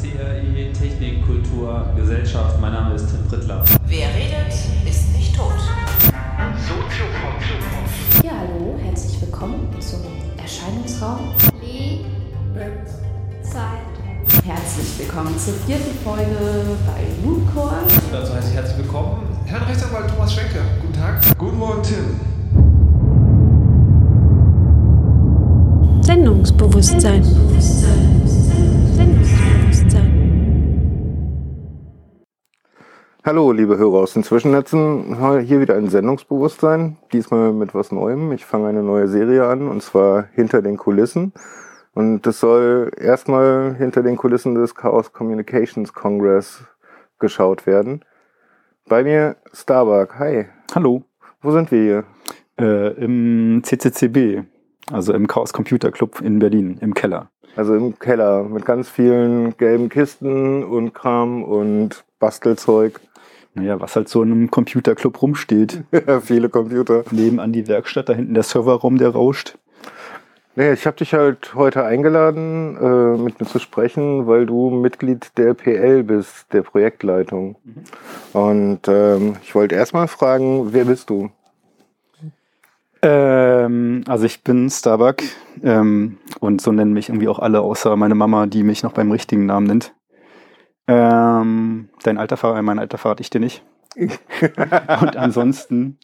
CRI 0.00 0.72
Technik, 0.72 1.26
Kultur, 1.26 1.86
Gesellschaft. 1.96 2.60
Mein 2.60 2.72
Name 2.72 2.94
ist 2.94 3.08
Tim 3.08 3.26
Prittler. 3.28 3.64
Wer 3.86 4.08
redet, 4.08 4.52
ist 4.88 5.12
nicht 5.12 5.36
tot. 5.36 5.52
Ja, 8.24 8.32
hallo, 8.38 8.78
herzlich 8.82 9.20
willkommen 9.20 9.68
zum 9.80 10.00
Erscheinungsraum. 10.36 11.34
Zeit. 13.42 14.44
Herzlich 14.44 14.98
willkommen 14.98 15.38
zur 15.38 15.54
vierten 15.54 15.96
Folge 16.04 16.36
bei 16.86 17.06
Mooncore. 17.24 17.78
Dazu 18.12 18.34
heiße 18.34 18.48
ich 18.50 18.54
herzlich 18.54 18.78
willkommen 18.78 19.22
Herrn 19.46 19.62
Rechtsanwalt 19.62 20.08
Thomas 20.10 20.34
Schwenke. 20.34 20.60
Guten 20.82 20.92
Tag. 20.92 21.20
Guten 21.38 21.58
Morgen, 21.58 21.82
Tim. 21.82 22.20
Sendungsbewusstsein. 26.02 27.00
Sendungsbewusstsein. 27.24 28.27
Hallo, 33.24 33.52
liebe 33.52 33.76
Hörer 33.76 33.98
aus 33.98 34.14
den 34.14 34.22
Zwischennetzen. 34.22 35.16
Hier 35.44 35.60
wieder 35.60 35.74
ein 35.76 35.88
Sendungsbewusstsein. 35.88 36.96
Diesmal 37.12 37.52
mit 37.52 37.74
was 37.74 37.92
Neuem. 37.92 38.32
Ich 38.32 38.44
fange 38.44 38.68
eine 38.68 38.82
neue 38.82 39.06
Serie 39.08 39.46
an 39.46 39.68
und 39.68 39.82
zwar 39.82 40.28
hinter 40.32 40.62
den 40.62 40.76
Kulissen. 40.76 41.32
Und 41.94 42.22
das 42.22 42.40
soll 42.40 42.90
erstmal 42.96 43.74
hinter 43.76 44.02
den 44.02 44.16
Kulissen 44.16 44.54
des 44.54 44.74
Chaos 44.74 45.12
Communications 45.12 45.92
Congress 45.92 46.64
geschaut 47.18 47.66
werden. 47.66 48.04
Bei 48.88 49.02
mir 49.02 49.36
Starbuck. 49.52 50.18
Hi. 50.18 50.46
Hallo, 50.74 51.02
Wo 51.42 51.50
sind 51.50 51.70
wir 51.70 51.82
hier? 51.82 52.04
äh, 52.58 52.94
im 52.94 53.60
CCCB, 53.62 54.44
also 54.90 55.12
im 55.12 55.26
Chaos 55.26 55.52
Computer 55.52 55.90
Club 55.90 56.20
in 56.20 56.38
Berlin, 56.38 56.78
im 56.80 56.94
Keller. 56.94 57.30
Also 57.56 57.74
im 57.74 57.98
Keller 57.98 58.44
mit 58.44 58.64
ganz 58.64 58.88
vielen 58.88 59.56
gelben 59.56 59.88
Kisten 59.88 60.62
und 60.64 60.94
Kram 60.94 61.42
und 61.42 62.04
Bastelzeug. 62.18 63.00
Naja, 63.54 63.80
was 63.80 63.96
halt 63.96 64.08
so 64.08 64.22
in 64.22 64.30
einem 64.30 64.50
Computerclub 64.50 65.20
rumsteht. 65.20 65.82
Viele 66.22 66.48
Computer. 66.48 67.04
Nebenan 67.10 67.52
die 67.52 67.66
Werkstatt, 67.66 68.08
da 68.08 68.12
hinten 68.12 68.34
der 68.34 68.44
Serverraum, 68.44 68.98
der 68.98 69.10
rauscht. 69.10 69.58
Naja, 70.58 70.72
ich 70.72 70.86
habe 70.86 70.96
dich 70.96 71.14
halt 71.14 71.54
heute 71.54 71.84
eingeladen, 71.84 72.76
äh, 72.76 73.16
mit 73.16 73.38
mir 73.38 73.46
zu 73.46 73.60
sprechen, 73.60 74.26
weil 74.26 74.44
du 74.44 74.70
Mitglied 74.70 75.28
der 75.36 75.54
PL 75.54 76.02
bist, 76.02 76.52
der 76.52 76.62
Projektleitung. 76.62 77.54
Und 78.32 78.80
ähm, 78.88 79.36
ich 79.40 79.54
wollte 79.54 79.76
erstmal 79.76 80.08
fragen, 80.08 80.72
wer 80.72 80.84
bist 80.84 81.10
du? 81.10 81.30
Ähm, 83.02 84.02
also 84.06 84.24
ich 84.24 84.42
bin 84.42 84.70
Starbuck 84.70 85.22
ähm, 85.62 86.18
und 86.40 86.60
so 86.60 86.72
nennen 86.72 86.92
mich 86.92 87.08
irgendwie 87.08 87.28
auch 87.28 87.38
alle, 87.38 87.60
außer 87.60 87.96
meine 87.96 88.14
Mama, 88.14 88.46
die 88.46 88.62
mich 88.62 88.82
noch 88.82 88.92
beim 88.92 89.10
richtigen 89.10 89.46
Namen 89.46 89.66
nennt. 89.66 89.94
Ähm, 90.88 91.90
dein 92.02 92.18
alter 92.18 92.36
Fahrer, 92.36 92.62
mein 92.62 92.78
alter 92.78 92.98
verrate 92.98 93.20
ich 93.20 93.30
dir 93.30 93.40
nicht. 93.40 93.62
und 93.96 95.16
ansonsten 95.16 95.98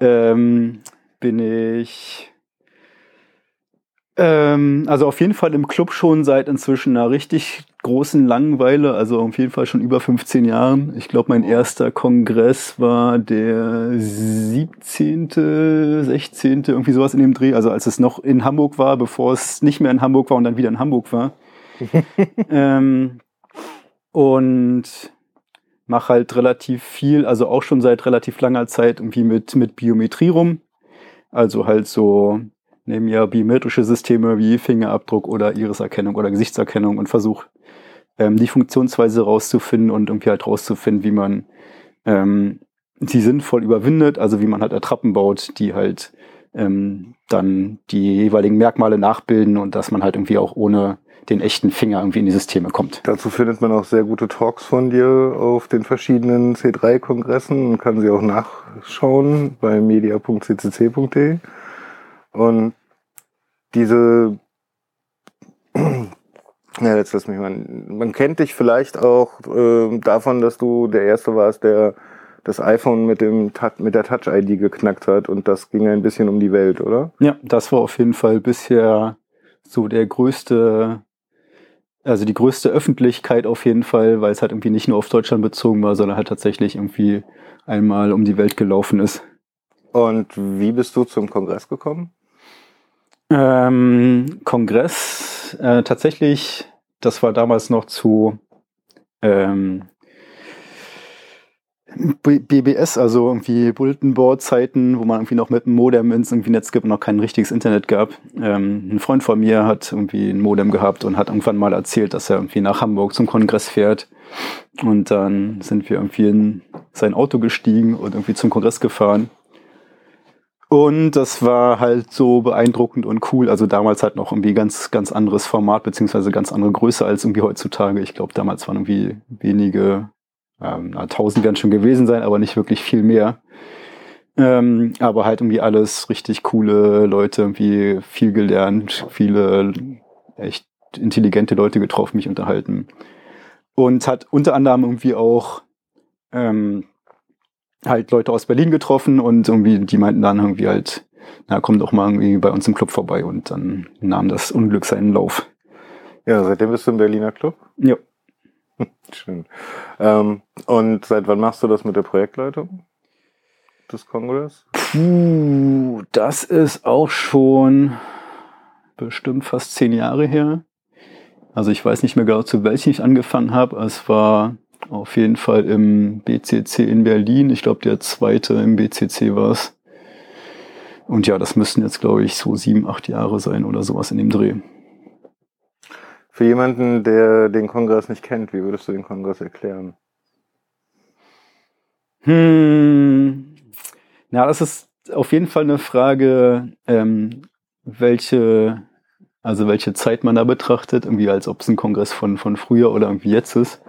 ähm, 0.00 0.80
bin 1.20 1.38
ich 1.38 2.32
ähm, 4.16 4.84
also 4.86 5.06
auf 5.06 5.20
jeden 5.20 5.34
Fall 5.34 5.54
im 5.54 5.68
Club 5.68 5.92
schon 5.92 6.24
seit 6.24 6.48
inzwischen 6.48 6.96
einer 6.96 7.10
richtig 7.10 7.64
großen 7.86 8.26
Langeweile, 8.26 8.94
also 8.94 9.20
auf 9.20 9.38
jeden 9.38 9.52
Fall 9.52 9.64
schon 9.64 9.80
über 9.80 10.00
15 10.00 10.44
Jahren. 10.44 10.92
Ich 10.96 11.06
glaube, 11.06 11.28
mein 11.28 11.44
erster 11.44 11.92
Kongress 11.92 12.80
war 12.80 13.20
der 13.20 13.92
17., 13.96 15.30
16., 16.02 16.64
irgendwie 16.66 16.90
sowas 16.90 17.14
in 17.14 17.20
dem 17.20 17.32
Dreh, 17.32 17.54
also 17.54 17.70
als 17.70 17.86
es 17.86 18.00
noch 18.00 18.18
in 18.18 18.44
Hamburg 18.44 18.76
war, 18.76 18.96
bevor 18.96 19.32
es 19.32 19.62
nicht 19.62 19.80
mehr 19.80 19.92
in 19.92 20.00
Hamburg 20.00 20.30
war 20.30 20.36
und 20.36 20.42
dann 20.42 20.56
wieder 20.56 20.68
in 20.68 20.80
Hamburg 20.80 21.12
war. 21.12 21.34
ähm, 22.50 23.20
und 24.10 25.12
mache 25.86 26.12
halt 26.12 26.34
relativ 26.34 26.82
viel, 26.82 27.24
also 27.24 27.46
auch 27.46 27.62
schon 27.62 27.80
seit 27.80 28.04
relativ 28.04 28.40
langer 28.40 28.66
Zeit 28.66 28.98
irgendwie 28.98 29.22
mit, 29.22 29.54
mit 29.54 29.76
Biometrie 29.76 30.30
rum. 30.30 30.60
Also 31.30 31.68
halt 31.68 31.86
so 31.86 32.40
nehmen 32.86 33.08
ja 33.08 33.26
biometrische 33.26 33.84
Systeme 33.84 34.38
wie 34.38 34.58
Fingerabdruck 34.58 35.28
oder 35.28 35.56
Iriserkennung 35.56 36.14
oder 36.14 36.30
Gesichtserkennung 36.30 36.98
und 36.98 37.08
versuche 37.08 37.46
ähm, 38.18 38.36
die 38.36 38.48
Funktionsweise 38.48 39.22
rauszufinden 39.22 39.90
und 39.90 40.08
irgendwie 40.08 40.30
halt 40.30 40.46
rauszufinden, 40.46 41.04
wie 41.04 41.10
man 41.10 41.44
ähm, 42.04 42.60
sie 43.00 43.20
sinnvoll 43.20 43.62
überwindet, 43.62 44.18
also 44.18 44.40
wie 44.40 44.46
man 44.46 44.62
halt 44.62 44.72
Attrappen 44.72 45.12
baut, 45.12 45.58
die 45.58 45.74
halt 45.74 46.12
ähm, 46.54 47.14
dann 47.28 47.78
die 47.90 48.16
jeweiligen 48.16 48.56
Merkmale 48.56 48.98
nachbilden 48.98 49.56
und 49.56 49.74
dass 49.74 49.90
man 49.90 50.02
halt 50.02 50.16
irgendwie 50.16 50.38
auch 50.38 50.56
ohne 50.56 50.98
den 51.28 51.40
echten 51.40 51.72
Finger 51.72 51.98
irgendwie 51.98 52.20
in 52.20 52.26
die 52.26 52.32
Systeme 52.32 52.68
kommt. 52.70 53.00
Dazu 53.04 53.30
findet 53.30 53.60
man 53.60 53.72
auch 53.72 53.84
sehr 53.84 54.04
gute 54.04 54.28
Talks 54.28 54.64
von 54.64 54.90
dir 54.90 55.34
auf 55.36 55.66
den 55.66 55.82
verschiedenen 55.82 56.54
C3-Kongressen 56.54 57.72
und 57.72 57.78
kann 57.78 58.00
sie 58.00 58.10
auch 58.10 58.22
nachschauen 58.22 59.56
bei 59.60 59.80
media.ccc.de. 59.80 61.38
Und 62.36 62.74
diese, 63.74 64.38
ja, 65.74 66.96
jetzt 66.96 67.12
lass 67.12 67.26
mich 67.28 67.38
mal, 67.38 67.50
man 67.88 68.12
kennt 68.12 68.40
dich 68.40 68.54
vielleicht 68.54 68.98
auch 68.98 69.40
äh, 69.46 69.98
davon, 69.98 70.40
dass 70.40 70.58
du 70.58 70.86
der 70.86 71.02
Erste 71.02 71.34
warst, 71.34 71.64
der 71.64 71.94
das 72.44 72.60
iPhone 72.60 73.06
mit, 73.06 73.20
dem, 73.20 73.52
mit 73.78 73.94
der 73.94 74.04
Touch-ID 74.04 74.60
geknackt 74.60 75.08
hat 75.08 75.28
und 75.28 75.48
das 75.48 75.70
ging 75.70 75.88
ein 75.88 76.02
bisschen 76.02 76.28
um 76.28 76.38
die 76.38 76.52
Welt, 76.52 76.80
oder? 76.80 77.10
Ja, 77.18 77.36
das 77.42 77.72
war 77.72 77.80
auf 77.80 77.98
jeden 77.98 78.14
Fall 78.14 78.40
bisher 78.40 79.16
so 79.66 79.88
der 79.88 80.06
größte, 80.06 81.02
also 82.04 82.24
die 82.24 82.34
größte 82.34 82.68
Öffentlichkeit 82.68 83.46
auf 83.46 83.64
jeden 83.64 83.82
Fall, 83.82 84.20
weil 84.20 84.30
es 84.30 84.42
halt 84.42 84.52
irgendwie 84.52 84.70
nicht 84.70 84.86
nur 84.86 84.98
auf 84.98 85.08
Deutschland 85.08 85.42
bezogen 85.42 85.82
war, 85.82 85.96
sondern 85.96 86.16
halt 86.16 86.28
tatsächlich 86.28 86.76
irgendwie 86.76 87.24
einmal 87.64 88.12
um 88.12 88.24
die 88.24 88.36
Welt 88.36 88.56
gelaufen 88.56 89.00
ist. 89.00 89.24
Und 89.92 90.28
wie 90.36 90.72
bist 90.72 90.94
du 90.94 91.04
zum 91.04 91.28
Kongress 91.28 91.68
gekommen? 91.68 92.12
Ähm, 93.28 94.40
Kongress, 94.44 95.56
äh, 95.60 95.82
tatsächlich, 95.82 96.64
das 97.00 97.22
war 97.22 97.32
damals 97.32 97.70
noch 97.70 97.86
zu 97.86 98.38
ähm, 99.20 99.84
BBS, 102.22 102.98
also 102.98 103.28
irgendwie 103.28 103.72
Bulletin 103.72 104.14
Board 104.14 104.42
Zeiten, 104.42 104.98
wo 104.98 105.04
man 105.04 105.20
irgendwie 105.20 105.34
noch 105.34 105.50
mit 105.50 105.66
einem 105.66 105.76
Modem 105.76 106.12
ins 106.12 106.30
irgendwie 106.30 106.50
Netz 106.50 106.70
gibt 106.70 106.84
und 106.84 106.90
noch 106.90 107.00
kein 107.00 107.20
richtiges 107.20 107.50
Internet 107.50 107.88
gab. 107.88 108.10
Ähm, 108.40 108.90
ein 108.92 108.98
Freund 108.98 109.22
von 109.22 109.40
mir 109.40 109.64
hat 109.64 109.90
irgendwie 109.92 110.30
ein 110.30 110.40
Modem 110.40 110.70
gehabt 110.70 111.04
und 111.04 111.16
hat 111.16 111.28
irgendwann 111.28 111.56
mal 111.56 111.72
erzählt, 111.72 112.12
dass 112.12 112.28
er 112.28 112.36
irgendwie 112.36 112.60
nach 112.60 112.80
Hamburg 112.80 113.14
zum 113.14 113.26
Kongress 113.26 113.68
fährt. 113.68 114.08
Und 114.82 115.10
dann 115.10 115.60
sind 115.62 115.88
wir 115.88 115.96
irgendwie 115.96 116.28
in 116.28 116.62
sein 116.92 117.14
Auto 117.14 117.38
gestiegen 117.38 117.94
und 117.94 118.14
irgendwie 118.14 118.34
zum 118.34 118.50
Kongress 118.50 118.80
gefahren. 118.80 119.30
Und 120.68 121.12
das 121.12 121.44
war 121.44 121.78
halt 121.78 122.12
so 122.12 122.42
beeindruckend 122.42 123.06
und 123.06 123.32
cool. 123.32 123.48
Also 123.48 123.66
damals 123.66 124.02
halt 124.02 124.16
noch 124.16 124.32
irgendwie 124.32 124.54
ganz, 124.54 124.90
ganz 124.90 125.12
anderes 125.12 125.46
Format, 125.46 125.84
beziehungsweise 125.84 126.32
ganz 126.32 126.52
andere 126.52 126.72
Größe 126.72 127.04
als 127.06 127.24
irgendwie 127.24 127.42
heutzutage. 127.42 128.00
Ich 128.00 128.14
glaube, 128.14 128.34
damals 128.34 128.66
waren 128.66 128.76
irgendwie 128.76 129.16
wenige, 129.28 130.10
ähm, 130.60 130.90
na, 130.94 131.06
tausend 131.06 131.44
werden 131.44 131.56
schon 131.56 131.70
gewesen 131.70 132.08
sein, 132.08 132.22
aber 132.22 132.40
nicht 132.40 132.56
wirklich 132.56 132.82
viel 132.82 133.04
mehr. 133.04 133.38
Ähm, 134.36 134.92
aber 134.98 135.24
halt 135.24 135.40
irgendwie 135.40 135.60
alles 135.60 136.10
richtig 136.10 136.42
coole 136.42 137.06
Leute, 137.06 137.42
irgendwie 137.42 138.00
viel 138.02 138.32
gelernt, 138.32 139.06
viele 139.08 139.72
echt 140.36 140.66
intelligente 140.98 141.54
Leute 141.54 141.78
getroffen, 141.78 142.16
mich 142.16 142.28
unterhalten. 142.28 142.88
Und 143.74 144.08
hat 144.08 144.26
unter 144.30 144.54
anderem 144.54 144.82
irgendwie 144.82 145.14
auch 145.14 145.62
ähm, 146.32 146.84
halt 147.88 148.10
Leute 148.10 148.32
aus 148.32 148.46
Berlin 148.46 148.70
getroffen 148.70 149.20
und 149.20 149.48
irgendwie, 149.48 149.78
die 149.78 149.98
meinten 149.98 150.22
dann 150.22 150.38
irgendwie 150.38 150.68
halt, 150.68 151.06
na 151.48 151.60
komm 151.60 151.78
doch 151.78 151.92
mal 151.92 152.10
irgendwie 152.10 152.38
bei 152.38 152.50
uns 152.50 152.66
im 152.68 152.74
Club 152.74 152.90
vorbei 152.90 153.24
und 153.24 153.50
dann 153.50 153.88
nahm 154.00 154.28
das 154.28 154.50
Unglück 154.50 154.84
seinen 154.84 155.12
Lauf. 155.12 155.46
Ja, 156.26 156.42
seitdem 156.42 156.70
bist 156.70 156.86
du 156.86 156.92
im 156.92 156.96
Berliner 156.96 157.32
Club. 157.32 157.56
Ja. 157.76 157.96
Schön. 159.12 159.46
Ähm, 159.98 160.42
und 160.66 161.04
seit 161.04 161.28
wann 161.28 161.40
machst 161.40 161.62
du 161.62 161.68
das 161.68 161.84
mit 161.84 161.96
der 161.96 162.02
Projektleitung 162.02 162.84
des 163.90 164.06
Kongress? 164.06 164.66
Puh, 164.72 166.02
das 166.12 166.44
ist 166.44 166.84
auch 166.84 167.08
schon 167.08 167.96
bestimmt 168.96 169.44
fast 169.44 169.74
zehn 169.74 169.92
Jahre 169.92 170.26
her. 170.26 170.64
Also 171.54 171.70
ich 171.70 171.84
weiß 171.84 172.02
nicht 172.02 172.16
mehr 172.16 172.24
genau, 172.24 172.42
zu 172.42 172.64
welchem 172.64 172.90
ich 172.90 173.02
angefangen 173.02 173.54
habe. 173.54 173.76
Es 173.78 174.08
war 174.08 174.56
auf 174.90 175.16
jeden 175.16 175.36
Fall 175.36 175.64
im 175.64 176.20
BCC 176.20 176.80
in 176.80 177.04
Berlin. 177.04 177.50
Ich 177.50 177.62
glaube, 177.62 177.80
der 177.80 178.00
zweite 178.00 178.54
im 178.54 178.76
BCC 178.76 179.34
war 179.34 179.50
es. 179.50 179.76
Und 181.06 181.26
ja, 181.26 181.38
das 181.38 181.56
müssten 181.56 181.82
jetzt, 181.82 182.00
glaube 182.00 182.24
ich, 182.24 182.34
so 182.34 182.56
sieben, 182.56 182.86
acht 182.88 183.08
Jahre 183.08 183.38
sein 183.40 183.64
oder 183.64 183.82
sowas 183.82 184.10
in 184.10 184.18
dem 184.18 184.30
Dreh. 184.30 184.54
Für 186.30 186.44
jemanden, 186.44 187.04
der 187.04 187.48
den 187.48 187.68
Kongress 187.68 188.08
nicht 188.08 188.22
kennt, 188.22 188.52
wie 188.52 188.62
würdest 188.62 188.86
du 188.88 188.92
den 188.92 189.04
Kongress 189.04 189.40
erklären? 189.40 189.94
Hm. 192.20 193.54
Na, 194.30 194.46
das 194.46 194.60
ist 194.60 194.88
auf 195.12 195.32
jeden 195.32 195.46
Fall 195.46 195.62
eine 195.62 195.78
Frage, 195.78 196.72
ähm, 196.86 197.42
welche, 197.84 198.82
Also 199.42 199.68
welche 199.68 199.92
Zeit 199.92 200.24
man 200.24 200.34
da 200.34 200.42
betrachtet, 200.42 201.04
irgendwie 201.04 201.30
als 201.30 201.46
ob 201.46 201.60
es 201.60 201.68
ein 201.68 201.76
Kongress 201.76 202.12
von, 202.12 202.36
von 202.36 202.56
früher 202.56 202.90
oder 202.90 203.06
irgendwie 203.06 203.30
jetzt 203.30 203.54
ist. 203.54 203.80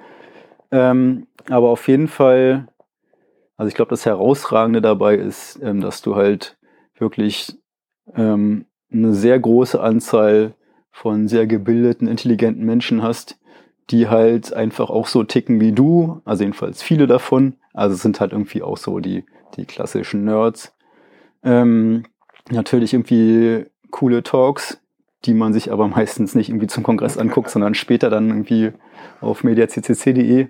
Ähm, 0.71 1.27
aber 1.49 1.69
auf 1.69 1.87
jeden 1.87 2.07
Fall, 2.07 2.67
also 3.55 3.67
ich 3.67 3.75
glaube, 3.75 3.89
das 3.89 4.05
Herausragende 4.05 4.81
dabei 4.81 5.15
ist, 5.15 5.59
ähm, 5.61 5.81
dass 5.81 6.01
du 6.01 6.15
halt 6.15 6.57
wirklich 6.97 7.57
ähm, 8.15 8.65
eine 8.91 9.13
sehr 9.13 9.39
große 9.39 9.79
Anzahl 9.79 10.53
von 10.91 11.27
sehr 11.27 11.47
gebildeten, 11.47 12.07
intelligenten 12.07 12.65
Menschen 12.65 13.03
hast, 13.03 13.39
die 13.89 14.07
halt 14.07 14.53
einfach 14.53 14.89
auch 14.89 15.07
so 15.07 15.23
ticken 15.23 15.61
wie 15.61 15.71
du, 15.71 16.21
also 16.25 16.43
jedenfalls 16.43 16.81
viele 16.81 17.07
davon. 17.07 17.55
Also 17.73 17.95
sind 17.95 18.19
halt 18.19 18.31
irgendwie 18.31 18.63
auch 18.63 18.77
so 18.77 18.99
die, 18.99 19.23
die 19.55 19.65
klassischen 19.65 20.25
Nerds. 20.25 20.75
Ähm, 21.43 22.03
natürlich 22.49 22.93
irgendwie 22.93 23.65
coole 23.91 24.23
Talks, 24.23 24.81
die 25.25 25.33
man 25.33 25.53
sich 25.53 25.71
aber 25.71 25.87
meistens 25.87 26.35
nicht 26.35 26.49
irgendwie 26.49 26.67
zum 26.67 26.83
Kongress 26.83 27.17
anguckt, 27.17 27.49
sondern 27.49 27.75
später 27.75 28.09
dann 28.09 28.29
irgendwie 28.29 28.71
auf 29.21 29.43
mediaccc.de. 29.43 30.47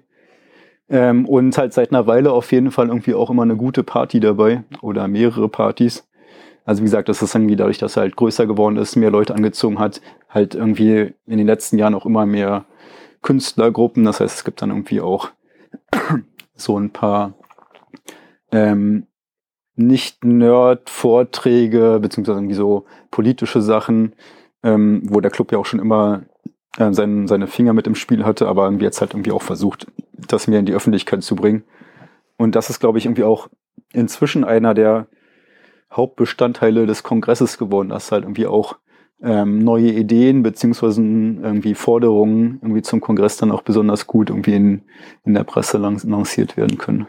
Ähm, 0.89 1.25
und 1.25 1.57
halt 1.57 1.73
seit 1.73 1.91
einer 1.91 2.07
Weile 2.07 2.31
auf 2.31 2.51
jeden 2.51 2.71
Fall 2.71 2.87
irgendwie 2.87 3.13
auch 3.13 3.29
immer 3.29 3.43
eine 3.43 3.57
gute 3.57 3.83
Party 3.83 4.19
dabei 4.19 4.63
oder 4.81 5.07
mehrere 5.07 5.49
Partys. 5.49 6.07
Also 6.65 6.81
wie 6.81 6.85
gesagt, 6.85 7.09
das 7.09 7.21
ist 7.21 7.35
irgendwie 7.35 7.55
dadurch, 7.55 7.77
dass 7.77 7.97
er 7.97 8.01
halt 8.01 8.15
größer 8.15 8.45
geworden 8.45 8.77
ist, 8.77 8.95
mehr 8.95 9.11
Leute 9.11 9.35
angezogen 9.35 9.79
hat, 9.79 10.01
halt 10.29 10.55
irgendwie 10.55 11.13
in 11.25 11.37
den 11.37 11.47
letzten 11.47 11.77
Jahren 11.77 11.95
auch 11.95 12.05
immer 12.05 12.25
mehr 12.25 12.65
Künstlergruppen. 13.21 14.05
Das 14.05 14.19
heißt, 14.19 14.37
es 14.37 14.43
gibt 14.43 14.61
dann 14.61 14.71
irgendwie 14.71 15.01
auch 15.01 15.29
so 16.55 16.77
ein 16.77 16.91
paar 16.91 17.33
ähm, 18.51 19.07
nicht-Nerd-Vorträge, 19.75 21.99
beziehungsweise 22.01 22.39
irgendwie 22.39 22.55
so 22.55 22.85
politische 23.11 23.61
Sachen, 23.61 24.13
ähm, 24.63 25.01
wo 25.05 25.21
der 25.21 25.31
Club 25.31 25.51
ja 25.51 25.59
auch 25.59 25.65
schon 25.65 25.79
immer 25.79 26.23
äh, 26.77 26.93
sein, 26.93 27.27
seine 27.27 27.47
Finger 27.47 27.73
mit 27.73 27.87
im 27.87 27.95
Spiel 27.95 28.23
hatte, 28.25 28.47
aber 28.47 28.65
irgendwie 28.65 28.85
jetzt 28.85 29.01
halt 29.01 29.13
irgendwie 29.13 29.31
auch 29.31 29.41
versucht, 29.41 29.87
das 30.13 30.47
mehr 30.47 30.59
in 30.59 30.65
die 30.65 30.73
Öffentlichkeit 30.73 31.23
zu 31.23 31.35
bringen. 31.35 31.63
Und 32.37 32.55
das 32.55 32.69
ist, 32.69 32.79
glaube 32.79 32.97
ich, 32.97 33.05
irgendwie 33.05 33.23
auch 33.23 33.49
inzwischen 33.93 34.43
einer 34.43 34.73
der 34.73 35.07
Hauptbestandteile 35.91 36.85
des 36.85 37.03
Kongresses 37.03 37.57
geworden, 37.57 37.89
dass 37.89 38.11
halt 38.11 38.23
irgendwie 38.23 38.47
auch 38.47 38.77
ähm, 39.21 39.59
neue 39.59 39.91
Ideen 39.91 40.43
beziehungsweise 40.43 41.01
irgendwie 41.01 41.73
Forderungen 41.73 42.59
irgendwie 42.61 42.83
zum 42.83 43.01
Kongress 43.01 43.37
dann 43.37 43.51
auch 43.51 43.63
besonders 43.63 44.05
gut 44.05 44.29
irgendwie 44.29 44.55
in, 44.55 44.81
in 45.25 45.33
der 45.33 45.43
Presse 45.43 45.77
lanciert 45.77 46.57
werden 46.57 46.77
können. 46.77 47.07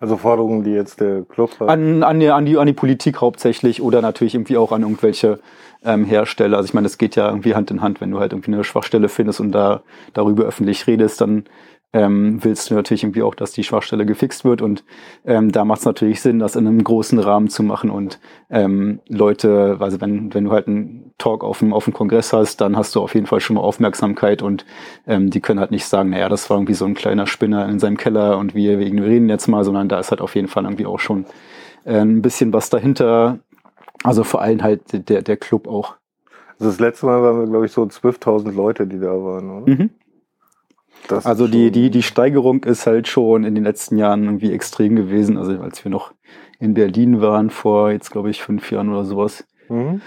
Also 0.00 0.16
Forderungen, 0.16 0.62
die 0.62 0.70
jetzt 0.70 1.00
der 1.00 1.22
Club 1.22 1.58
hat? 1.58 1.68
An, 1.68 2.02
an, 2.02 2.20
die, 2.20 2.30
an, 2.30 2.46
die, 2.46 2.56
an 2.56 2.66
die 2.66 2.72
Politik 2.72 3.20
hauptsächlich 3.20 3.82
oder 3.82 4.00
natürlich 4.00 4.34
irgendwie 4.34 4.56
auch 4.56 4.70
an 4.70 4.82
irgendwelche 4.82 5.40
ähm, 5.84 6.04
Hersteller. 6.04 6.56
Also 6.56 6.68
ich 6.68 6.74
meine, 6.74 6.84
das 6.84 6.98
geht 6.98 7.16
ja 7.16 7.28
irgendwie 7.28 7.54
Hand 7.54 7.70
in 7.70 7.82
Hand, 7.82 8.00
wenn 8.00 8.10
du 8.10 8.20
halt 8.20 8.32
irgendwie 8.32 8.52
eine 8.52 8.64
Schwachstelle 8.64 9.08
findest 9.08 9.40
und 9.40 9.52
da 9.52 9.82
darüber 10.14 10.44
öffentlich 10.44 10.86
redest, 10.86 11.20
dann 11.20 11.44
ähm, 11.92 12.44
willst 12.44 12.70
du 12.70 12.74
natürlich 12.74 13.02
irgendwie 13.02 13.22
auch, 13.22 13.34
dass 13.34 13.52
die 13.52 13.64
Schwachstelle 13.64 14.04
gefixt 14.04 14.44
wird. 14.44 14.60
Und 14.60 14.84
ähm, 15.24 15.50
da 15.50 15.64
macht 15.64 15.80
es 15.80 15.86
natürlich 15.86 16.20
Sinn, 16.20 16.38
das 16.38 16.56
in 16.56 16.66
einem 16.66 16.84
großen 16.84 17.18
Rahmen 17.18 17.48
zu 17.48 17.62
machen 17.62 17.90
und 17.90 18.20
ähm, 18.50 19.00
Leute, 19.08 19.76
also 19.80 20.00
wenn, 20.00 20.32
wenn 20.34 20.44
du 20.44 20.50
halt 20.50 20.68
einen 20.68 21.12
Talk 21.18 21.44
auf 21.44 21.60
dem, 21.60 21.72
auf 21.72 21.84
dem 21.84 21.94
Kongress 21.94 22.32
hast, 22.32 22.60
dann 22.60 22.76
hast 22.76 22.94
du 22.94 23.00
auf 23.00 23.14
jeden 23.14 23.26
Fall 23.26 23.40
schon 23.40 23.56
mal 23.56 23.62
Aufmerksamkeit 23.62 24.42
und 24.42 24.66
ähm, 25.06 25.30
die 25.30 25.40
können 25.40 25.60
halt 25.60 25.70
nicht 25.70 25.86
sagen, 25.86 26.10
naja, 26.10 26.28
das 26.28 26.48
war 26.50 26.58
irgendwie 26.58 26.74
so 26.74 26.84
ein 26.84 26.94
kleiner 26.94 27.26
Spinner 27.26 27.68
in 27.68 27.78
seinem 27.78 27.96
Keller 27.96 28.38
und 28.38 28.54
wir, 28.54 28.78
wir 28.78 28.86
ignorieren 28.86 29.28
jetzt 29.28 29.48
mal, 29.48 29.64
sondern 29.64 29.88
da 29.88 29.98
ist 29.98 30.10
halt 30.10 30.20
auf 30.20 30.34
jeden 30.34 30.48
Fall 30.48 30.64
irgendwie 30.64 30.86
auch 30.86 31.00
schon 31.00 31.24
äh, 31.84 32.00
ein 32.00 32.22
bisschen 32.22 32.52
was 32.52 32.70
dahinter. 32.70 33.38
Also 34.04 34.24
vor 34.24 34.42
allem 34.42 34.62
halt 34.62 35.08
der, 35.08 35.22
der 35.22 35.36
Club 35.36 35.66
auch. 35.66 35.96
Also 36.58 36.70
das 36.70 36.80
letzte 36.80 37.06
Mal 37.06 37.22
waren 37.22 37.40
wir, 37.40 37.46
glaube 37.46 37.66
ich, 37.66 37.72
so 37.72 37.82
12.000 37.82 38.52
Leute, 38.52 38.86
die 38.86 38.98
da 38.98 39.10
waren, 39.10 39.50
oder? 39.50 39.70
Mhm. 39.70 39.90
Das 41.06 41.24
also 41.24 41.48
die, 41.48 41.70
die, 41.70 41.90
die 41.90 42.02
Steigerung 42.02 42.64
ist 42.64 42.86
halt 42.86 43.08
schon 43.08 43.44
in 43.44 43.54
den 43.54 43.64
letzten 43.64 43.96
Jahren 43.96 44.24
irgendwie 44.24 44.52
extrem 44.52 44.96
gewesen. 44.96 45.36
Also 45.36 45.60
als 45.60 45.84
wir 45.84 45.90
noch 45.90 46.12
in 46.58 46.74
Berlin 46.74 47.20
waren, 47.20 47.50
vor 47.50 47.90
jetzt 47.90 48.10
glaube 48.10 48.30
ich 48.30 48.42
fünf 48.42 48.70
Jahren 48.70 48.90
oder 48.90 49.04
sowas, 49.04 49.44
mhm. 49.68 50.00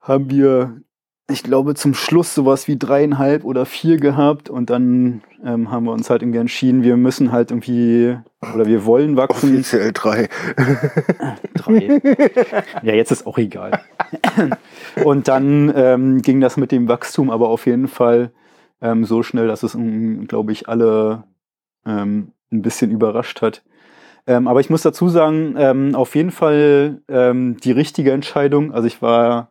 haben 0.00 0.30
wir, 0.30 0.82
ich 1.30 1.42
glaube, 1.42 1.74
zum 1.74 1.94
Schluss 1.94 2.34
sowas 2.34 2.68
wie 2.68 2.78
dreieinhalb 2.78 3.44
oder 3.44 3.66
vier 3.66 3.96
gehabt 3.96 4.50
und 4.50 4.70
dann 4.70 5.22
ähm, 5.44 5.70
haben 5.70 5.84
wir 5.84 5.92
uns 5.92 6.10
halt 6.10 6.22
irgendwie 6.22 6.38
entschieden, 6.38 6.82
wir 6.82 6.96
müssen 6.96 7.32
halt 7.32 7.50
irgendwie 7.50 8.16
oder 8.54 8.66
wir 8.66 8.84
wollen 8.84 9.16
wachsen. 9.16 9.54
Offiziell 9.54 9.92
drei. 9.92 10.28
drei. 11.54 12.00
Ja, 12.82 12.94
jetzt 12.94 13.10
ist 13.10 13.26
auch 13.26 13.38
egal. 13.38 13.80
und 15.04 15.28
dann 15.28 15.72
ähm, 15.74 16.22
ging 16.22 16.40
das 16.40 16.56
mit 16.56 16.70
dem 16.70 16.88
Wachstum 16.88 17.30
aber 17.30 17.48
auf 17.48 17.66
jeden 17.66 17.88
Fall 17.88 18.30
ähm, 18.80 19.04
so 19.04 19.22
schnell, 19.22 19.48
dass 19.48 19.62
es, 19.62 19.74
ähm, 19.74 20.26
glaube 20.26 20.52
ich, 20.52 20.68
alle 20.68 21.24
ähm, 21.86 22.32
ein 22.52 22.62
bisschen 22.62 22.90
überrascht 22.90 23.42
hat. 23.42 23.62
Ähm, 24.26 24.46
aber 24.46 24.60
ich 24.60 24.70
muss 24.70 24.82
dazu 24.82 25.08
sagen, 25.08 25.54
ähm, 25.56 25.94
auf 25.94 26.14
jeden 26.14 26.30
Fall 26.30 27.00
ähm, 27.08 27.56
die 27.58 27.72
richtige 27.72 28.12
Entscheidung. 28.12 28.72
Also 28.72 28.86
ich 28.86 29.00
war 29.00 29.48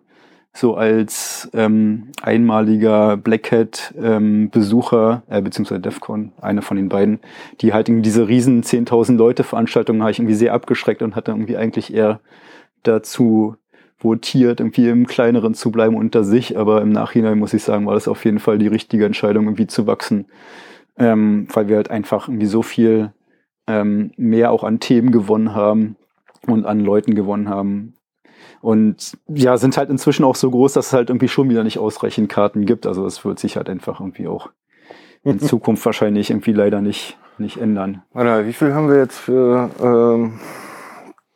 so 0.53 0.75
als 0.75 1.49
ähm, 1.53 2.11
einmaliger 2.21 3.17
Black 3.17 3.51
Hat 3.51 3.93
ähm, 3.99 4.49
Besucher, 4.49 5.23
äh, 5.29 5.41
beziehungsweise 5.41 5.81
DEFCON, 5.81 6.31
eine 6.41 6.61
von 6.61 6.77
den 6.77 6.89
beiden, 6.89 7.19
die 7.61 7.73
halt 7.73 7.89
irgendwie 7.89 8.03
diese 8.03 8.27
riesen 8.27 8.63
10.000 8.63 9.17
Leute 9.17 9.43
Veranstaltungen 9.43 10.01
habe 10.01 10.11
ich 10.11 10.19
irgendwie 10.19 10.35
sehr 10.35 10.53
abgeschreckt 10.53 11.01
und 11.01 11.15
hatte 11.15 11.31
irgendwie 11.31 11.57
eigentlich 11.57 11.93
eher 11.93 12.19
dazu 12.83 13.55
votiert, 13.99 14.59
irgendwie 14.59 14.89
im 14.89 15.07
Kleineren 15.07 15.53
zu 15.53 15.71
bleiben 15.71 15.95
unter 15.95 16.23
sich. 16.23 16.57
Aber 16.57 16.81
im 16.81 16.91
Nachhinein 16.91 17.39
muss 17.39 17.53
ich 17.53 17.63
sagen, 17.63 17.85
war 17.87 17.95
das 17.95 18.07
auf 18.07 18.25
jeden 18.25 18.39
Fall 18.39 18.57
die 18.59 18.67
richtige 18.67 19.05
Entscheidung, 19.05 19.45
irgendwie 19.45 19.67
zu 19.67 19.87
wachsen. 19.87 20.25
Ähm, 20.97 21.47
weil 21.53 21.67
wir 21.67 21.75
halt 21.77 21.91
einfach 21.91 22.27
irgendwie 22.27 22.47
so 22.47 22.61
viel 22.61 23.11
ähm, 23.67 24.11
mehr 24.17 24.51
auch 24.51 24.63
an 24.63 24.79
Themen 24.79 25.11
gewonnen 25.11 25.53
haben 25.53 25.95
und 26.47 26.65
an 26.65 26.79
Leuten 26.79 27.15
gewonnen 27.15 27.49
haben. 27.49 27.93
Und 28.61 29.17
ja, 29.27 29.57
sind 29.57 29.77
halt 29.77 29.89
inzwischen 29.89 30.23
auch 30.23 30.35
so 30.35 30.49
groß, 30.49 30.73
dass 30.73 30.87
es 30.87 30.93
halt 30.93 31.09
irgendwie 31.09 31.27
schon 31.27 31.49
wieder 31.49 31.63
nicht 31.63 31.77
ausreichend 31.77 32.29
Karten 32.29 32.65
gibt. 32.65 32.87
Also 32.87 33.05
es 33.05 33.23
wird 33.23 33.39
sich 33.39 33.57
halt 33.57 33.69
einfach 33.69 33.99
irgendwie 33.99 34.27
auch 34.27 34.49
in 35.23 35.39
Zukunft 35.39 35.85
wahrscheinlich 35.85 36.29
irgendwie 36.29 36.53
leider 36.53 36.81
nicht, 36.81 37.17
nicht 37.37 37.57
ändern. 37.57 38.03
Warte, 38.13 38.47
wie 38.47 38.53
viel 38.53 38.73
haben 38.73 38.89
wir 38.89 38.97
jetzt 38.97 39.17
für 39.17 39.69
ähm, 39.81 40.39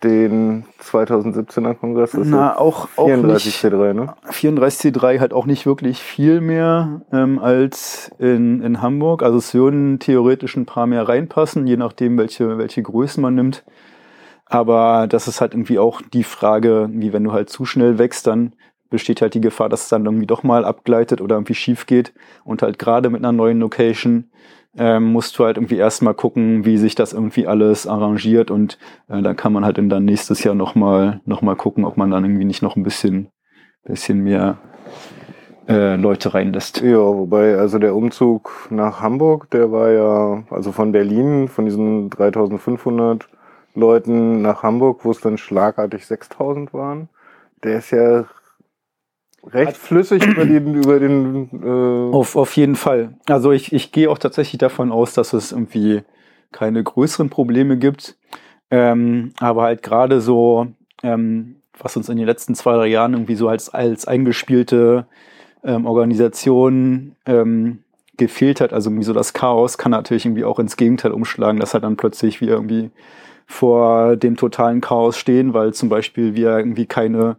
den 0.03 0.65
2017er 0.81 1.75
Kongress. 1.75 2.11
Das 2.11 2.27
Na, 2.27 2.57
auch, 2.57 2.87
34 2.89 3.55
auch 3.55 3.69
C3, 3.69 3.93
ne? 3.93 4.13
34 4.29 4.93
C3 4.93 5.19
halt 5.19 5.33
auch 5.33 5.45
nicht 5.45 5.65
wirklich 5.65 5.99
viel 5.99 6.41
mehr 6.41 7.01
ähm, 7.11 7.39
als 7.39 8.11
in, 8.17 8.61
in 8.61 8.81
Hamburg. 8.81 9.23
Also 9.23 9.37
es 9.37 9.53
würden 9.53 9.99
theoretisch 9.99 10.55
ein 10.57 10.65
paar 10.65 10.87
mehr 10.87 11.07
reinpassen, 11.07 11.67
je 11.67 11.77
nachdem, 11.77 12.17
welche, 12.17 12.57
welche 12.57 12.81
Größen 12.81 13.21
man 13.21 13.35
nimmt. 13.35 13.63
Aber 14.45 15.07
das 15.07 15.27
ist 15.27 15.39
halt 15.39 15.53
irgendwie 15.53 15.79
auch 15.79 16.01
die 16.01 16.23
Frage, 16.23 16.89
wie 16.91 17.13
wenn 17.13 17.23
du 17.23 17.31
halt 17.31 17.49
zu 17.49 17.65
schnell 17.65 17.97
wächst, 17.97 18.27
dann 18.27 18.53
besteht 18.89 19.21
halt 19.21 19.33
die 19.33 19.41
Gefahr, 19.41 19.69
dass 19.69 19.83
es 19.83 19.89
dann 19.89 20.05
irgendwie 20.05 20.27
doch 20.27 20.43
mal 20.43 20.65
abgleitet 20.65 21.21
oder 21.21 21.35
irgendwie 21.35 21.55
schief 21.55 21.85
geht. 21.85 22.13
Und 22.43 22.61
halt 22.61 22.77
gerade 22.77 23.09
mit 23.09 23.21
einer 23.21 23.31
neuen 23.31 23.59
Location 23.59 24.29
ähm, 24.77 25.11
musst 25.11 25.37
du 25.37 25.45
halt 25.45 25.57
irgendwie 25.57 25.77
erstmal 25.77 26.13
gucken, 26.13 26.65
wie 26.65 26.77
sich 26.77 26.95
das 26.95 27.13
irgendwie 27.13 27.47
alles 27.47 27.87
arrangiert 27.87 28.51
und 28.51 28.77
äh, 29.09 29.21
dann 29.21 29.35
kann 29.35 29.53
man 29.53 29.65
halt 29.65 29.77
dann 29.77 30.05
nächstes 30.05 30.43
Jahr 30.43 30.55
nochmal 30.55 31.21
noch 31.25 31.41
mal 31.41 31.55
gucken, 31.55 31.85
ob 31.85 31.97
man 31.97 32.11
dann 32.11 32.23
irgendwie 32.23 32.45
nicht 32.45 32.61
noch 32.61 32.75
ein 32.75 32.83
bisschen, 32.83 33.27
bisschen 33.83 34.23
mehr 34.23 34.57
äh, 35.67 35.95
Leute 35.95 36.33
reinlässt. 36.33 36.81
Ja, 36.81 36.97
wobei, 36.97 37.55
also 37.57 37.79
der 37.79 37.95
Umzug 37.95 38.67
nach 38.69 39.01
Hamburg, 39.01 39.49
der 39.51 39.71
war 39.71 39.91
ja, 39.91 40.43
also 40.49 40.71
von 40.71 40.91
Berlin, 40.91 41.47
von 41.47 41.65
diesen 41.65 42.09
3500 42.09 43.27
Leuten 43.73 44.41
nach 44.41 44.63
Hamburg, 44.63 45.03
wo 45.03 45.11
es 45.11 45.21
dann 45.21 45.37
schlagartig 45.37 46.05
6000 46.05 46.73
waren, 46.73 47.09
der 47.63 47.77
ist 47.77 47.91
ja 47.91 48.25
recht 49.43 49.77
flüssig 49.77 50.25
über 50.25 50.45
den, 50.45 50.75
über 50.75 50.99
den 50.99 51.49
äh 51.63 52.15
auf, 52.15 52.35
auf 52.35 52.55
jeden 52.55 52.75
Fall. 52.75 53.15
Also 53.27 53.51
ich, 53.51 53.73
ich 53.73 53.91
gehe 53.91 54.09
auch 54.09 54.17
tatsächlich 54.17 54.59
davon 54.59 54.91
aus, 54.91 55.13
dass 55.13 55.33
es 55.33 55.51
irgendwie 55.51 56.01
keine 56.51 56.83
größeren 56.83 57.29
Probleme 57.29 57.77
gibt. 57.77 58.17
Ähm, 58.69 59.33
aber 59.39 59.63
halt 59.63 59.83
gerade 59.83 60.21
so, 60.21 60.67
ähm, 61.03 61.57
was 61.77 61.97
uns 61.97 62.09
in 62.09 62.17
den 62.17 62.25
letzten 62.25 62.55
zwei, 62.55 62.75
drei 62.75 62.87
Jahren 62.87 63.13
irgendwie 63.13 63.35
so 63.35 63.47
als, 63.47 63.69
als 63.69 64.07
eingespielte 64.07 65.07
ähm, 65.63 65.85
Organisation 65.85 67.15
ähm, 67.25 67.79
gefehlt 68.17 68.61
hat, 68.61 68.71
also 68.71 68.89
irgendwie 68.89 69.05
so 69.05 69.13
das 69.13 69.33
Chaos, 69.33 69.77
kann 69.77 69.91
natürlich 69.91 70.25
irgendwie 70.25 70.45
auch 70.45 70.59
ins 70.59 70.77
Gegenteil 70.77 71.11
umschlagen, 71.11 71.59
dass 71.59 71.73
halt 71.73 71.83
dann 71.83 71.97
plötzlich 71.97 72.39
wir 72.39 72.49
irgendwie 72.49 72.91
vor 73.47 74.15
dem 74.15 74.37
totalen 74.37 74.79
Chaos 74.79 75.17
stehen, 75.17 75.53
weil 75.53 75.73
zum 75.73 75.89
Beispiel 75.89 76.35
wir 76.35 76.57
irgendwie 76.57 76.85
keine 76.85 77.37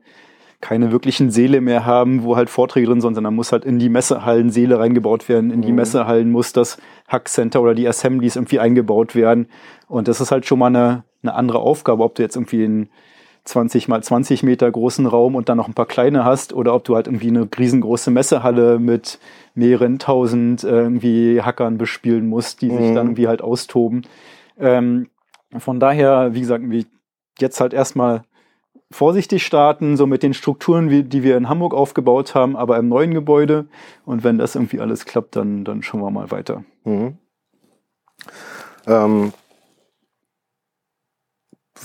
keine 0.62 0.92
wirklichen 0.92 1.31
Seele 1.31 1.61
mehr 1.61 1.85
haben, 1.85 2.23
wo 2.23 2.37
halt 2.37 2.49
Vorträge 2.49 2.87
drin 2.87 3.00
sind, 3.00 3.14
sondern 3.14 3.35
muss 3.35 3.52
halt 3.52 3.64
in 3.64 3.78
die 3.81 3.88
Messehallen 3.88 4.50
Seele 4.50 4.78
reingebaut 4.78 5.28
werden. 5.28 5.50
In 5.50 5.61
die 5.61 5.71
mhm. 5.71 5.76
Messehallen 5.76 6.31
muss 6.31 6.52
das 6.52 6.78
Hackcenter 7.09 7.61
oder 7.61 7.75
die 7.75 7.87
Assemblies 7.87 8.37
irgendwie 8.37 8.61
eingebaut 8.61 9.14
werden. 9.14 9.49
Und 9.88 10.07
das 10.09 10.21
ist 10.21 10.31
halt 10.31 10.47
schon 10.47 10.61
mal 10.61 10.69
eine, 10.69 11.04
eine 11.23 11.35
andere 11.35 11.59
Aufgabe, 11.59 12.04
ob 12.04 12.14
du 12.14 12.23
jetzt 12.23 12.37
irgendwie 12.37 12.64
ein 12.64 12.88
20 13.45 13.88
mal 13.88 14.00
20 14.00 14.45
Meter 14.45 14.71
großen 14.71 15.04
Raum 15.04 15.35
und 15.35 15.49
dann 15.49 15.57
noch 15.57 15.66
ein 15.66 15.75
paar 15.75 15.87
kleine 15.87 16.25
hast 16.25 16.52
oder 16.52 16.75
ob 16.75 16.85
du 16.85 16.95
halt 16.95 17.09
irgendwie 17.09 17.28
eine 17.28 17.49
riesengroße 17.59 18.12
Messehalle 18.12 18.78
mit 18.78 19.19
mehreren 19.57 19.99
tausend 19.99 20.62
äh, 20.62 20.83
irgendwie 20.83 21.42
Hackern 21.42 21.76
bespielen 21.76 22.28
musst, 22.28 22.62
die 22.62 22.71
sich 22.71 22.90
Mhm. 22.90 22.95
dann 22.95 23.07
irgendwie 23.09 23.26
halt 23.26 23.42
austoben. 23.42 24.02
Ähm, 24.61 25.09
von 25.59 25.81
daher, 25.81 26.35
wie 26.35 26.40
gesagt, 26.40 26.64
jetzt 27.40 27.61
halt 27.61 27.75
erstmal 27.75 28.23
vorsichtig 28.93 29.45
starten, 29.45 29.97
so 29.97 30.07
mit 30.07 30.23
den 30.23 30.35
Strukturen, 30.35 30.91
wie, 30.91 31.03
die 31.03 31.23
wir 31.23 31.37
in 31.37 31.49
Hamburg 31.49 31.75
aufgebaut 31.75 32.35
haben, 32.35 32.57
aber 32.57 32.77
im 32.79 32.89
neuen 32.89 33.13
Gebäude. 33.13 33.67
Und 34.05 34.25
wenn 34.25 34.39
das 34.39 34.55
irgendwie 34.55 34.81
alles 34.81 35.05
klappt, 35.05 35.37
dann, 35.37 35.65
dann 35.65 35.83
schauen 35.83 36.01
wir 36.01 36.11
mal 36.11 36.31
weiter. 36.31 36.65
Mhm. 36.85 37.17
Ähm, 38.87 39.33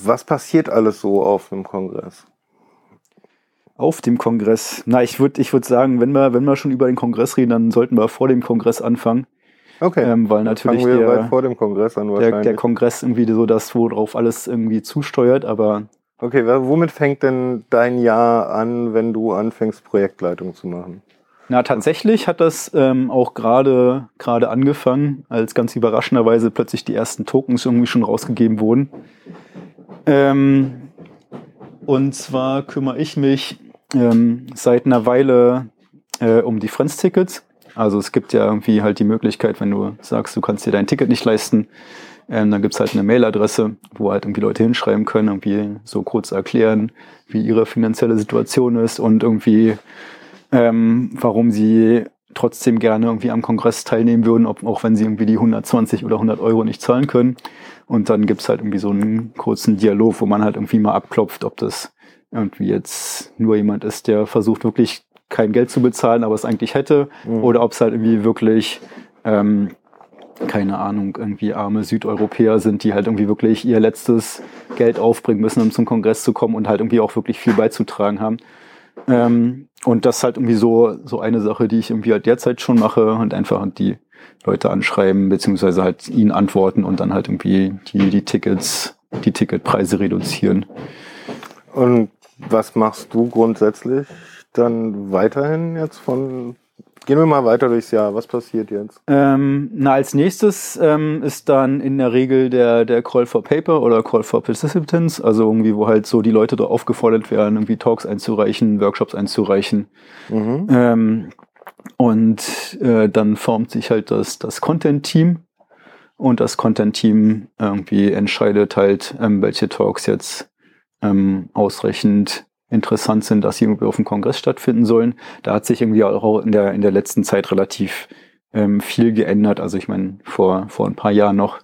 was 0.04 0.24
passiert 0.24 0.70
alles 0.70 1.02
so 1.02 1.24
auf 1.24 1.52
einem 1.52 1.64
Kongress? 1.64 2.26
Auf 3.76 4.02
dem 4.02 4.18
Kongress. 4.18 4.84
Na, 4.86 5.04
ich 5.04 5.20
würde 5.20 5.42
ich 5.42 5.54
würd 5.54 5.66
sagen, 5.66 6.00
wenn 6.02 6.12
wir, 6.12 6.34
wenn 6.34 6.44
wir 6.44 6.56
schon 6.56 6.72
über 6.72 6.88
den 6.88 6.96
Kongress 6.96 7.38
reden, 7.38 7.52
dann 7.52 7.72
sollten 7.72 7.98
wir 7.98 8.08
vor 8.08 8.28
dem 8.28 8.42
Kongress 8.42 8.82
anfangen. 8.82 9.28
Okay. 9.80 10.04
Ähm, 10.04 10.30
weil 10.30 10.44
natürlich 10.44 10.84
der, 10.84 12.42
der 12.42 12.56
Kongress 12.56 13.04
irgendwie 13.04 13.32
so 13.32 13.46
das, 13.46 13.76
worauf 13.76 14.16
alles 14.16 14.48
irgendwie 14.48 14.82
zusteuert, 14.82 15.46
aber 15.46 15.84
okay, 16.20 16.46
womit 16.46 16.92
fängt 16.92 17.24
denn 17.24 17.66
dein 17.70 18.00
Jahr 18.00 18.50
an, 18.50 18.94
wenn 18.94 19.14
du 19.14 19.34
anfängst, 19.34 19.84
Projektleitung 19.84 20.54
zu 20.56 20.68
machen? 20.68 21.02
Na, 21.50 21.64
tatsächlich 21.64 22.28
hat 22.28 22.42
das 22.42 22.72
ähm, 22.74 23.10
auch 23.10 23.34
gerade 23.34 24.10
gerade 24.18 24.50
angefangen, 24.50 25.26
als 25.30 25.56
ganz 25.56 25.76
überraschenderweise 25.78 26.52
plötzlich 26.52 26.84
die 26.84 26.94
ersten 26.94 27.26
Tokens 27.26 27.66
irgendwie 27.66 27.88
schon 27.88 28.04
rausgegeben 28.04 28.60
wurden. 28.60 28.90
Ähm, 30.06 30.90
und 31.86 32.14
zwar 32.14 32.64
kümmere 32.64 32.98
ich 32.98 33.16
mich 33.16 33.60
ähm, 33.94 34.48
seit 34.56 34.86
einer 34.86 35.06
Weile 35.06 35.70
äh, 36.20 36.42
um 36.42 36.60
die 36.60 36.68
Friends-Tickets. 36.68 37.46
Also 37.76 37.98
es 38.00 38.12
gibt 38.12 38.34
ja 38.34 38.44
irgendwie 38.44 38.82
halt 38.82 39.00
die 39.00 39.06
Möglichkeit, 39.06 39.62
wenn 39.62 39.72
du 39.72 39.96
sagst, 40.02 40.36
du 40.36 40.42
kannst 40.42 40.66
dir 40.66 40.72
dein 40.72 40.88
Ticket 40.88 41.08
nicht 41.08 41.24
leisten, 41.24 41.68
ähm, 42.29 42.51
dann 42.51 42.62
gibt's 42.62 42.79
halt 42.79 42.93
eine 42.93 43.03
Mailadresse, 43.03 43.75
wo 43.96 44.12
halt 44.12 44.25
irgendwie 44.25 44.41
Leute 44.41 44.63
hinschreiben 44.63 45.05
können, 45.05 45.27
irgendwie 45.29 45.79
so 45.84 46.01
kurz 46.03 46.31
erklären, 46.31 46.91
wie 47.27 47.41
ihre 47.41 47.65
finanzielle 47.65 48.17
Situation 48.17 48.75
ist 48.77 49.00
und 49.00 49.24
irgendwie 49.24 49.77
ähm, 50.51 51.10
warum 51.13 51.51
sie 51.51 52.03
trotzdem 52.34 52.79
gerne 52.79 53.07
irgendwie 53.07 53.31
am 53.31 53.41
Kongress 53.41 53.84
teilnehmen 53.84 54.25
würden, 54.25 54.46
ob, 54.46 54.63
auch 54.65 54.84
wenn 54.84 54.96
sie 54.96 55.03
irgendwie 55.03 55.25
die 55.25 55.34
120 55.38 56.05
oder 56.05 56.15
100 56.15 56.39
Euro 56.39 56.63
nicht 56.63 56.81
zahlen 56.81 57.07
können. 57.07 57.36
Und 57.88 58.10
dann 58.10 58.25
gibt's 58.25 58.48
halt 58.48 58.60
irgendwie 58.62 58.77
so 58.77 58.91
einen 58.91 59.34
kurzen 59.36 59.77
Dialog, 59.77 60.22
wo 60.22 60.25
man 60.25 60.43
halt 60.43 60.55
irgendwie 60.55 60.79
mal 60.79 60.93
abklopft, 60.93 61.43
ob 61.43 61.57
das 61.57 61.93
irgendwie 62.31 62.67
jetzt 62.67 63.34
nur 63.39 63.55
jemand 63.55 63.84
ist, 63.84 64.07
der 64.07 64.27
versucht 64.27 64.63
wirklich 64.65 65.03
kein 65.29 65.51
Geld 65.51 65.69
zu 65.72 65.81
bezahlen, 65.81 66.24
aber 66.24 66.36
es 66.36 66.46
eigentlich 66.46 66.74
hätte, 66.75 67.10
Mhm. 67.25 67.43
oder 67.43 67.62
ob 67.63 67.72
es 67.72 67.81
halt 67.81 67.93
irgendwie 67.93 68.24
wirklich 68.24 68.81
ähm, 69.25 69.69
keine 70.48 70.77
Ahnung, 70.77 71.17
irgendwie 71.17 71.53
arme 71.53 71.84
Südeuropäer 71.84 72.60
sind, 72.60 72.84
die 72.84 72.94
halt 72.94 73.08
irgendwie 73.08 73.27
wirklich 73.27 73.65
ihr 73.65 73.79
letztes 73.79 74.44
Geld 74.75 75.00
aufbringen 75.00 75.41
müssen, 75.41 75.62
um 75.62 75.72
zum 75.72 75.86
Kongress 75.86 76.24
zu 76.24 76.34
kommen 76.34 76.56
und 76.56 76.67
halt 76.67 76.79
irgendwie 76.79 77.00
auch 77.00 77.15
wirklich 77.15 77.39
viel 77.39 77.53
beizutragen 77.53 78.20
haben. 78.20 78.38
Ähm, 79.08 79.67
und 79.86 80.06
das 80.06 80.17
ist 80.17 80.24
halt 80.24 80.38
irgendwie 80.38 80.56
so, 80.56 80.98
so 81.06 81.20
eine 81.20 81.41
Sache, 81.41 81.67
die 81.67 81.79
ich 81.79 81.89
irgendwie 81.89 82.12
halt 82.12 82.25
derzeit 82.25 82.62
schon 82.62 82.79
mache 82.79 83.13
und 83.13 83.34
einfach 83.34 83.65
die 83.77 83.98
Leute 84.46 84.70
anschreiben, 84.70 85.29
beziehungsweise 85.29 85.84
halt 85.84 86.08
ihnen 86.08 86.32
antworten 86.32 86.84
und 86.84 87.00
dann 87.00 87.13
halt 87.13 87.27
irgendwie 87.27 87.74
die, 87.91 88.10
die 88.10 88.24
Tickets, 88.24 88.98
die 89.24 89.32
Ticketpreise 89.32 90.00
reduzieren. 90.00 90.65
Und 91.74 92.10
was 92.38 92.75
machst 92.75 93.13
du 93.13 93.29
grundsätzlich 93.29 94.08
dann 94.53 95.12
weiterhin 95.12 95.75
jetzt 95.75 95.98
von. 95.98 96.56
Gehen 97.08 97.18
wir 97.20 97.26
mal 97.26 97.46
weiter 97.46 97.70
durchs 97.70 97.92
Jahr. 97.92 98.14
Was 98.14 98.28
passiert 98.28 98.70
jetzt? 98.70 99.02
Ähm, 99.08 99.72
na, 99.74 99.94
als 99.94 100.14
nächstes 100.14 100.78
ähm, 100.82 101.24
ist 101.24 101.48
dann 101.48 101.80
in 101.80 101.98
der 101.98 102.12
Regel 102.12 102.50
der, 102.50 102.84
der 102.84 103.02
Call 103.02 103.26
for 103.26 103.42
Paper 103.42 103.82
oder 103.82 104.04
Call 104.04 104.24
for 104.24 104.44
Participants, 104.44 105.22
also 105.22 105.44
irgendwie, 105.44 105.74
wo 105.74 105.88
halt 105.88 106.06
so 106.06 106.22
die 106.22 106.32
Leute 106.32 106.58
da 106.58 106.66
aufgefordert 106.66 107.32
werden, 107.32 107.56
irgendwie 107.56 107.78
Talks 107.78 108.06
einzureichen, 108.06 108.82
Workshops 108.82 109.16
einzureichen. 109.16 109.88
Mhm. 110.28 110.68
Ähm, 110.70 111.30
und 111.96 112.78
äh, 112.82 113.08
dann 113.08 113.38
formt 113.38 113.72
sich 113.72 113.90
halt 113.90 114.12
das, 114.12 114.38
das 114.38 114.60
Content-Team. 114.60 115.40
Und 116.18 116.42
das 116.42 116.58
Content-Team 116.58 117.48
irgendwie 117.58 118.12
entscheidet 118.12 118.76
halt, 118.76 119.16
ähm, 119.22 119.42
welche 119.42 119.70
Talks 119.70 120.08
jetzt 120.08 120.50
ähm, 121.02 121.48
ausreichend 121.54 122.48
interessant 122.70 123.24
sind, 123.24 123.44
dass 123.44 123.58
sie 123.58 123.66
irgendwie 123.66 123.86
auf 123.86 123.96
dem 123.96 124.06
Kongress 124.06 124.38
stattfinden 124.38 124.86
sollen. 124.86 125.16
Da 125.44 125.54
hat 125.54 125.66
sich 125.66 125.82
irgendwie 125.82 126.04
auch 126.04 126.42
in 126.42 126.52
der, 126.52 126.74
in 126.74 126.82
der 126.82 126.92
letzten 126.92 127.24
Zeit 127.24 127.52
relativ 127.52 128.08
ähm, 128.54 128.82
viel 128.82 129.14
geändert. 129.14 129.60
Also 129.60 129.78
ich 129.78 129.88
meine, 129.88 130.20
vor, 130.24 130.68
vor 130.70 130.88
ein 130.88 130.96
paar 130.96 131.12
Jahren 131.12 131.38
noch 131.38 131.60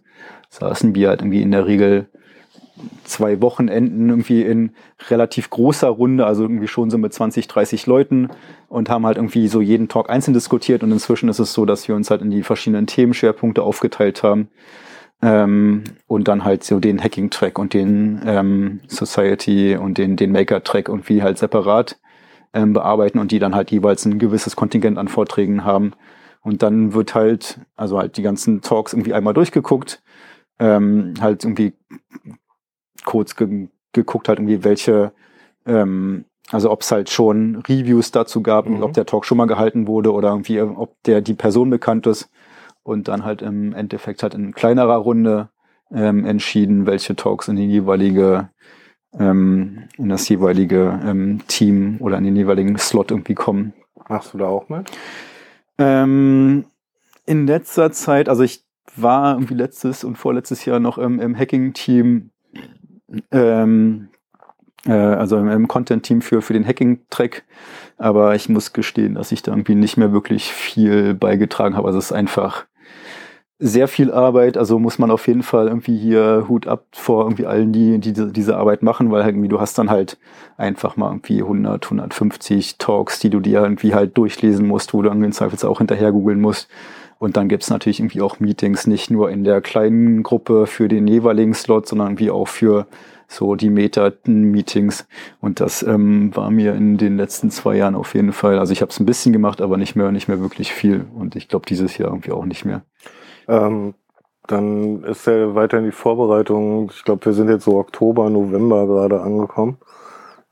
saßen 0.49 0.95
wir 0.95 1.09
halt 1.09 1.21
irgendwie 1.21 1.41
in 1.41 1.51
der 1.51 1.65
Regel 1.65 2.07
zwei 3.03 3.41
Wochenenden 3.41 4.09
irgendwie 4.09 4.41
in 4.41 4.71
relativ 5.09 5.49
großer 5.49 5.89
Runde, 5.89 6.25
also 6.25 6.43
irgendwie 6.43 6.67
schon 6.67 6.89
so 6.89 6.97
mit 6.97 7.13
20, 7.13 7.47
30 7.47 7.85
Leuten 7.85 8.29
und 8.67 8.89
haben 8.89 9.05
halt 9.05 9.17
irgendwie 9.17 9.47
so 9.47 9.61
jeden 9.61 9.89
Talk 9.89 10.09
einzeln 10.09 10.33
diskutiert 10.33 10.83
und 10.83 10.91
inzwischen 10.91 11.29
ist 11.29 11.39
es 11.39 11.53
so, 11.53 11.65
dass 11.65 11.87
wir 11.87 11.95
uns 11.95 12.09
halt 12.09 12.21
in 12.21 12.31
die 12.31 12.43
verschiedenen 12.43 12.87
Themenschwerpunkte 12.87 13.61
aufgeteilt 13.61 14.23
haben 14.23 14.49
ähm, 15.23 15.83
und 16.05 16.27
dann 16.27 16.43
halt 16.43 16.63
so 16.63 16.79
den 16.79 17.01
Hacking-Track 17.01 17.57
und 17.57 17.73
den 17.73 18.21
ähm, 18.25 18.81
Society 18.87 19.77
und 19.77 19.97
den, 19.97 20.17
den 20.17 20.31
Maker-Track 20.33 20.89
irgendwie 20.89 21.23
halt 21.23 21.37
separat 21.37 21.99
ähm, 22.53 22.73
bearbeiten 22.73 23.19
und 23.19 23.31
die 23.31 23.39
dann 23.39 23.55
halt 23.55 23.71
jeweils 23.71 24.05
ein 24.05 24.19
gewisses 24.19 24.55
Kontingent 24.55 24.97
an 24.97 25.07
Vorträgen 25.07 25.63
haben 25.63 25.93
und 26.41 26.61
dann 26.61 26.93
wird 26.93 27.15
halt, 27.15 27.59
also 27.77 27.97
halt 27.97 28.17
die 28.17 28.21
ganzen 28.21 28.61
Talks 28.61 28.91
irgendwie 28.93 29.13
einmal 29.13 29.33
durchgeguckt, 29.33 30.03
ähm, 30.59 31.13
halt 31.21 31.43
irgendwie 31.45 31.73
kurz 33.05 33.35
ge 33.35 33.69
geguckt 33.93 34.27
halt 34.27 34.39
irgendwie, 34.39 34.63
welche, 34.63 35.13
ähm, 35.67 36.25
also 36.49 36.71
ob 36.71 36.81
es 36.81 36.91
halt 36.91 37.11
schon 37.11 37.57
Reviews 37.67 38.11
dazu 38.11 38.41
gab, 38.41 38.67
Mhm. 38.67 38.81
ob 38.81 38.93
der 38.93 39.05
Talk 39.05 39.23
schon 39.23 39.37
mal 39.37 39.45
gehalten 39.45 39.85
wurde 39.85 40.11
oder 40.11 40.29
irgendwie, 40.29 40.59
ob 40.59 40.95
der 41.03 41.21
die 41.21 41.35
Person 41.35 41.69
bekannt 41.69 42.07
ist 42.07 42.29
und 42.83 43.07
dann 43.07 43.25
halt 43.25 43.41
im 43.41 43.73
Endeffekt 43.73 44.23
halt 44.23 44.33
in 44.33 44.53
kleinerer 44.53 44.97
Runde 44.97 45.49
ähm, 45.91 46.25
entschieden, 46.25 46.85
welche 46.85 47.15
Talks 47.15 47.47
in 47.47 47.55
die 47.55 47.67
jeweilige 47.67 48.49
ähm, 49.19 49.83
in 49.97 50.09
das 50.09 50.27
jeweilige 50.27 50.99
ähm, 51.03 51.41
Team 51.47 51.97
oder 51.99 52.17
in 52.17 52.23
den 52.23 52.35
jeweiligen 52.35 52.77
Slot 52.77 53.11
irgendwie 53.11 53.35
kommen. 53.35 53.73
Machst 54.09 54.33
du 54.33 54.37
da 54.37 54.45
auch 54.45 54.69
mit? 54.69 54.89
Ähm, 55.77 56.65
in 57.25 57.47
letzter 57.47 57.91
Zeit, 57.91 58.29
also 58.29 58.43
ich 58.43 58.63
war 58.95 59.35
irgendwie 59.35 59.55
letztes 59.55 60.03
und 60.03 60.17
vorletztes 60.17 60.65
Jahr 60.65 60.79
noch 60.79 60.97
im, 60.97 61.19
im 61.19 61.37
Hacking-Team, 61.37 62.31
ähm, 63.31 64.09
äh, 64.85 64.91
also 64.91 65.37
im, 65.37 65.47
im 65.47 65.67
Content-Team 65.67 66.21
für, 66.21 66.41
für 66.41 66.53
den 66.53 66.65
Hacking-Track. 66.65 67.43
Aber 67.97 68.35
ich 68.35 68.49
muss 68.49 68.73
gestehen, 68.73 69.15
dass 69.15 69.31
ich 69.31 69.41
da 69.41 69.51
irgendwie 69.51 69.75
nicht 69.75 69.97
mehr 69.97 70.11
wirklich 70.11 70.51
viel 70.51 71.13
beigetragen 71.13 71.75
habe. 71.77 71.87
Also 71.87 71.99
es 71.99 72.05
ist 72.05 72.11
einfach 72.11 72.65
sehr 73.59 73.87
viel 73.87 74.11
Arbeit, 74.11 74.57
also 74.57 74.79
muss 74.79 74.99
man 74.99 75.11
auf 75.11 75.27
jeden 75.27 75.43
Fall 75.43 75.67
irgendwie 75.67 75.97
hier 75.97 76.45
Hut 76.49 76.67
ab 76.67 76.85
vor 76.91 77.23
irgendwie 77.23 77.45
allen, 77.45 77.71
die, 77.71 77.99
die 77.99 78.13
diese, 78.13 78.57
Arbeit 78.57 78.83
machen, 78.83 79.11
weil 79.11 79.25
irgendwie 79.25 79.47
du 79.47 79.59
hast 79.61 79.77
dann 79.77 79.89
halt 79.89 80.17
einfach 80.57 80.97
mal 80.97 81.09
irgendwie 81.09 81.41
100, 81.41 81.85
150 81.85 82.77
Talks, 82.77 83.19
die 83.19 83.29
du 83.29 83.39
dir 83.39 83.61
irgendwie 83.61 83.93
halt 83.93 84.17
durchlesen 84.17 84.67
musst, 84.67 84.93
wo 84.93 85.01
du 85.01 85.09
irgendwie 85.09 85.27
im 85.27 85.31
Zweifelsfall 85.31 85.69
auch 85.69 85.77
hinterher 85.77 86.11
googeln 86.11 86.41
musst. 86.41 86.67
Und 87.19 87.37
dann 87.37 87.47
gibt's 87.47 87.69
natürlich 87.69 87.99
irgendwie 87.99 88.21
auch 88.21 88.41
Meetings, 88.41 88.85
nicht 88.85 89.09
nur 89.09 89.29
in 89.29 89.45
der 89.45 89.61
kleinen 89.61 90.23
Gruppe 90.23 90.67
für 90.67 90.89
den 90.89 91.07
jeweiligen 91.07 91.53
Slot, 91.53 91.87
sondern 91.87 92.09
irgendwie 92.09 92.31
auch 92.31 92.49
für 92.49 92.87
so 93.29 93.55
die 93.55 93.69
Meta-Meetings. 93.69 95.07
Und 95.39 95.59
das 95.59 95.83
ähm, 95.83 96.35
war 96.35 96.51
mir 96.51 96.75
in 96.75 96.97
den 96.97 97.15
letzten 97.15 97.49
zwei 97.49 97.77
Jahren 97.77 97.95
auf 97.95 98.13
jeden 98.13 98.33
Fall. 98.33 98.59
Also 98.59 98.73
ich 98.73 98.81
habe 98.81 98.91
es 98.91 98.99
ein 98.99 99.05
bisschen 99.05 99.31
gemacht, 99.31 99.61
aber 99.61 99.77
nicht 99.77 99.95
mehr, 99.95 100.11
nicht 100.11 100.27
mehr 100.27 100.41
wirklich 100.41 100.73
viel. 100.73 101.05
Und 101.15 101.35
ich 101.35 101.47
glaube 101.47 101.65
dieses 101.65 101.97
Jahr 101.97 102.09
irgendwie 102.09 102.31
auch 102.31 102.45
nicht 102.45 102.65
mehr. 102.65 102.83
Ähm, 103.47 103.93
dann 104.47 105.03
ist 105.03 105.25
ja 105.25 105.55
weiterhin 105.55 105.85
die 105.85 105.91
Vorbereitung. 105.91 106.91
Ich 106.93 107.03
glaube, 107.03 107.25
wir 107.25 107.33
sind 107.33 107.49
jetzt 107.49 107.63
so 107.63 107.77
Oktober, 107.77 108.29
November 108.29 108.85
gerade 108.87 109.21
angekommen. 109.21 109.77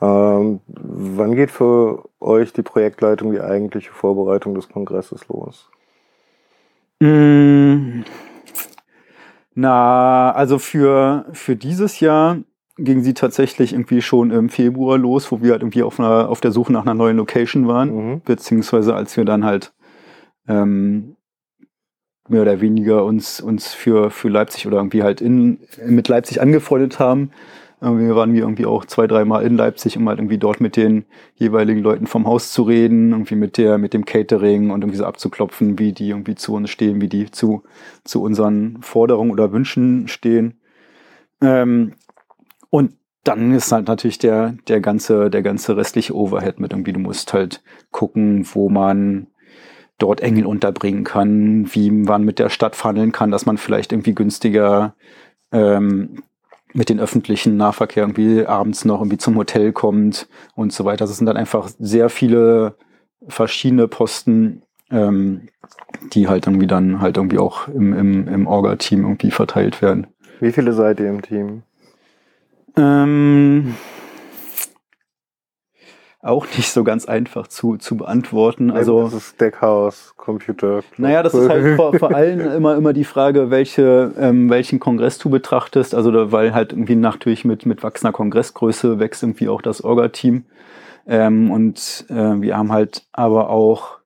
Ähm, 0.01 0.61
wann 0.67 1.35
geht 1.35 1.51
für 1.51 2.05
euch 2.19 2.53
die 2.53 2.63
Projektleitung, 2.63 3.31
die 3.31 3.41
eigentliche 3.41 3.91
Vorbereitung 3.91 4.55
des 4.55 4.69
Kongresses 4.69 5.27
los? 5.27 5.69
Mm, 6.99 8.03
Na, 9.53 10.31
also 10.31 10.57
für, 10.59 11.25
für 11.33 11.55
dieses 11.55 11.99
Jahr 11.99 12.37
ging 12.77 13.03
sie 13.03 13.13
tatsächlich 13.13 13.73
irgendwie 13.73 14.01
schon 14.01 14.31
im 14.31 14.49
Februar 14.49 14.97
los, 14.97 15.31
wo 15.31 15.41
wir 15.41 15.51
halt 15.51 15.61
irgendwie 15.61 15.83
auf, 15.83 15.99
einer, 15.99 16.29
auf 16.29 16.41
der 16.41 16.51
Suche 16.51 16.71
nach 16.71 16.83
einer 16.83 16.93
neuen 16.93 17.17
Location 17.17 17.67
waren, 17.67 17.93
Mhm. 17.93 18.21
beziehungsweise 18.21 18.95
als 18.95 19.17
wir 19.17 19.25
dann 19.25 19.43
halt 19.43 19.73
ähm, 20.47 21.15
mehr 22.29 22.43
oder 22.43 22.61
weniger 22.61 23.03
uns, 23.05 23.41
uns 23.41 23.73
für, 23.73 24.11
für 24.11 24.29
Leipzig 24.29 24.67
oder 24.67 24.77
irgendwie 24.77 25.03
halt 25.03 25.21
in, 25.21 25.59
mit 25.85 26.07
Leipzig 26.07 26.41
angefreundet 26.41 26.99
haben, 26.99 27.31
Irgendwie 27.83 28.13
waren 28.13 28.33
wir 28.33 28.41
irgendwie 28.41 28.67
auch 28.67 28.85
zwei, 28.85 29.07
dreimal 29.07 29.43
in 29.43 29.57
Leipzig, 29.57 29.97
um 29.97 30.07
halt 30.07 30.19
irgendwie 30.19 30.37
dort 30.37 30.61
mit 30.61 30.75
den 30.77 31.05
jeweiligen 31.33 31.81
Leuten 31.81 32.05
vom 32.05 32.27
Haus 32.27 32.51
zu 32.53 32.61
reden, 32.61 33.11
irgendwie 33.11 33.33
mit 33.35 33.57
der, 33.57 33.79
mit 33.79 33.93
dem 33.95 34.05
Catering 34.05 34.69
und 34.69 34.81
irgendwie 34.81 34.99
so 34.99 35.05
abzuklopfen, 35.05 35.79
wie 35.79 35.91
die 35.91 36.09
irgendwie 36.09 36.35
zu 36.35 36.53
uns 36.53 36.69
stehen, 36.69 37.01
wie 37.01 37.09
die 37.09 37.31
zu, 37.31 37.63
zu 38.03 38.21
unseren 38.21 38.83
Forderungen 38.83 39.31
oder 39.31 39.51
Wünschen 39.51 40.07
stehen. 40.07 40.61
Ähm, 41.41 41.93
und 42.69 42.93
dann 43.23 43.51
ist 43.51 43.71
halt 43.71 43.87
natürlich 43.87 44.19
der, 44.19 44.55
der 44.67 44.79
ganze, 44.79 45.31
der 45.31 45.41
ganze 45.41 45.75
restliche 45.75 46.15
Overhead 46.15 46.59
mit 46.59 46.73
irgendwie, 46.73 46.93
du 46.93 46.99
musst 46.99 47.33
halt 47.33 47.63
gucken, 47.89 48.47
wo 48.53 48.69
man 48.69 49.25
dort 50.01 50.21
Engel 50.21 50.45
unterbringen 50.45 51.03
kann, 51.03 51.73
wie 51.73 51.91
man 51.91 52.23
mit 52.23 52.39
der 52.39 52.49
Stadt 52.49 52.75
verhandeln 52.75 53.11
kann, 53.11 53.31
dass 53.31 53.45
man 53.45 53.57
vielleicht 53.57 53.91
irgendwie 53.91 54.15
günstiger 54.15 54.95
ähm, 55.51 56.23
mit 56.73 56.89
den 56.89 56.99
öffentlichen 56.99 57.57
Nahverkehr 57.57 58.03
irgendwie 58.03 58.45
abends 58.45 58.85
noch 58.85 59.01
irgendwie 59.01 59.17
zum 59.17 59.35
Hotel 59.35 59.73
kommt 59.73 60.27
und 60.55 60.71
so 60.73 60.85
weiter. 60.85 61.05
Das 61.05 61.17
sind 61.17 61.25
dann 61.25 61.37
einfach 61.37 61.69
sehr 61.79 62.09
viele 62.09 62.75
verschiedene 63.27 63.87
Posten, 63.87 64.63
ähm, 64.89 65.47
die 66.13 66.27
halt 66.27 66.47
irgendwie 66.47 66.67
dann 66.67 67.01
halt 67.01 67.17
irgendwie 67.17 67.39
auch 67.39 67.67
im, 67.67 67.93
im, 67.93 68.27
im 68.27 68.47
Orga-Team 68.47 69.03
irgendwie 69.03 69.31
verteilt 69.31 69.81
werden. 69.81 70.07
Wie 70.39 70.51
viele 70.51 70.73
seid 70.73 70.99
ihr 70.99 71.09
im 71.09 71.21
Team? 71.21 71.63
Ähm, 72.77 73.75
auch 76.21 76.45
nicht 76.55 76.71
so 76.71 76.83
ganz 76.83 77.05
einfach 77.05 77.47
zu, 77.47 77.77
zu 77.77 77.97
beantworten. 77.97 78.69
Also, 78.69 79.03
das 79.03 79.13
ist 79.13 79.41
Deckhaus, 79.41 80.13
Computer. 80.17 80.81
naja, 80.97 81.23
das 81.23 81.33
ist 81.33 81.49
halt 81.49 81.75
vor, 81.75 81.97
vor 81.97 82.13
allem 82.13 82.39
immer, 82.55 82.75
immer 82.75 82.93
die 82.93 83.05
Frage, 83.05 83.49
welche, 83.49 84.13
ähm, 84.17 84.49
welchen 84.49 84.79
Kongress 84.79 85.17
du 85.17 85.29
betrachtest. 85.29 85.95
Also, 85.95 86.11
da, 86.11 86.31
weil 86.31 86.53
halt 86.53 86.73
irgendwie 86.73 86.95
natürlich 86.95 87.43
mit, 87.43 87.65
mit 87.65 87.81
wachsender 87.81 88.11
Kongressgröße 88.11 88.99
wächst 88.99 89.23
irgendwie 89.23 89.49
auch 89.49 89.61
das 89.61 89.83
Orga-Team. 89.83 90.45
Ähm, 91.07 91.49
und 91.49 92.05
äh, 92.09 92.13
wir 92.13 92.55
haben 92.55 92.71
halt 92.71 93.03
aber 93.11 93.49
auch, 93.49 93.97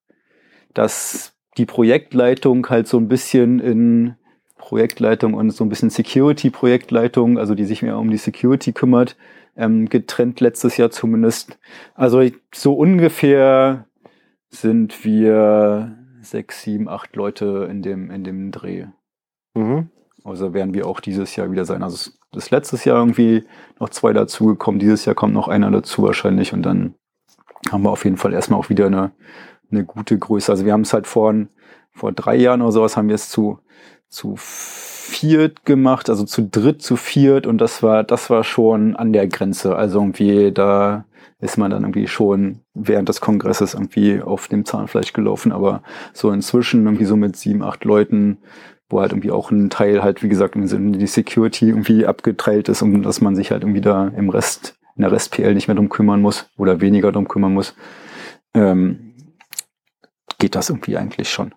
dass 0.73 1.33
die 1.57 1.65
Projektleitung 1.65 2.67
halt 2.69 2.87
so 2.87 2.97
ein 2.97 3.09
bisschen 3.09 3.59
in 3.59 4.15
Projektleitung 4.57 5.33
und 5.33 5.51
so 5.51 5.63
ein 5.63 5.69
bisschen 5.69 5.89
Security-Projektleitung, 5.89 7.37
also 7.37 7.55
die 7.55 7.65
sich 7.65 7.81
mehr 7.81 7.97
um 7.97 8.09
die 8.09 8.17
Security 8.17 8.73
kümmert, 8.73 9.15
ähm, 9.55 9.87
getrennt 9.89 10.39
letztes 10.39 10.77
Jahr 10.77 10.91
zumindest. 10.91 11.57
Also 11.93 12.23
so 12.53 12.73
ungefähr 12.73 13.85
sind 14.49 15.03
wir 15.03 15.97
sechs, 16.21 16.61
sieben, 16.63 16.89
acht 16.89 17.15
Leute 17.15 17.67
in 17.69 17.81
dem, 17.81 18.11
in 18.11 18.23
dem 18.23 18.51
Dreh. 18.51 18.85
Mhm. 19.53 19.89
Also 20.23 20.53
werden 20.53 20.73
wir 20.73 20.87
auch 20.87 20.99
dieses 20.99 21.35
Jahr 21.35 21.51
wieder 21.51 21.65
sein. 21.65 21.83
Also 21.83 22.11
ist 22.35 22.51
letztes 22.51 22.85
Jahr 22.85 22.97
irgendwie 22.97 23.43
noch 23.79 23.89
zwei 23.89 24.13
dazugekommen. 24.13 24.79
Dieses 24.79 25.05
Jahr 25.05 25.15
kommt 25.15 25.33
noch 25.33 25.47
einer 25.47 25.71
dazu 25.71 26.03
wahrscheinlich 26.03 26.53
und 26.53 26.63
dann 26.63 26.95
haben 27.71 27.83
wir 27.83 27.91
auf 27.91 28.03
jeden 28.03 28.17
Fall 28.17 28.33
erstmal 28.33 28.59
auch 28.59 28.69
wieder 28.69 28.87
eine, 28.87 29.11
eine 29.71 29.85
gute 29.85 30.17
Größe. 30.17 30.51
Also 30.51 30.65
wir 30.65 30.73
haben 30.73 30.81
es 30.81 30.93
halt 30.93 31.07
vor, 31.07 31.33
vor 31.93 32.11
drei 32.11 32.35
Jahren 32.35 32.61
oder 32.61 32.71
sowas 32.71 32.97
haben 32.97 33.07
wir 33.07 33.15
es 33.15 33.29
zu, 33.29 33.59
zu 34.15 34.35
viert 34.37 35.65
gemacht, 35.65 36.09
also 36.09 36.23
zu 36.23 36.41
dritt, 36.41 36.81
zu 36.81 36.95
viert 36.95 37.45
und 37.45 37.59
das 37.59 37.83
war, 37.83 38.03
das 38.03 38.29
war 38.29 38.43
schon 38.43 38.95
an 38.95 39.13
der 39.13 39.27
Grenze. 39.27 39.75
Also 39.75 39.99
irgendwie 39.99 40.51
da 40.51 41.05
ist 41.39 41.57
man 41.57 41.69
dann 41.69 41.83
irgendwie 41.83 42.07
schon 42.07 42.61
während 42.73 43.09
des 43.09 43.21
Kongresses 43.21 43.73
irgendwie 43.73 44.21
auf 44.21 44.47
dem 44.47 44.65
Zahnfleisch 44.65 45.13
gelaufen, 45.13 45.51
aber 45.51 45.83
so 46.13 46.31
inzwischen 46.31 46.85
irgendwie 46.85 47.05
so 47.05 47.15
mit 47.15 47.35
sieben, 47.35 47.61
acht 47.61 47.83
Leuten, 47.83 48.37
wo 48.89 49.01
halt 49.01 49.11
irgendwie 49.11 49.31
auch 49.31 49.51
ein 49.51 49.69
Teil 49.69 50.01
halt, 50.01 50.23
wie 50.23 50.29
gesagt, 50.29 50.55
in 50.55 50.93
die 50.93 51.07
Security 51.07 51.69
irgendwie 51.69 52.05
abgeteilt 52.05 52.69
ist 52.69 52.81
und 52.81 53.03
dass 53.03 53.21
man 53.21 53.35
sich 53.35 53.51
halt 53.51 53.63
irgendwie 53.63 53.81
da 53.81 54.07
im 54.07 54.29
Rest, 54.29 54.77
in 54.95 55.01
der 55.01 55.11
Rest-PL 55.11 55.53
nicht 55.53 55.67
mehr 55.67 55.75
drum 55.75 55.89
kümmern 55.89 56.21
muss 56.21 56.49
oder 56.57 56.81
weniger 56.81 57.11
drum 57.11 57.27
kümmern 57.27 57.53
muss, 57.53 57.75
ähm, 58.53 59.13
geht 60.39 60.55
das 60.55 60.69
irgendwie 60.69 60.97
eigentlich 60.97 61.29
schon. 61.29 61.53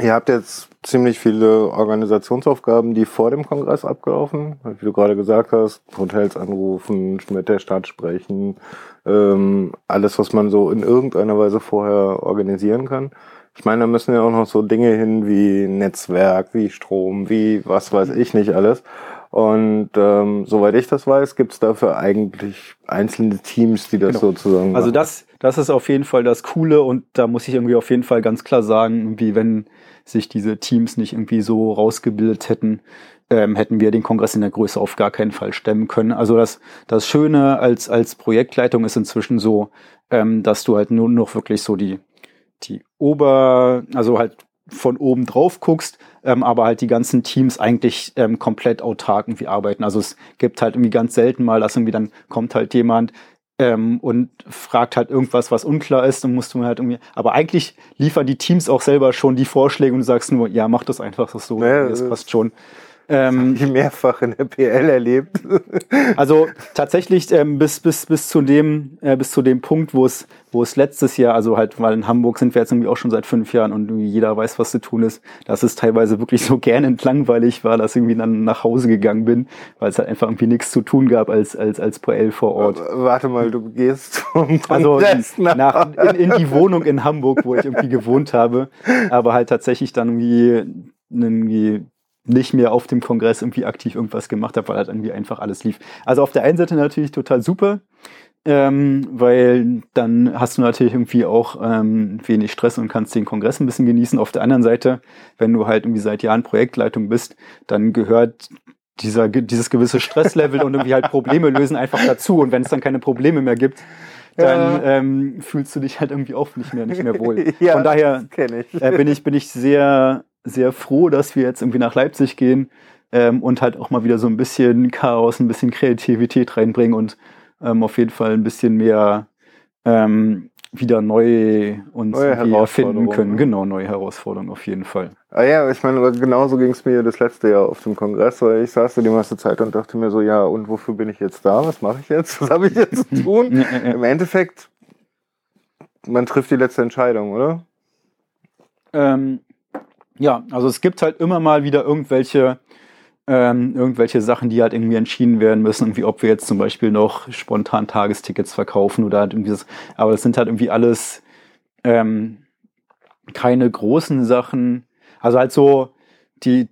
Ihr 0.00 0.14
habt 0.14 0.30
jetzt 0.30 0.70
ziemlich 0.82 1.18
viele 1.18 1.68
Organisationsaufgaben, 1.68 2.94
die 2.94 3.04
vor 3.04 3.30
dem 3.30 3.46
Kongress 3.46 3.84
abgelaufen, 3.84 4.56
wie 4.64 4.84
du 4.84 4.92
gerade 4.92 5.16
gesagt 5.16 5.52
hast, 5.52 5.82
Hotels 5.98 6.36
anrufen, 6.36 7.20
mit 7.30 7.48
der 7.48 7.58
Stadt 7.58 7.86
sprechen, 7.86 8.56
ähm, 9.04 9.72
alles, 9.88 10.18
was 10.18 10.32
man 10.32 10.50
so 10.50 10.70
in 10.70 10.82
irgendeiner 10.82 11.38
Weise 11.38 11.60
vorher 11.60 12.22
organisieren 12.22 12.88
kann. 12.88 13.10
Ich 13.54 13.66
meine, 13.66 13.80
da 13.80 13.86
müssen 13.86 14.14
ja 14.14 14.22
auch 14.22 14.30
noch 14.30 14.46
so 14.46 14.62
Dinge 14.62 14.94
hin 14.96 15.28
wie 15.28 15.68
Netzwerk, 15.68 16.54
wie 16.54 16.70
Strom, 16.70 17.28
wie 17.28 17.60
was 17.66 17.92
weiß 17.92 18.10
ich 18.10 18.32
nicht 18.32 18.54
alles. 18.54 18.82
Und 19.30 19.90
ähm, 19.96 20.44
soweit 20.46 20.74
ich 20.74 20.88
das 20.88 21.06
weiß, 21.06 21.36
gibt 21.36 21.52
es 21.52 21.58
dafür 21.58 21.96
eigentlich 21.96 22.74
einzelne 22.86 23.38
Teams, 23.38 23.88
die 23.88 23.98
das 23.98 24.20
genau. 24.20 24.32
sozusagen. 24.32 24.74
Also 24.74 24.90
das, 24.90 25.26
das 25.38 25.58
ist 25.58 25.70
auf 25.70 25.88
jeden 25.88 26.04
Fall 26.04 26.24
das 26.24 26.42
Coole 26.42 26.82
und 26.82 27.04
da 27.12 27.26
muss 27.26 27.48
ich 27.48 27.54
irgendwie 27.54 27.74
auf 27.74 27.88
jeden 27.90 28.02
Fall 28.02 28.22
ganz 28.22 28.44
klar 28.44 28.62
sagen, 28.62 29.18
wie 29.18 29.34
wenn 29.34 29.66
sich 30.04 30.28
diese 30.28 30.58
Teams 30.58 30.96
nicht 30.96 31.12
irgendwie 31.12 31.42
so 31.42 31.72
rausgebildet 31.72 32.48
hätten, 32.48 32.80
ähm, 33.30 33.56
hätten 33.56 33.80
wir 33.80 33.90
den 33.90 34.02
Kongress 34.02 34.34
in 34.34 34.40
der 34.40 34.50
Größe 34.50 34.80
auf 34.80 34.96
gar 34.96 35.10
keinen 35.10 35.32
Fall 35.32 35.52
stemmen 35.52 35.88
können. 35.88 36.12
Also 36.12 36.36
das, 36.36 36.60
das 36.86 37.06
Schöne 37.06 37.58
als, 37.58 37.88
als 37.88 38.14
Projektleitung 38.14 38.84
ist 38.84 38.96
inzwischen 38.96 39.38
so, 39.38 39.70
ähm, 40.10 40.42
dass 40.42 40.64
du 40.64 40.76
halt 40.76 40.90
nur 40.90 41.08
noch 41.08 41.34
wirklich 41.34 41.62
so 41.62 41.76
die, 41.76 41.98
die 42.62 42.82
Ober, 42.98 43.84
also 43.94 44.18
halt 44.18 44.36
von 44.68 44.96
oben 44.96 45.26
drauf 45.26 45.60
guckst, 45.60 45.98
ähm, 46.22 46.42
aber 46.42 46.64
halt 46.64 46.80
die 46.80 46.86
ganzen 46.86 47.22
Teams 47.22 47.58
eigentlich 47.58 48.12
ähm, 48.16 48.38
komplett 48.38 48.80
autark 48.80 49.28
irgendwie 49.28 49.48
arbeiten. 49.48 49.82
Also 49.82 49.98
es 49.98 50.16
gibt 50.38 50.62
halt 50.62 50.74
irgendwie 50.76 50.90
ganz 50.90 51.14
selten 51.14 51.44
mal, 51.44 51.60
dass 51.60 51.76
irgendwie 51.76 51.92
dann 51.92 52.12
kommt 52.28 52.54
halt 52.54 52.72
jemand 52.74 53.12
ähm, 53.58 53.98
und 54.00 54.30
fragt 54.48 54.96
halt 54.96 55.10
irgendwas, 55.10 55.50
was 55.50 55.64
unklar 55.64 56.06
ist 56.06 56.24
und 56.24 56.34
musst 56.34 56.54
du 56.54 56.64
halt 56.64 56.78
irgendwie, 56.78 56.98
aber 57.14 57.32
eigentlich 57.32 57.76
liefern 57.96 58.26
die 58.26 58.36
Teams 58.36 58.68
auch 58.68 58.80
selber 58.80 59.12
schon 59.12 59.36
die 59.36 59.44
Vorschläge 59.44 59.92
und 59.92 60.00
du 60.00 60.04
sagst 60.04 60.32
nur, 60.32 60.48
ja, 60.48 60.68
mach 60.68 60.84
das 60.84 61.00
einfach 61.00 61.28
so, 61.38 61.58
naja, 61.58 61.88
das 61.88 62.08
passt 62.08 62.30
schon. 62.30 62.52
Ähm, 63.12 63.54
ich 63.54 63.66
mehrfach 63.66 64.22
in 64.22 64.34
der 64.34 64.46
PL 64.46 64.88
erlebt. 64.88 65.42
also 66.16 66.48
tatsächlich 66.72 67.30
ähm, 67.30 67.58
bis, 67.58 67.78
bis, 67.78 68.06
bis, 68.06 68.28
zu 68.28 68.40
dem, 68.40 68.96
äh, 69.02 69.18
bis 69.18 69.30
zu 69.30 69.42
dem 69.42 69.60
Punkt, 69.60 69.92
wo 69.92 70.06
es, 70.06 70.26
wo 70.50 70.62
es 70.62 70.76
letztes 70.76 71.18
Jahr, 71.18 71.34
also 71.34 71.58
halt, 71.58 71.78
weil 71.78 71.92
in 71.92 72.08
Hamburg 72.08 72.38
sind 72.38 72.54
wir 72.54 72.62
jetzt 72.62 72.72
irgendwie 72.72 72.88
auch 72.88 72.96
schon 72.96 73.10
seit 73.10 73.26
fünf 73.26 73.52
Jahren 73.52 73.72
und 73.72 73.98
jeder 73.98 74.34
weiß, 74.34 74.58
was 74.58 74.70
zu 74.70 74.80
tun 74.80 75.02
ist, 75.02 75.20
dass 75.44 75.62
es 75.62 75.74
teilweise 75.74 76.20
wirklich 76.20 76.42
so 76.42 76.56
gern 76.60 76.96
langweilig 77.02 77.64
war, 77.64 77.76
dass 77.76 77.92
ich 77.92 77.96
irgendwie 77.96 78.16
dann 78.16 78.44
nach 78.44 78.64
Hause 78.64 78.88
gegangen 78.88 79.26
bin, 79.26 79.46
weil 79.78 79.90
es 79.90 79.98
halt 79.98 80.08
einfach 80.08 80.28
irgendwie 80.28 80.46
nichts 80.46 80.70
zu 80.70 80.80
tun 80.80 81.06
gab 81.06 81.28
als, 81.28 81.54
als, 81.54 81.80
als 81.80 81.98
PL 81.98 82.32
vor 82.32 82.54
Ort. 82.54 82.80
Warte 82.92 83.28
mal, 83.28 83.50
du 83.50 83.68
gehst 83.68 84.24
zum 84.32 84.58
also 84.70 85.02
nach, 85.36 85.54
nach 85.54 86.14
in, 86.14 86.30
in 86.30 86.38
die 86.38 86.50
Wohnung 86.50 86.84
in 86.84 87.04
Hamburg, 87.04 87.44
wo 87.44 87.54
ich 87.56 87.64
irgendwie 87.66 87.90
gewohnt 87.90 88.32
habe, 88.32 88.70
aber 89.10 89.34
halt 89.34 89.50
tatsächlich 89.50 89.92
dann 89.92 90.18
irgendwie 90.18 90.64
irgendwie 91.10 91.84
nicht 92.24 92.54
mehr 92.54 92.72
auf 92.72 92.86
dem 92.86 93.00
Kongress 93.00 93.42
irgendwie 93.42 93.64
aktiv 93.64 93.94
irgendwas 93.94 94.28
gemacht 94.28 94.56
habe, 94.56 94.68
weil 94.68 94.76
halt 94.76 94.88
irgendwie 94.88 95.12
einfach 95.12 95.38
alles 95.38 95.64
lief. 95.64 95.78
Also 96.04 96.22
auf 96.22 96.32
der 96.32 96.44
einen 96.44 96.56
Seite 96.56 96.76
natürlich 96.76 97.10
total 97.10 97.42
super, 97.42 97.80
ähm, 98.44 99.06
weil 99.10 99.82
dann 99.94 100.38
hast 100.38 100.58
du 100.58 100.62
natürlich 100.62 100.94
irgendwie 100.94 101.24
auch 101.24 101.60
ähm, 101.62 102.20
wenig 102.26 102.52
Stress 102.52 102.78
und 102.78 102.88
kannst 102.88 103.14
den 103.14 103.24
Kongress 103.24 103.60
ein 103.60 103.66
bisschen 103.66 103.86
genießen. 103.86 104.18
Auf 104.18 104.32
der 104.32 104.42
anderen 104.42 104.62
Seite, 104.62 105.00
wenn 105.38 105.52
du 105.52 105.66
halt 105.66 105.84
irgendwie 105.84 106.00
seit 106.00 106.22
Jahren 106.22 106.42
Projektleitung 106.42 107.08
bist, 107.08 107.36
dann 107.66 107.92
gehört 107.92 108.48
dieser, 109.00 109.28
dieses 109.28 109.70
gewisse 109.70 110.00
Stresslevel 110.00 110.62
und 110.62 110.74
irgendwie 110.74 110.94
halt 110.94 111.10
Probleme 111.10 111.50
lösen 111.50 111.76
einfach 111.76 112.04
dazu. 112.04 112.38
Und 112.38 112.52
wenn 112.52 112.62
es 112.62 112.68
dann 112.68 112.80
keine 112.80 112.98
Probleme 112.98 113.42
mehr 113.42 113.54
gibt, 113.54 113.82
dann 114.36 114.82
ja. 114.82 114.98
ähm, 114.98 115.40
fühlst 115.40 115.74
du 115.76 115.80
dich 115.80 116.00
halt 116.00 116.10
irgendwie 116.10 116.34
auch 116.34 116.56
nicht 116.56 116.72
mehr, 116.72 116.86
nicht 116.86 117.02
mehr 117.02 117.18
wohl. 117.18 117.52
ja, 117.60 117.74
Von 117.74 117.84
daher 117.84 118.24
ich. 118.36 118.82
Äh, 118.82 118.96
bin 118.96 119.06
ich 119.08 119.22
bin 119.22 119.34
ich 119.34 119.48
sehr 119.48 120.24
sehr 120.44 120.72
froh, 120.72 121.08
dass 121.08 121.36
wir 121.36 121.44
jetzt 121.44 121.62
irgendwie 121.62 121.78
nach 121.78 121.94
Leipzig 121.94 122.36
gehen 122.36 122.70
ähm, 123.12 123.42
und 123.42 123.62
halt 123.62 123.76
auch 123.76 123.90
mal 123.90 124.04
wieder 124.04 124.18
so 124.18 124.26
ein 124.26 124.36
bisschen 124.36 124.90
Chaos, 124.90 125.40
ein 125.40 125.48
bisschen 125.48 125.70
Kreativität 125.70 126.56
reinbringen 126.56 126.94
und 126.94 127.16
ähm, 127.60 127.82
auf 127.82 127.98
jeden 127.98 128.10
Fall 128.10 128.32
ein 128.32 128.42
bisschen 128.42 128.76
mehr 128.76 129.26
ähm, 129.84 130.50
wieder 130.72 131.02
neu 131.02 131.76
uns 131.92 132.16
neue 132.16 132.66
finden 132.66 133.10
können. 133.10 133.36
Genau, 133.36 133.66
neue 133.66 133.86
Herausforderungen 133.86 134.50
auf 134.50 134.66
jeden 134.66 134.84
Fall. 134.84 135.10
Ah 135.30 135.42
ja, 135.42 135.70
ich 135.70 135.82
meine, 135.82 136.12
genauso 136.12 136.56
ging 136.56 136.70
es 136.70 136.84
mir 136.86 137.02
das 137.02 137.18
letzte 137.18 137.50
Jahr 137.50 137.68
auf 137.68 137.82
dem 137.82 137.94
Kongress, 137.94 138.40
weil 138.40 138.64
ich 138.64 138.72
saß 138.72 138.94
da 138.94 139.02
die 139.02 139.10
meiste 139.10 139.36
Zeit 139.36 139.60
und 139.60 139.74
dachte 139.74 139.98
mir 139.98 140.10
so, 140.10 140.22
ja, 140.22 140.42
und 140.44 140.68
wofür 140.68 140.94
bin 140.94 141.10
ich 141.10 141.20
jetzt 141.20 141.44
da? 141.44 141.64
Was 141.66 141.82
mache 141.82 141.98
ich 142.00 142.08
jetzt? 142.08 142.40
Was 142.40 142.50
habe 142.50 142.68
ich 142.68 142.74
jetzt 142.74 143.08
zu 143.08 143.22
tun? 143.22 143.52
Im 143.84 144.02
Endeffekt, 144.02 144.70
man 146.06 146.24
trifft 146.24 146.50
die 146.50 146.56
letzte 146.56 146.80
Entscheidung, 146.80 147.32
oder? 147.32 147.62
Ähm, 148.94 149.40
ja, 150.22 150.44
also 150.52 150.68
es 150.68 150.80
gibt 150.80 151.02
halt 151.02 151.18
immer 151.20 151.40
mal 151.40 151.64
wieder 151.64 151.82
irgendwelche, 151.84 152.60
ähm, 153.26 153.74
irgendwelche 153.74 154.20
Sachen, 154.20 154.50
die 154.50 154.62
halt 154.62 154.72
irgendwie 154.72 154.94
entschieden 154.94 155.40
werden 155.40 155.62
müssen, 155.62 155.86
irgendwie 155.86 156.04
ob 156.04 156.22
wir 156.22 156.28
jetzt 156.28 156.46
zum 156.46 156.58
Beispiel 156.58 156.92
noch 156.92 157.30
spontan 157.32 157.88
Tagestickets 157.88 158.54
verkaufen 158.54 159.04
oder 159.04 159.18
halt 159.18 159.32
irgendwie 159.32 159.50
das, 159.50 159.66
aber 159.96 160.12
das 160.12 160.22
sind 160.22 160.36
halt 160.36 160.46
irgendwie 160.46 160.70
alles 160.70 161.22
ähm, 161.82 162.38
keine 163.34 163.68
großen 163.68 164.24
Sachen. 164.24 164.86
Also 165.20 165.38
halt 165.38 165.50
so 165.50 165.94
die, 166.44 166.68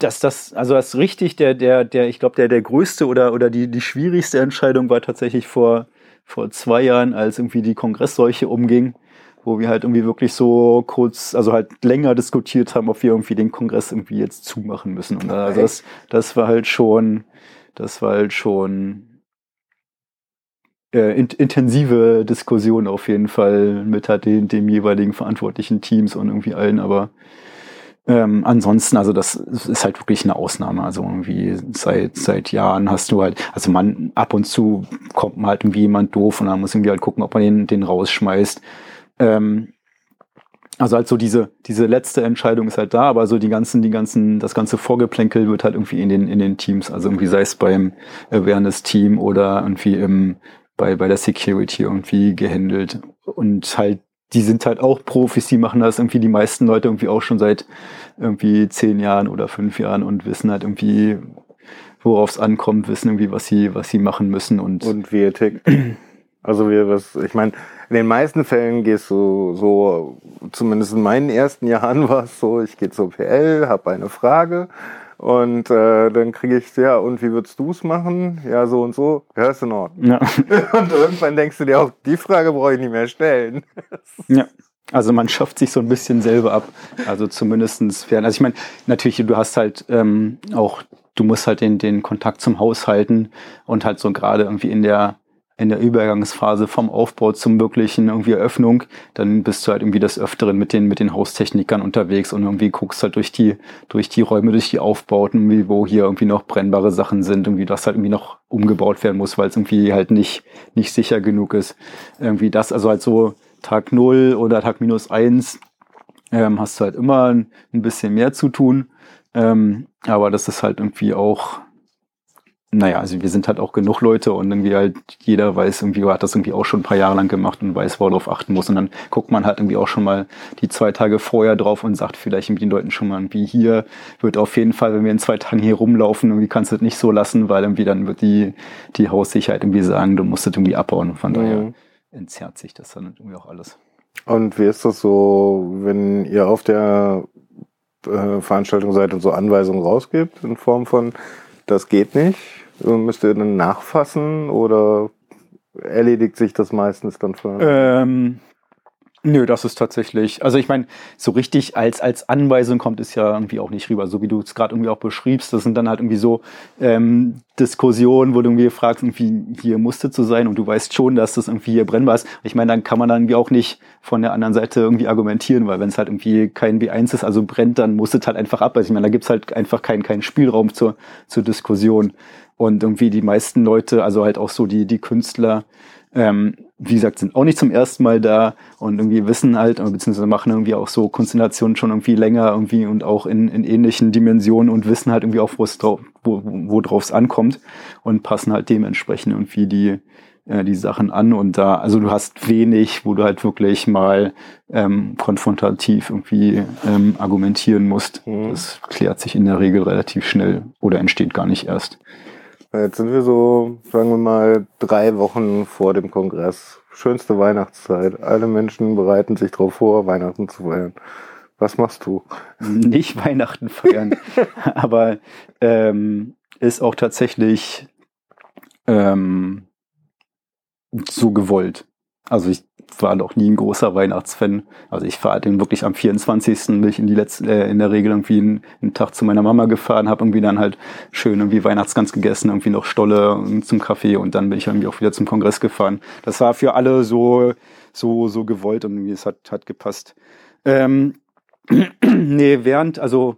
dass 0.00 0.18
das, 0.18 0.52
also 0.52 0.74
das 0.74 0.96
richtig, 0.96 1.36
der, 1.36 1.54
der, 1.54 1.84
der, 1.84 2.08
ich 2.08 2.18
glaube, 2.18 2.36
der, 2.36 2.48
der 2.48 2.62
größte 2.62 3.06
oder, 3.06 3.32
oder 3.32 3.50
die, 3.50 3.70
die 3.70 3.80
schwierigste 3.80 4.40
Entscheidung 4.40 4.90
war 4.90 5.00
tatsächlich 5.00 5.46
vor, 5.46 5.86
vor 6.24 6.50
zwei 6.50 6.82
Jahren, 6.82 7.14
als 7.14 7.38
irgendwie 7.38 7.62
die 7.62 7.74
Kongressseuche 7.76 8.48
umging, 8.48 8.94
wo 9.48 9.58
wir 9.58 9.68
halt 9.68 9.84
irgendwie 9.84 10.04
wirklich 10.04 10.32
so 10.32 10.84
kurz, 10.86 11.34
also 11.34 11.52
halt 11.52 11.84
länger 11.84 12.14
diskutiert 12.14 12.74
haben, 12.74 12.88
ob 12.88 13.02
wir 13.02 13.10
irgendwie 13.10 13.34
den 13.34 13.50
Kongress 13.50 13.92
irgendwie 13.92 14.18
jetzt 14.18 14.44
zumachen 14.44 14.94
müssen. 14.94 15.16
Und 15.16 15.30
also 15.30 15.60
das, 15.60 15.82
das 16.08 16.36
war 16.36 16.46
halt 16.46 16.66
schon, 16.66 17.24
das 17.74 18.02
war 18.02 18.12
halt 18.12 18.32
schon 18.32 19.22
äh, 20.94 21.18
in, 21.18 21.28
intensive 21.38 22.24
Diskussion 22.24 22.86
auf 22.86 23.08
jeden 23.08 23.28
Fall 23.28 23.84
mit 23.84 24.08
halt 24.08 24.24
den, 24.24 24.48
dem 24.48 24.68
jeweiligen 24.68 25.12
verantwortlichen 25.12 25.80
Teams 25.80 26.16
und 26.16 26.28
irgendwie 26.28 26.54
allen, 26.54 26.80
aber 26.80 27.10
ähm, 28.08 28.46
ansonsten, 28.46 28.96
also 28.96 29.12
das 29.12 29.34
ist 29.34 29.84
halt 29.84 30.00
wirklich 30.00 30.24
eine 30.24 30.34
Ausnahme. 30.34 30.82
Also 30.82 31.02
irgendwie 31.02 31.58
seit 31.72 32.16
seit 32.16 32.52
Jahren 32.52 32.90
hast 32.90 33.12
du 33.12 33.22
halt, 33.22 33.36
also 33.52 33.70
man 33.70 34.12
ab 34.14 34.32
und 34.32 34.44
zu 34.44 34.86
kommt 35.12 35.36
man 35.36 35.50
halt 35.50 35.62
irgendwie 35.62 35.82
jemand 35.82 36.16
doof 36.16 36.40
und 36.40 36.46
dann 36.46 36.58
muss 36.60 36.74
irgendwie 36.74 36.88
halt 36.88 37.02
gucken, 37.02 37.22
ob 37.22 37.34
man 37.34 37.42
den 37.42 37.66
den 37.66 37.82
rausschmeißt. 37.82 38.62
Ähm, 39.18 39.74
also 40.78 40.96
halt 40.96 41.08
so 41.08 41.16
diese 41.16 41.50
diese 41.66 41.86
letzte 41.86 42.22
Entscheidung 42.22 42.68
ist 42.68 42.78
halt 42.78 42.94
da, 42.94 43.02
aber 43.02 43.26
so 43.26 43.38
die 43.38 43.48
ganzen 43.48 43.82
die 43.82 43.90
ganzen 43.90 44.38
das 44.38 44.54
ganze 44.54 44.78
Vorgeplänkel 44.78 45.48
wird 45.48 45.64
halt 45.64 45.74
irgendwie 45.74 46.00
in 46.00 46.08
den 46.08 46.28
in 46.28 46.38
den 46.38 46.56
Teams, 46.56 46.90
also 46.90 47.08
irgendwie 47.08 47.26
sei 47.26 47.40
es 47.40 47.56
beim 47.56 47.94
Awareness 48.30 48.84
Team 48.84 49.18
oder 49.18 49.60
irgendwie 49.62 49.94
im 49.94 50.36
bei 50.76 50.94
bei 50.94 51.08
der 51.08 51.16
Security 51.16 51.82
irgendwie 51.82 52.36
gehandelt 52.36 53.00
und 53.24 53.76
halt 53.76 54.00
die 54.32 54.42
sind 54.42 54.66
halt 54.66 54.80
auch 54.80 55.04
Profis, 55.04 55.46
die 55.46 55.58
machen 55.58 55.80
das 55.80 55.98
irgendwie 55.98 56.20
die 56.20 56.28
meisten 56.28 56.66
Leute 56.66 56.88
irgendwie 56.88 57.08
auch 57.08 57.22
schon 57.22 57.38
seit 57.38 57.66
irgendwie 58.18 58.68
zehn 58.68 59.00
Jahren 59.00 59.28
oder 59.28 59.48
fünf 59.48 59.78
Jahren 59.78 60.02
und 60.02 60.26
wissen 60.26 60.50
halt 60.50 60.64
irgendwie, 60.64 61.18
worauf 62.02 62.30
es 62.30 62.38
ankommt, 62.38 62.88
wissen 62.88 63.08
irgendwie, 63.08 63.30
was 63.30 63.46
sie, 63.46 63.74
was 63.74 63.88
sie 63.88 63.98
machen 63.98 64.28
müssen 64.28 64.60
und. 64.60 64.84
Und 64.84 65.12
wie 65.12 65.22
ihr 65.22 65.32
tickt. 65.32 65.66
Also 66.40 66.70
wir 66.70 66.88
was, 66.88 67.16
ich 67.16 67.34
meine, 67.34 67.52
in 67.90 67.96
den 67.96 68.06
meisten 68.06 68.44
Fällen 68.44 68.84
gehst 68.84 69.10
du 69.10 69.54
so, 69.56 70.18
zumindest 70.52 70.92
in 70.92 71.02
meinen 71.02 71.30
ersten 71.30 71.66
Jahren 71.66 72.08
war 72.08 72.24
es 72.24 72.38
so, 72.40 72.60
ich 72.60 72.76
gehe 72.76 72.90
zur 72.90 73.10
PL, 73.10 73.66
habe 73.68 73.90
eine 73.90 74.08
Frage 74.08 74.68
und 75.18 75.68
äh, 75.68 76.10
dann 76.10 76.30
kriege 76.30 76.58
ich, 76.58 76.76
ja, 76.76 76.96
und 76.96 77.20
wie 77.22 77.32
würdest 77.32 77.58
du 77.58 77.72
es 77.72 77.82
machen? 77.82 78.40
Ja, 78.48 78.66
so 78.66 78.82
und 78.82 78.94
so. 78.94 79.26
Ja, 79.36 79.50
ist 79.50 79.62
in 79.62 79.72
Ordnung. 79.72 80.06
Ja. 80.06 80.18
Und 80.78 80.92
irgendwann 80.92 81.34
denkst 81.34 81.58
du 81.58 81.64
dir 81.64 81.80
auch, 81.80 81.90
die 82.06 82.16
Frage 82.16 82.52
brauche 82.52 82.74
ich 82.74 82.80
nicht 82.80 82.92
mehr 82.92 83.08
stellen. 83.08 83.64
Ja. 84.28 84.46
Also 84.90 85.12
man 85.12 85.28
schafft 85.28 85.58
sich 85.58 85.70
so 85.70 85.80
ein 85.80 85.88
bisschen 85.88 86.22
selber 86.22 86.52
ab. 86.52 86.68
Also 87.06 87.26
zumindestens 87.26 88.10
werden. 88.10 88.24
Also 88.24 88.36
ich 88.36 88.40
meine, 88.40 88.54
natürlich, 88.86 89.16
du 89.18 89.36
hast 89.36 89.56
halt 89.58 89.84
ähm, 89.90 90.38
auch, 90.54 90.82
du 91.14 91.24
musst 91.24 91.46
halt 91.46 91.60
den, 91.60 91.78
den 91.78 92.02
Kontakt 92.02 92.40
zum 92.40 92.58
Haus 92.58 92.86
halten 92.86 93.30
und 93.66 93.84
halt 93.84 93.98
so 93.98 94.10
gerade 94.12 94.44
irgendwie 94.44 94.70
in 94.70 94.82
der 94.82 95.16
in 95.58 95.68
der 95.68 95.80
Übergangsphase 95.80 96.68
vom 96.68 96.88
Aufbau 96.88 97.32
zum 97.32 97.58
wirklichen 97.58 98.08
irgendwie 98.08 98.32
Eröffnung, 98.32 98.84
dann 99.14 99.42
bist 99.42 99.66
du 99.66 99.72
halt 99.72 99.82
irgendwie 99.82 99.98
des 99.98 100.16
Öfteren 100.18 100.56
mit 100.56 100.72
den, 100.72 100.86
mit 100.86 101.00
den 101.00 101.12
Haustechnikern 101.12 101.82
unterwegs 101.82 102.32
und 102.32 102.44
irgendwie 102.44 102.70
guckst 102.70 103.02
halt 103.02 103.16
durch 103.16 103.32
die, 103.32 103.56
durch 103.88 104.08
die 104.08 104.20
Räume, 104.20 104.52
durch 104.52 104.70
die 104.70 104.78
Aufbauten, 104.78 105.50
wie, 105.50 105.68
wo 105.68 105.84
hier 105.84 106.04
irgendwie 106.04 106.26
noch 106.26 106.44
brennbare 106.44 106.92
Sachen 106.92 107.24
sind, 107.24 107.48
irgendwie, 107.48 107.66
das 107.66 107.86
halt 107.86 107.96
irgendwie 107.96 108.10
noch 108.10 108.38
umgebaut 108.46 109.02
werden 109.02 109.16
muss, 109.16 109.36
weil 109.36 109.48
es 109.48 109.56
irgendwie 109.56 109.92
halt 109.92 110.12
nicht, 110.12 110.44
nicht 110.76 110.92
sicher 110.92 111.20
genug 111.20 111.54
ist. 111.54 111.76
Irgendwie 112.20 112.50
das, 112.50 112.70
also 112.70 112.88
halt 112.88 113.02
so 113.02 113.34
Tag 113.60 113.92
null 113.92 114.34
oder 114.38 114.62
Tag 114.62 114.80
minus 114.80 115.10
eins 115.10 115.58
ähm, 116.30 116.60
hast 116.60 116.78
du 116.78 116.84
halt 116.84 116.94
immer 116.94 117.24
ein, 117.24 117.50
ein 117.72 117.82
bisschen 117.82 118.14
mehr 118.14 118.32
zu 118.32 118.48
tun. 118.48 118.90
Ähm, 119.34 119.86
aber 120.06 120.30
das 120.30 120.46
ist 120.46 120.62
halt 120.62 120.78
irgendwie 120.78 121.14
auch, 121.14 121.60
naja, 122.70 123.00
also 123.00 123.22
wir 123.22 123.30
sind 123.30 123.48
halt 123.48 123.58
auch 123.60 123.72
genug 123.72 124.02
Leute 124.02 124.34
und 124.34 124.50
irgendwie 124.50 124.74
halt 124.74 124.96
jeder 125.22 125.56
weiß 125.56 125.80
irgendwie, 125.80 126.04
hat 126.04 126.22
das 126.22 126.34
irgendwie 126.34 126.52
auch 126.52 126.66
schon 126.66 126.80
ein 126.80 126.82
paar 126.82 126.98
Jahre 126.98 127.16
lang 127.16 127.28
gemacht 127.28 127.62
und 127.62 127.74
weiß, 127.74 127.98
worauf 127.98 128.30
achten 128.30 128.52
muss. 128.52 128.68
Und 128.68 128.74
dann 128.74 128.90
guckt 129.08 129.30
man 129.30 129.46
halt 129.46 129.58
irgendwie 129.58 129.76
auch 129.76 129.88
schon 129.88 130.04
mal 130.04 130.26
die 130.60 130.68
zwei 130.68 130.92
Tage 130.92 131.18
vorher 131.18 131.56
drauf 131.56 131.82
und 131.82 131.94
sagt 131.94 132.18
vielleicht 132.18 132.50
mit 132.50 132.60
den 132.60 132.68
Leuten 132.68 132.90
schon 132.90 133.08
mal 133.08 133.18
irgendwie 133.18 133.46
hier 133.46 133.86
wird 134.20 134.36
auf 134.36 134.58
jeden 134.58 134.74
Fall, 134.74 134.92
wenn 134.92 135.04
wir 135.04 135.10
in 135.10 135.18
zwei 135.18 135.38
Tagen 135.38 135.62
hier 135.62 135.76
rumlaufen, 135.76 136.28
irgendwie 136.28 136.48
kannst 136.48 136.70
du 136.70 136.76
das 136.76 136.82
nicht 136.82 136.98
so 136.98 137.10
lassen, 137.10 137.48
weil 137.48 137.62
irgendwie 137.62 137.86
dann 137.86 138.06
wird 138.06 138.20
die, 138.20 138.52
die 138.96 139.08
Haussicherheit 139.08 139.64
irgendwie 139.64 139.82
sagen, 139.82 140.16
du 140.16 140.24
musst 140.24 140.46
das 140.46 140.54
irgendwie 140.54 140.76
abbauen. 140.76 141.16
Von 141.16 141.32
daher 141.32 141.56
mhm. 141.56 141.74
entzerrt 142.10 142.58
sich 142.58 142.74
das 142.74 142.92
dann 142.92 143.14
irgendwie 143.18 143.36
auch 143.36 143.46
alles. 143.46 143.78
Und 144.26 144.58
wie 144.58 144.66
ist 144.66 144.84
das 144.84 145.00
so, 145.00 145.70
wenn 145.78 146.26
ihr 146.26 146.46
auf 146.46 146.64
der 146.64 147.24
äh, 148.06 148.42
Veranstaltung 148.42 148.92
seid 148.92 149.14
und 149.14 149.20
so 149.20 149.30
Anweisungen 149.30 149.80
rausgibt 149.80 150.44
in 150.44 150.58
Form 150.58 150.84
von 150.84 151.14
das 151.64 151.88
geht 151.88 152.14
nicht? 152.14 152.38
Müsst 152.80 153.24
ihr 153.24 153.34
dann 153.34 153.56
nachfassen 153.56 154.50
oder 154.50 155.10
erledigt 155.82 156.36
sich 156.36 156.52
das 156.52 156.72
meistens 156.72 157.18
dann 157.18 157.34
von? 157.34 157.58
Ähm, 157.60 158.40
nö, 159.22 159.46
das 159.46 159.64
ist 159.64 159.76
tatsächlich, 159.76 160.44
also 160.44 160.58
ich 160.58 160.68
meine, 160.68 160.86
so 161.16 161.32
richtig 161.32 161.76
als, 161.76 162.00
als 162.00 162.28
Anweisung 162.28 162.78
kommt 162.78 163.00
es 163.00 163.14
ja 163.14 163.34
irgendwie 163.34 163.60
auch 163.60 163.70
nicht 163.70 163.90
rüber, 163.90 164.06
so 164.06 164.22
wie 164.22 164.28
du 164.28 164.40
es 164.40 164.54
gerade 164.54 164.74
irgendwie 164.74 164.90
auch 164.90 164.98
beschriebst. 164.98 165.52
Das 165.52 165.62
sind 165.62 165.74
dann 165.74 165.88
halt 165.88 166.00
irgendwie 166.00 166.16
so 166.16 166.40
ähm, 166.80 167.42
Diskussionen, 167.58 168.34
wo 168.34 168.42
du 168.42 168.50
irgendwie 168.50 168.70
fragst, 168.70 169.02
irgendwie 169.02 169.60
hier 169.60 169.78
musste 169.78 170.10
zu 170.10 170.22
sein 170.22 170.46
und 170.46 170.56
du 170.56 170.66
weißt 170.66 170.94
schon, 170.94 171.16
dass 171.16 171.34
das 171.34 171.48
irgendwie 171.48 171.72
hier 171.72 171.86
brennbar 171.86 172.14
ist. 172.14 172.26
Ich 172.42 172.54
meine, 172.54 172.72
dann 172.72 172.84
kann 172.84 172.98
man 172.98 173.08
dann 173.08 173.22
irgendwie 173.22 173.34
auch 173.34 173.50
nicht 173.50 173.80
von 174.00 174.22
der 174.22 174.32
anderen 174.32 174.54
Seite 174.54 174.80
irgendwie 174.80 175.08
argumentieren, 175.08 175.66
weil 175.66 175.80
wenn 175.80 175.88
es 175.88 175.98
halt 175.98 176.08
irgendwie 176.08 176.48
kein 176.48 176.80
B1 176.80 177.14
ist, 177.14 177.24
also 177.24 177.42
brennt, 177.42 177.78
dann 177.78 177.96
muss 177.96 178.14
es 178.14 178.26
halt 178.26 178.36
einfach 178.36 178.60
ab. 178.60 178.76
Also 178.76 178.88
ich 178.88 178.92
meine, 178.92 179.06
da 179.06 179.10
gibt's 179.10 179.30
halt 179.30 179.52
einfach 179.52 179.82
keinen 179.82 180.02
keinen 180.02 180.22
Spielraum 180.22 180.72
zur, 180.72 180.96
zur 181.26 181.42
Diskussion. 181.42 182.12
Und 182.58 182.82
irgendwie 182.82 183.08
die 183.08 183.22
meisten 183.22 183.64
Leute, 183.64 184.04
also 184.04 184.24
halt 184.24 184.36
auch 184.36 184.50
so 184.50 184.66
die, 184.66 184.84
die 184.84 184.98
Künstler, 184.98 185.64
ähm, 186.14 186.56
wie 186.78 186.94
gesagt, 186.94 187.18
sind 187.18 187.34
auch 187.34 187.44
nicht 187.44 187.58
zum 187.58 187.70
ersten 187.70 188.02
Mal 188.02 188.20
da 188.20 188.54
und 188.78 188.98
irgendwie 188.98 189.26
wissen 189.26 189.58
halt, 189.58 189.78
beziehungsweise 189.78 190.26
machen 190.26 190.50
irgendwie 190.50 190.74
auch 190.74 190.88
so 190.88 191.08
Konstellationen 191.08 191.76
schon 191.76 191.90
irgendwie 191.90 192.14
länger 192.14 192.50
irgendwie 192.50 192.86
und 192.86 193.02
auch 193.04 193.26
in, 193.26 193.48
in 193.48 193.64
ähnlichen 193.64 194.12
Dimensionen 194.12 194.70
und 194.70 194.88
wissen 194.88 195.10
halt 195.10 195.24
irgendwie 195.24 195.40
auch, 195.40 195.52
wo 195.56 195.64
es 195.64 195.78
drauf, 195.78 196.00
wo, 196.22 196.42
wo 196.44 196.80
drauf 196.80 197.04
es 197.04 197.12
ankommt 197.12 197.60
und 198.02 198.22
passen 198.22 198.52
halt 198.52 198.68
dementsprechend 198.68 199.32
irgendwie 199.32 199.66
die, 199.66 199.98
äh, 200.46 200.64
die 200.64 200.76
Sachen 200.76 201.10
an 201.10 201.32
und 201.32 201.58
da, 201.58 201.76
also 201.76 201.98
du 202.00 202.10
hast 202.10 202.48
wenig, 202.48 203.04
wo 203.04 203.14
du 203.14 203.24
halt 203.24 203.42
wirklich 203.42 203.86
mal 203.86 204.32
ähm, 204.70 205.16
konfrontativ 205.18 206.10
irgendwie 206.10 206.62
ähm, 206.86 207.16
argumentieren 207.18 207.88
musst. 207.88 208.26
Mhm. 208.26 208.50
Das 208.50 208.80
klärt 208.88 209.20
sich 209.20 209.34
in 209.34 209.44
der 209.44 209.58
Regel 209.58 209.82
relativ 209.82 210.24
schnell 210.26 210.62
oder 210.80 211.00
entsteht 211.00 211.34
gar 211.34 211.46
nicht 211.46 211.66
erst. 211.66 211.98
Jetzt 212.72 212.98
sind 212.98 213.10
wir 213.10 213.22
so, 213.22 213.78
sagen 213.90 214.10
wir 214.10 214.18
mal, 214.18 214.66
drei 214.78 215.16
Wochen 215.16 215.64
vor 215.64 215.94
dem 215.94 216.10
Kongress. 216.10 216.82
Schönste 216.92 217.38
Weihnachtszeit. 217.38 218.22
Alle 218.22 218.46
Menschen 218.46 218.94
bereiten 218.94 219.36
sich 219.36 219.52
darauf 219.52 219.76
vor, 219.76 220.06
Weihnachten 220.06 220.50
zu 220.50 220.64
feiern. 220.64 220.92
Was 221.56 221.78
machst 221.78 222.04
du? 222.04 222.24
Nicht 222.60 223.16
Weihnachten 223.16 223.70
feiern, 223.70 224.16
aber 224.74 225.18
ähm, 225.62 226.34
ist 226.60 226.82
auch 226.82 226.94
tatsächlich 226.94 227.88
ähm, 228.86 229.66
so 231.08 231.30
gewollt. 231.30 231.87
Also 232.28 232.50
ich 232.50 232.64
war 232.98 233.14
noch 233.14 233.36
nie 233.36 233.50
ein 233.50 233.56
großer 233.56 233.94
Weihnachtsfan. 233.94 234.62
Also 234.90 235.06
ich 235.06 235.16
fahre 235.16 235.40
den 235.40 235.60
wirklich 235.60 235.84
am 235.84 235.94
24. 235.94 236.66
bin 236.66 236.88
ich 236.88 236.98
in 236.98 237.06
die 237.06 237.14
letzte, 237.14 237.46
äh, 237.46 237.70
in 237.70 237.78
der 237.78 237.90
Regel 237.90 238.10
irgendwie 238.10 238.38
einen, 238.38 238.62
einen 238.80 238.94
Tag 238.94 239.14
zu 239.14 239.24
meiner 239.24 239.42
Mama 239.42 239.66
gefahren, 239.66 240.08
habe 240.08 240.24
irgendwie 240.24 240.40
dann 240.40 240.58
halt 240.58 240.78
schön 241.10 241.38
irgendwie 241.38 241.64
Weihnachtsgans 241.64 242.12
gegessen, 242.12 242.48
irgendwie 242.48 242.70
noch 242.70 242.84
Stolle 242.84 243.60
zum 243.62 243.78
Kaffee 243.78 244.16
und 244.16 244.34
dann 244.34 244.48
bin 244.48 244.58
ich 244.58 244.66
irgendwie 244.66 244.86
auch 244.86 245.00
wieder 245.00 245.12
zum 245.12 245.26
Kongress 245.26 245.60
gefahren. 245.60 246.00
Das 246.22 246.40
war 246.40 246.54
für 246.54 246.74
alle 246.74 247.04
so 247.04 247.54
so 247.92 248.28
so 248.28 248.44
gewollt 248.44 248.84
und 248.84 248.92
irgendwie 248.92 249.12
es 249.12 249.26
hat 249.26 249.50
hat 249.50 249.66
gepasst. 249.66 250.14
Ähm, 250.64 251.14
nee, 252.04 252.60
während 252.62 252.98
also 252.98 253.36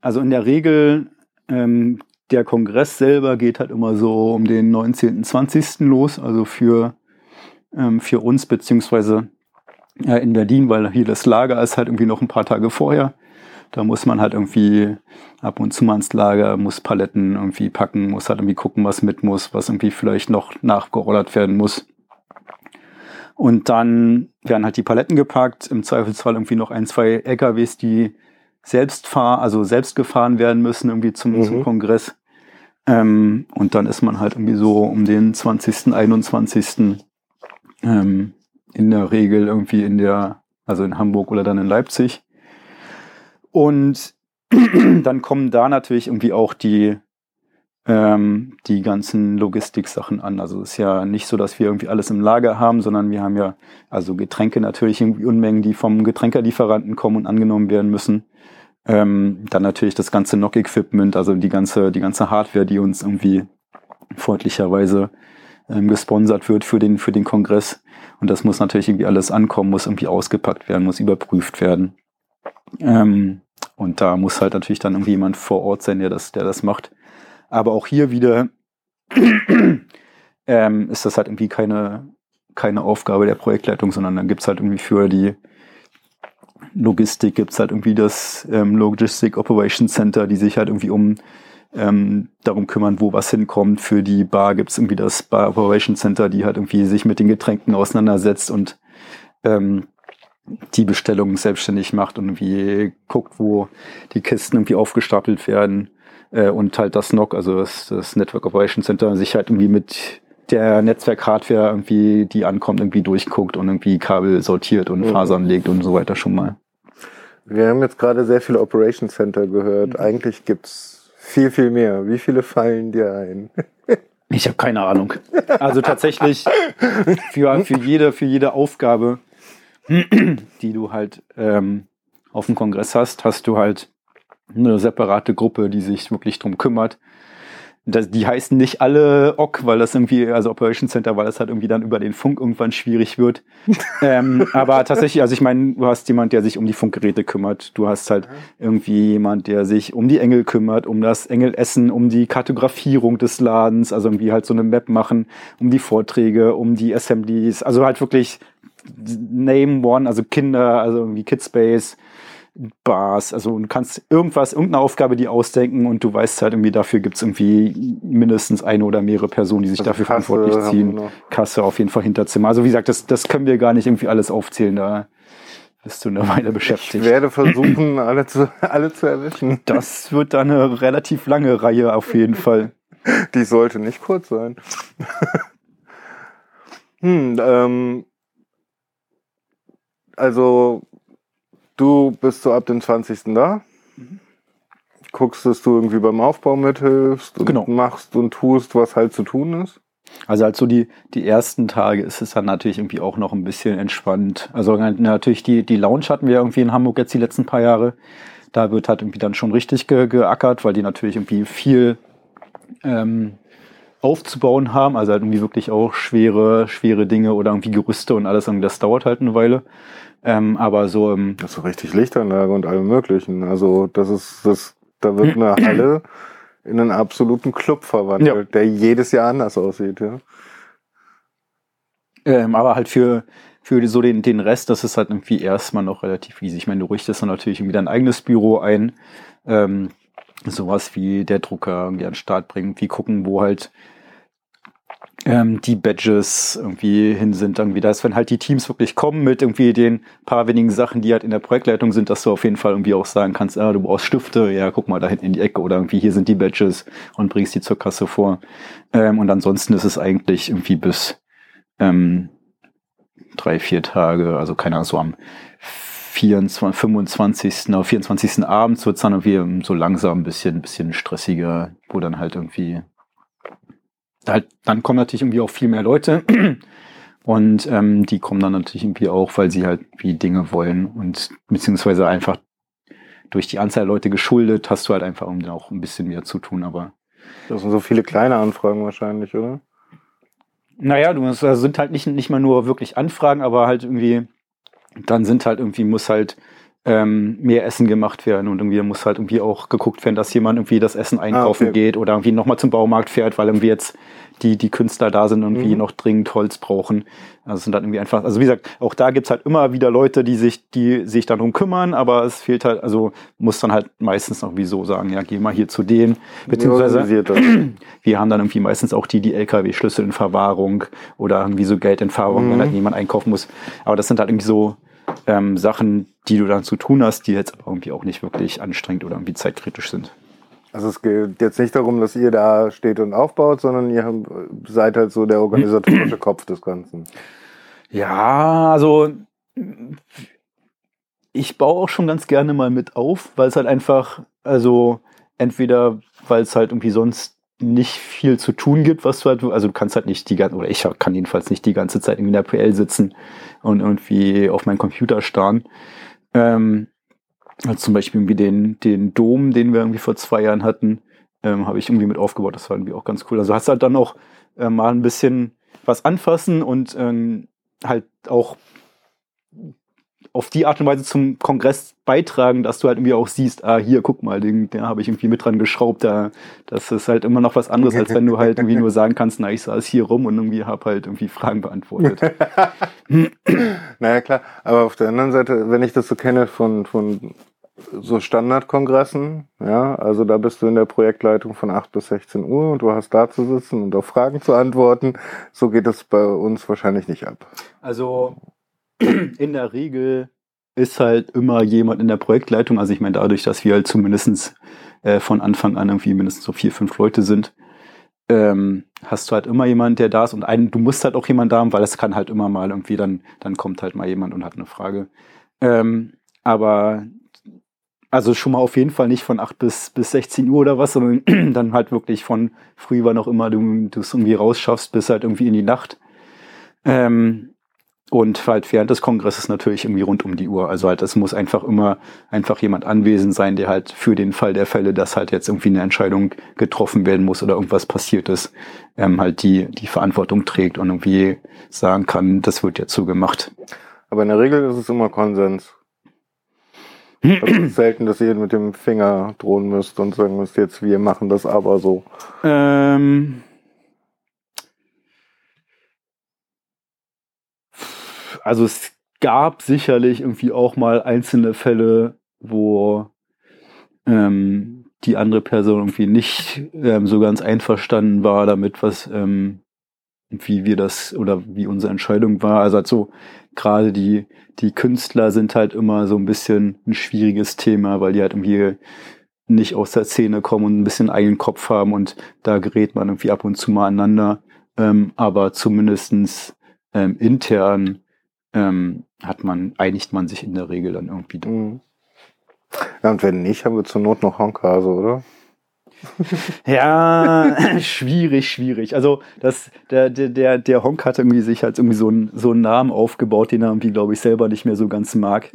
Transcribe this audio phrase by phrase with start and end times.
[0.00, 1.10] also in der Regel
[1.48, 5.80] ähm, der Kongress selber geht halt immer so um den 19., 20.
[5.80, 6.94] los, also für
[7.76, 9.28] ähm, für uns, beziehungsweise
[10.04, 13.14] äh, in Berlin, weil hier das Lager ist halt irgendwie noch ein paar Tage vorher.
[13.72, 14.96] Da muss man halt irgendwie
[15.40, 19.02] ab und zu mal ins Lager, muss Paletten irgendwie packen, muss halt irgendwie gucken, was
[19.02, 21.86] mit muss, was irgendwie vielleicht noch nachgerollert werden muss.
[23.34, 28.14] Und dann werden halt die Paletten gepackt, im Zweifelsfall irgendwie noch ein, zwei LKWs, die
[28.62, 31.44] selbst fahr, also selbst gefahren werden müssen, irgendwie zum, mhm.
[31.44, 32.16] zum Kongress.
[32.86, 37.00] Ähm, und dann ist man halt irgendwie so um den 20., 21
[37.82, 38.34] ähm,
[38.74, 42.22] in der Regel irgendwie in der, also in Hamburg oder dann in Leipzig.
[43.50, 44.14] Und
[45.02, 46.96] dann kommen da natürlich irgendwie auch die,
[47.86, 50.40] ähm, die ganzen Logistik-Sachen an.
[50.40, 53.22] Also es ist ja nicht so, dass wir irgendwie alles im Lager haben, sondern wir
[53.22, 53.56] haben ja
[53.88, 58.24] also Getränke natürlich irgendwie Unmengen, die vom Getränkelieferanten kommen und angenommen werden müssen.
[58.86, 63.44] Ähm, dann natürlich das ganze NOC-Equipment, also die ganze, die ganze Hardware, die uns irgendwie
[64.16, 65.10] freundlicherweise
[65.70, 67.82] ähm, gesponsert wird für den, für den Kongress.
[68.20, 71.94] Und das muss natürlich irgendwie alles ankommen, muss irgendwie ausgepackt werden, muss überprüft werden.
[72.78, 73.42] Ähm,
[73.76, 76.62] und da muss halt natürlich dann irgendwie jemand vor Ort sein, der das, der das
[76.62, 76.92] macht.
[77.48, 78.48] Aber auch hier wieder
[80.46, 82.14] ähm, ist das halt irgendwie keine,
[82.54, 85.34] keine Aufgabe der Projektleitung, sondern dann gibt's halt irgendwie für die
[86.74, 91.16] Logistik gibt's halt irgendwie das ähm, Logistic Operation Center, die sich halt irgendwie um
[91.74, 93.80] ähm, darum kümmern, wo was hinkommt.
[93.80, 97.28] Für die Bar gibt's irgendwie das Bar Operation Center, die halt irgendwie sich mit den
[97.28, 98.78] Getränken auseinandersetzt und
[99.44, 99.86] ähm,
[100.74, 103.68] die Bestellungen selbstständig macht und irgendwie guckt, wo
[104.14, 105.90] die Kisten irgendwie aufgestapelt werden.
[106.32, 110.20] Äh, und halt das NOC, also das, das Network Operation Center, sich halt irgendwie mit
[110.50, 115.10] der Netzwerk-Hardware irgendwie, die ankommt, irgendwie durchguckt und irgendwie Kabel sortiert und Mhm.
[115.10, 116.56] Fasern legt und so weiter schon mal.
[117.44, 119.98] Wir haben jetzt gerade sehr viele Operation Center gehört.
[119.98, 120.99] Eigentlich gibt's
[121.30, 122.06] viel, viel mehr.
[122.06, 123.50] Wie viele fallen dir ein?
[124.32, 125.12] Ich habe keine Ahnung.
[125.58, 126.44] Also tatsächlich
[127.32, 129.18] für, für, jede, für jede Aufgabe,
[129.88, 131.88] die du halt ähm,
[132.32, 133.90] auf dem Kongress hast, hast du halt
[134.54, 137.00] eine separate Gruppe, die sich wirklich drum kümmert.
[137.90, 141.50] Das, die heißen nicht alle OC, weil das irgendwie, also Operation Center, weil das halt
[141.50, 143.42] irgendwie dann über den Funk irgendwann schwierig wird.
[144.02, 147.76] ähm, aber tatsächlich, also ich meine, du hast jemand, der sich um die Funkgeräte kümmert.
[147.76, 152.08] Du hast halt irgendwie jemand, der sich um die Engel kümmert, um das Engelessen, um
[152.08, 155.26] die Kartografierung des Ladens, also irgendwie halt so eine Map machen,
[155.58, 158.38] um die Vorträge, um die Assemblies, also halt wirklich
[159.30, 161.96] Name One, also Kinder, also irgendwie Kidspace,
[162.84, 167.00] Bars, also du kannst irgendwas, irgendeine Aufgabe die ausdenken und du weißt halt irgendwie, dafür
[167.00, 171.00] gibt's irgendwie mindestens eine oder mehrere Personen, die sich Also dafür Kasse verantwortlich ziehen.
[171.30, 172.48] Kasse auf jeden Fall Hinterzimmer.
[172.48, 175.08] Also wie gesagt, das, das können wir gar nicht irgendwie alles aufzählen, da
[175.82, 177.04] bist du eine Weile Ich beschäftigt.
[177.04, 179.60] werde versuchen, alle zu, alle zu erwischen.
[179.64, 182.72] Das wird dann eine relativ lange Reihe auf jeden Fall.
[183.34, 184.56] Die sollte nicht kurz sein.
[187.00, 188.04] hm, ähm,
[190.16, 190.82] also,
[191.80, 193.34] du bist so ab dem 20.
[193.34, 193.62] da.
[195.12, 197.64] Guckst, dass du irgendwie beim Aufbau mithilfst und Genau.
[197.66, 199.80] machst und tust, was halt zu tun ist.
[200.26, 203.44] Also halt so die, die ersten Tage ist es dann natürlich irgendwie auch noch ein
[203.44, 204.50] bisschen entspannt.
[204.52, 207.94] Also natürlich die, die Lounge hatten wir irgendwie in Hamburg jetzt die letzten paar Jahre.
[208.52, 211.96] Da wird halt irgendwie dann schon richtig ge geackert, weil die natürlich irgendwie viel
[212.82, 213.34] ähm,
[214.00, 214.96] aufzubauen haben.
[214.96, 218.48] Also halt irgendwie wirklich auch schwere, schwere Dinge oder irgendwie Gerüste und alles.
[218.48, 219.62] Und das dauert halt eine Weile.
[220.22, 223.42] Ähm, aber so im, Das ist so richtig Lichtanlage und allem möglichen.
[223.42, 226.02] Also, das ist, das, da wird eine Halle
[226.64, 228.42] in einen absoluten Club verwandelt, Ja.
[228.44, 230.18] der jedes Jahr anders aussieht, ja.
[232.26, 233.24] Ähm, aber halt für,
[233.62, 236.58] für so den, den Rest, das ist halt irgendwie erstmal noch relativ easy.
[236.58, 238.92] Ich meine, du richtest dann natürlich irgendwie dein eigenes Büro ein,
[239.46, 239.88] ähm,
[240.44, 243.70] sowas wie der Drucker irgendwie an den Start bringen, wie gucken, wo halt
[245.26, 249.42] ähm, die Badges irgendwie hin sind, irgendwie das, wenn halt die Teams wirklich kommen mit
[249.42, 252.56] irgendwie den paar wenigen Sachen, die halt in der Projektleitung sind, dass du auf jeden
[252.56, 255.32] Fall irgendwie auch sagen kannst, ah, du brauchst Stifte, ja, guck mal da hinten in
[255.34, 258.40] die Ecke oder irgendwie hier sind die Badges und bringst die zur Kasse vor.
[258.92, 261.20] Ähm, und ansonsten ist es eigentlich irgendwie bis
[261.78, 262.30] ähm,
[263.36, 265.16] drei, vier Tage, also keine Ahnung, so am
[266.20, 267.68] 24, 25.
[267.70, 268.44] oder 24.
[268.44, 272.34] abends wird es dann irgendwie so langsam ein bisschen, ein bisschen stressiger, wo dann halt
[272.34, 272.82] irgendwie
[274.28, 276.22] halt, dann kommen natürlich irgendwie auch viel mehr Leute
[277.24, 281.30] und ähm, die kommen dann natürlich irgendwie auch, weil sie halt wie Dinge wollen und
[281.48, 282.36] beziehungsweise einfach
[283.30, 286.22] durch die Anzahl der Leute geschuldet hast du halt einfach irgendwie auch ein bisschen mehr
[286.22, 286.92] zu tun, aber
[287.48, 289.60] Das sind so viele kleine Anfragen wahrscheinlich, oder?
[290.76, 294.26] Naja, du musst, also sind halt nicht, nicht mal nur wirklich Anfragen, aber halt irgendwie,
[295.06, 296.36] dann sind halt irgendwie, muss halt
[296.84, 300.58] ähm, mehr Essen gemacht werden und irgendwie muss halt irgendwie auch geguckt werden, dass jemand
[300.58, 301.72] irgendwie das Essen einkaufen okay.
[301.72, 303.96] geht oder irgendwie nochmal zum Baumarkt fährt, weil irgendwie jetzt
[304.42, 305.78] die, die Künstler da sind und irgendwie Mhm.
[305.78, 307.04] noch dringend Holz brauchen.
[307.44, 310.22] Also sind dann irgendwie einfach, also wie gesagt, auch da gibt's halt immer wieder Leute,
[310.24, 314.42] die sich, die sich darum kümmern, aber es fehlt halt, also muss dann halt meistens
[314.42, 317.08] noch wie so sagen, ja, geh mal hier zu denen, beziehungsweise
[318.02, 320.84] wir haben dann irgendwie meistens auch die, die LKW-Schlüssel in Verwahrung
[321.16, 322.52] oder irgendwie so Geld in Verwahrung, Mhm.
[322.52, 323.48] wenn halt jemand einkaufen muss.
[323.84, 324.76] Aber das sind halt irgendwie so
[325.26, 328.62] ähm, Sachen, die du dann zu tun hast, die jetzt aber irgendwie auch nicht wirklich
[328.62, 330.12] anstrengend oder irgendwie zeitkritisch sind.
[330.72, 334.22] Also es geht jetzt nicht darum, dass ihr da steht und aufbaut, sondern ihr
[334.68, 337.04] seid halt so der organisatorische Kopf des Ganzen.
[337.90, 339.10] Ja, also
[341.32, 345.00] ich baue auch schon ganz gerne mal mit auf, weil es halt einfach, also
[345.38, 349.66] entweder, weil es halt irgendwie sonst nicht viel zu tun gibt, was du halt, also
[349.66, 352.32] du kannst halt nicht die ganze, oder ich kann jedenfalls nicht die ganze Zeit in
[352.32, 353.14] der PL sitzen
[353.62, 355.64] und irgendwie auf meinen Computer starren.
[356.32, 356.88] Ähm,
[357.64, 361.02] also zum Beispiel irgendwie den, den Dom, den wir irgendwie vor zwei Jahren hatten,
[361.42, 362.54] ähm, habe ich irgendwie mit aufgebaut.
[362.54, 363.38] Das war irgendwie auch ganz cool.
[363.38, 364.16] Also hast halt dann auch
[364.56, 365.52] äh, mal ein bisschen
[365.84, 367.48] was anfassen und ähm,
[367.84, 368.56] halt auch
[370.32, 373.78] auf die Art und Weise zum Kongress beitragen, dass du halt irgendwie auch siehst, ah,
[373.78, 376.04] hier, guck mal, den, den habe ich irgendwie mit dran geschraubt.
[376.04, 376.30] Da,
[376.66, 379.40] das ist halt immer noch was anderes, als wenn du halt irgendwie nur sagen kannst,
[379.40, 382.20] na, ich saß hier rum und irgendwie habe halt irgendwie Fragen beantwortet.
[383.98, 384.42] naja, klar.
[384.62, 387.34] Aber auf der anderen Seite, wenn ich das so kenne von, von
[388.00, 392.72] so Standardkongressen, ja, also da bist du in der Projektleitung von 8 bis 16 Uhr
[392.72, 395.14] und du hast da zu sitzen und auf Fragen zu antworten.
[395.52, 397.46] So geht es bei uns wahrscheinlich nicht ab.
[397.80, 398.36] Also
[398.98, 400.30] in der Regel
[400.76, 402.78] ist halt immer jemand in der Projektleitung.
[402.78, 404.54] Also ich meine, dadurch, dass wir halt zumindest
[405.02, 407.52] äh, von Anfang an irgendwie mindestens so vier, fünf Leute sind,
[408.28, 411.26] ähm, hast du halt immer jemand, der da ist und einen, du musst halt auch
[411.26, 414.08] jemand da haben, weil es kann halt immer mal irgendwie, dann, dann kommt halt mal
[414.08, 415.08] jemand und hat eine Frage.
[415.60, 416.12] Ähm,
[416.44, 417.04] aber
[418.10, 420.92] also schon mal auf jeden Fall nicht von 8 bis, bis 16 Uhr oder was,
[420.94, 421.22] sondern
[421.54, 425.46] dann halt wirklich von früh, wann auch immer du es irgendwie rausschaffst, bis halt irgendwie
[425.46, 425.98] in die Nacht.
[426.84, 427.54] Ähm,
[428.10, 430.68] und halt während des Kongresses natürlich irgendwie rund um die Uhr.
[430.68, 434.52] Also halt, es muss einfach immer einfach jemand anwesend sein, der halt für den Fall
[434.52, 438.52] der Fälle, dass halt jetzt irgendwie eine Entscheidung getroffen werden muss oder irgendwas passiert ist,
[438.96, 443.52] ähm, halt die, die Verantwortung trägt und irgendwie sagen kann, das wird jetzt so gemacht.
[444.10, 445.72] Aber in der Regel ist es immer Konsens.
[447.22, 451.28] Also selten, dass ihr mit dem Finger drohen müsst und sagen müsst, jetzt wir machen
[451.28, 452.02] das aber so.
[452.42, 453.42] Ähm
[458.42, 463.10] also es gab sicherlich irgendwie auch mal einzelne Fälle, wo
[464.06, 469.60] ähm, die andere Person irgendwie nicht ähm, so ganz einverstanden war damit, was ähm,
[470.30, 472.60] wie wir das oder wie unsere Entscheidung war.
[472.60, 473.10] Also halt so
[473.54, 474.26] gerade die
[474.60, 478.76] die Künstler sind halt immer so ein bisschen ein schwieriges Thema, weil die halt irgendwie
[479.46, 483.08] nicht aus der Szene kommen und ein bisschen eigenen Kopf haben und da gerät man
[483.08, 484.42] irgendwie ab und zu mal aneinander.
[484.76, 486.56] Ähm, aber zumindestens
[486.94, 488.00] ähm, intern
[488.52, 491.40] ähm, hat man, einigt man sich in der Regel dann irgendwie.
[491.46, 491.80] Mhm.
[493.02, 495.24] Ja, und wenn nicht, haben wir zur Not noch Honkase, oder?
[496.66, 498.94] ja, schwierig, schwierig.
[498.94, 502.60] Also das, der, der, der Honk hat irgendwie sich halt irgendwie so einen, so einen
[502.60, 505.50] Namen aufgebaut, den er irgendwie, glaube ich, selber nicht mehr so ganz mag.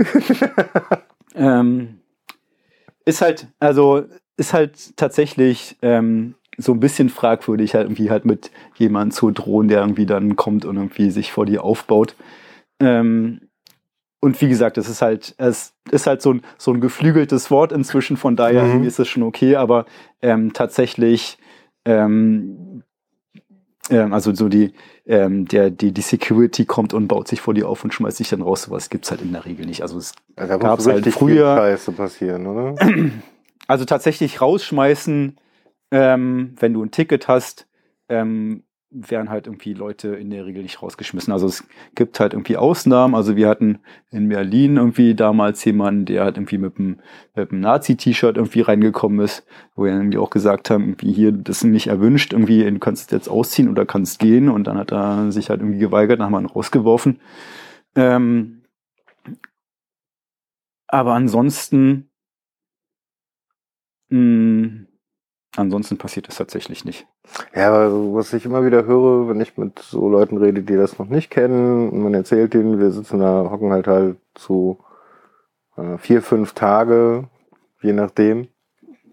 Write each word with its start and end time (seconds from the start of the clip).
ähm, 1.35 1.99
ist 3.05 3.21
halt, 3.21 3.47
also 3.59 4.03
ist 4.37 4.53
halt 4.53 4.97
tatsächlich 4.97 5.77
ähm, 5.81 6.35
so 6.57 6.73
ein 6.73 6.79
bisschen 6.79 7.09
fragwürdig, 7.09 7.75
halt 7.75 7.85
irgendwie 7.85 8.09
halt 8.09 8.25
mit 8.25 8.51
jemandem 8.75 9.11
zu 9.11 9.31
drohen, 9.31 9.67
der 9.67 9.81
irgendwie 9.81 10.05
dann 10.05 10.35
kommt 10.35 10.65
und 10.65 10.75
irgendwie 10.75 11.11
sich 11.11 11.31
vor 11.31 11.45
dir 11.45 11.63
aufbaut. 11.63 12.15
Ähm, 12.79 13.41
und 14.19 14.39
wie 14.41 14.49
gesagt, 14.49 14.77
es 14.77 14.89
ist 14.89 15.01
halt, 15.01 15.35
es 15.37 15.73
ist 15.91 16.07
halt 16.07 16.21
so 16.21 16.33
ein, 16.33 16.41
so 16.57 16.71
ein 16.71 16.81
geflügeltes 16.81 17.51
Wort 17.51 17.71
inzwischen, 17.71 18.17
von 18.17 18.35
daher 18.35 18.63
mhm. 18.63 18.83
ist 18.83 18.99
es 18.99 19.07
schon 19.07 19.23
okay, 19.23 19.55
aber 19.55 19.85
ähm, 20.21 20.53
tatsächlich, 20.53 21.37
ähm, 21.85 22.83
ähm, 23.89 24.13
also 24.13 24.33
so 24.33 24.49
die, 24.49 24.73
ähm, 25.05 25.47
der, 25.47 25.69
die, 25.69 25.91
die 25.91 26.01
Security 26.01 26.65
kommt 26.65 26.93
und 26.93 27.07
baut 27.07 27.27
sich 27.27 27.41
vor 27.41 27.53
dir 27.53 27.69
auf 27.69 27.83
und 27.83 27.93
schmeißt 27.93 28.19
dich 28.19 28.29
dann 28.29 28.41
raus, 28.41 28.63
sowas 28.63 28.89
gibt's 28.89 29.11
halt 29.11 29.21
in 29.21 29.31
der 29.31 29.45
Regel 29.45 29.65
nicht. 29.65 29.81
Also 29.81 29.97
es 29.97 30.13
ja, 30.37 30.57
gab 30.57 30.79
es 30.79 30.87
halt 30.87 31.05
früher. 31.07 31.55
Scheiße 31.55 31.91
passieren, 31.91 32.47
oder? 32.47 32.75
Also 33.67 33.83
tatsächlich 33.83 34.41
rausschmeißen, 34.41 35.37
ähm, 35.89 36.55
wenn 36.59 36.73
du 36.73 36.83
ein 36.83 36.91
Ticket 36.91 37.27
hast, 37.27 37.65
ähm, 38.09 38.61
werden 38.95 39.29
halt 39.29 39.47
irgendwie 39.47 39.73
Leute 39.73 40.09
in 40.15 40.29
der 40.29 40.45
Regel 40.45 40.63
nicht 40.63 40.81
rausgeschmissen. 40.81 41.33
Also 41.33 41.47
es 41.47 41.67
gibt 41.95 42.19
halt 42.19 42.33
irgendwie 42.33 42.55
Ausnahmen. 42.55 43.13
Also 43.13 43.35
wir 43.35 43.49
hatten 43.49 43.79
in 44.09 44.29
Berlin 44.29 44.77
irgendwie 44.77 45.15
damals 45.15 45.63
jemanden, 45.65 46.05
der 46.05 46.23
halt 46.23 46.37
irgendwie 46.37 46.57
mit 46.57 46.79
einem, 46.79 46.99
einem 47.35 47.59
Nazi-T-Shirt 47.59 48.37
irgendwie 48.37 48.61
reingekommen 48.61 49.19
ist, 49.19 49.45
wo 49.75 49.83
wir 49.83 49.91
irgendwie 49.91 50.17
auch 50.17 50.29
gesagt 50.29 50.69
haben, 50.69 50.83
irgendwie 50.85 51.11
hier, 51.11 51.33
das 51.33 51.57
ist 51.57 51.63
nicht 51.65 51.87
erwünscht, 51.87 52.31
irgendwie, 52.31 52.63
du 52.63 52.79
kannst 52.79 53.11
jetzt 53.11 53.27
ausziehen 53.27 53.69
oder 53.69 53.85
kannst 53.85 54.19
gehen. 54.19 54.49
Und 54.49 54.65
dann 54.65 54.77
hat 54.77 54.93
er 54.93 55.31
sich 55.31 55.49
halt 55.49 55.59
irgendwie 55.59 55.79
geweigert, 55.79 56.19
dann 56.19 56.27
haben 56.27 56.33
wir 56.33 56.39
ihn 56.39 56.45
rausgeworfen. 56.45 57.19
Ähm, 57.95 58.61
aber 60.87 61.13
ansonsten, 61.13 62.09
mh, 64.09 64.17
hm, 64.17 64.87
Ansonsten 65.57 65.97
passiert 65.97 66.27
das 66.27 66.35
tatsächlich 66.35 66.83
nicht. 66.83 67.07
Ja, 67.55 67.69
aber 67.69 68.13
was 68.13 68.33
ich 68.33 68.45
immer 68.45 68.65
wieder 68.65 68.85
höre, 68.85 69.29
wenn 69.29 69.39
ich 69.39 69.57
mit 69.57 69.79
so 69.79 70.09
Leuten 70.09 70.37
rede, 70.37 70.63
die 70.63 70.75
das 70.75 70.99
noch 70.99 71.07
nicht 71.07 71.29
kennen, 71.29 71.89
und 71.89 72.03
man 72.03 72.13
erzählt 72.13 72.53
ihnen, 72.55 72.79
wir 72.79 72.91
sitzen 72.91 73.19
da, 73.19 73.47
hocken 73.49 73.71
halt 73.71 73.87
halt 73.87 74.17
zu 74.33 74.79
äh, 75.77 75.97
vier, 75.97 76.21
fünf 76.21 76.53
Tage, 76.53 77.29
je 77.81 77.93
nachdem, 77.93 78.49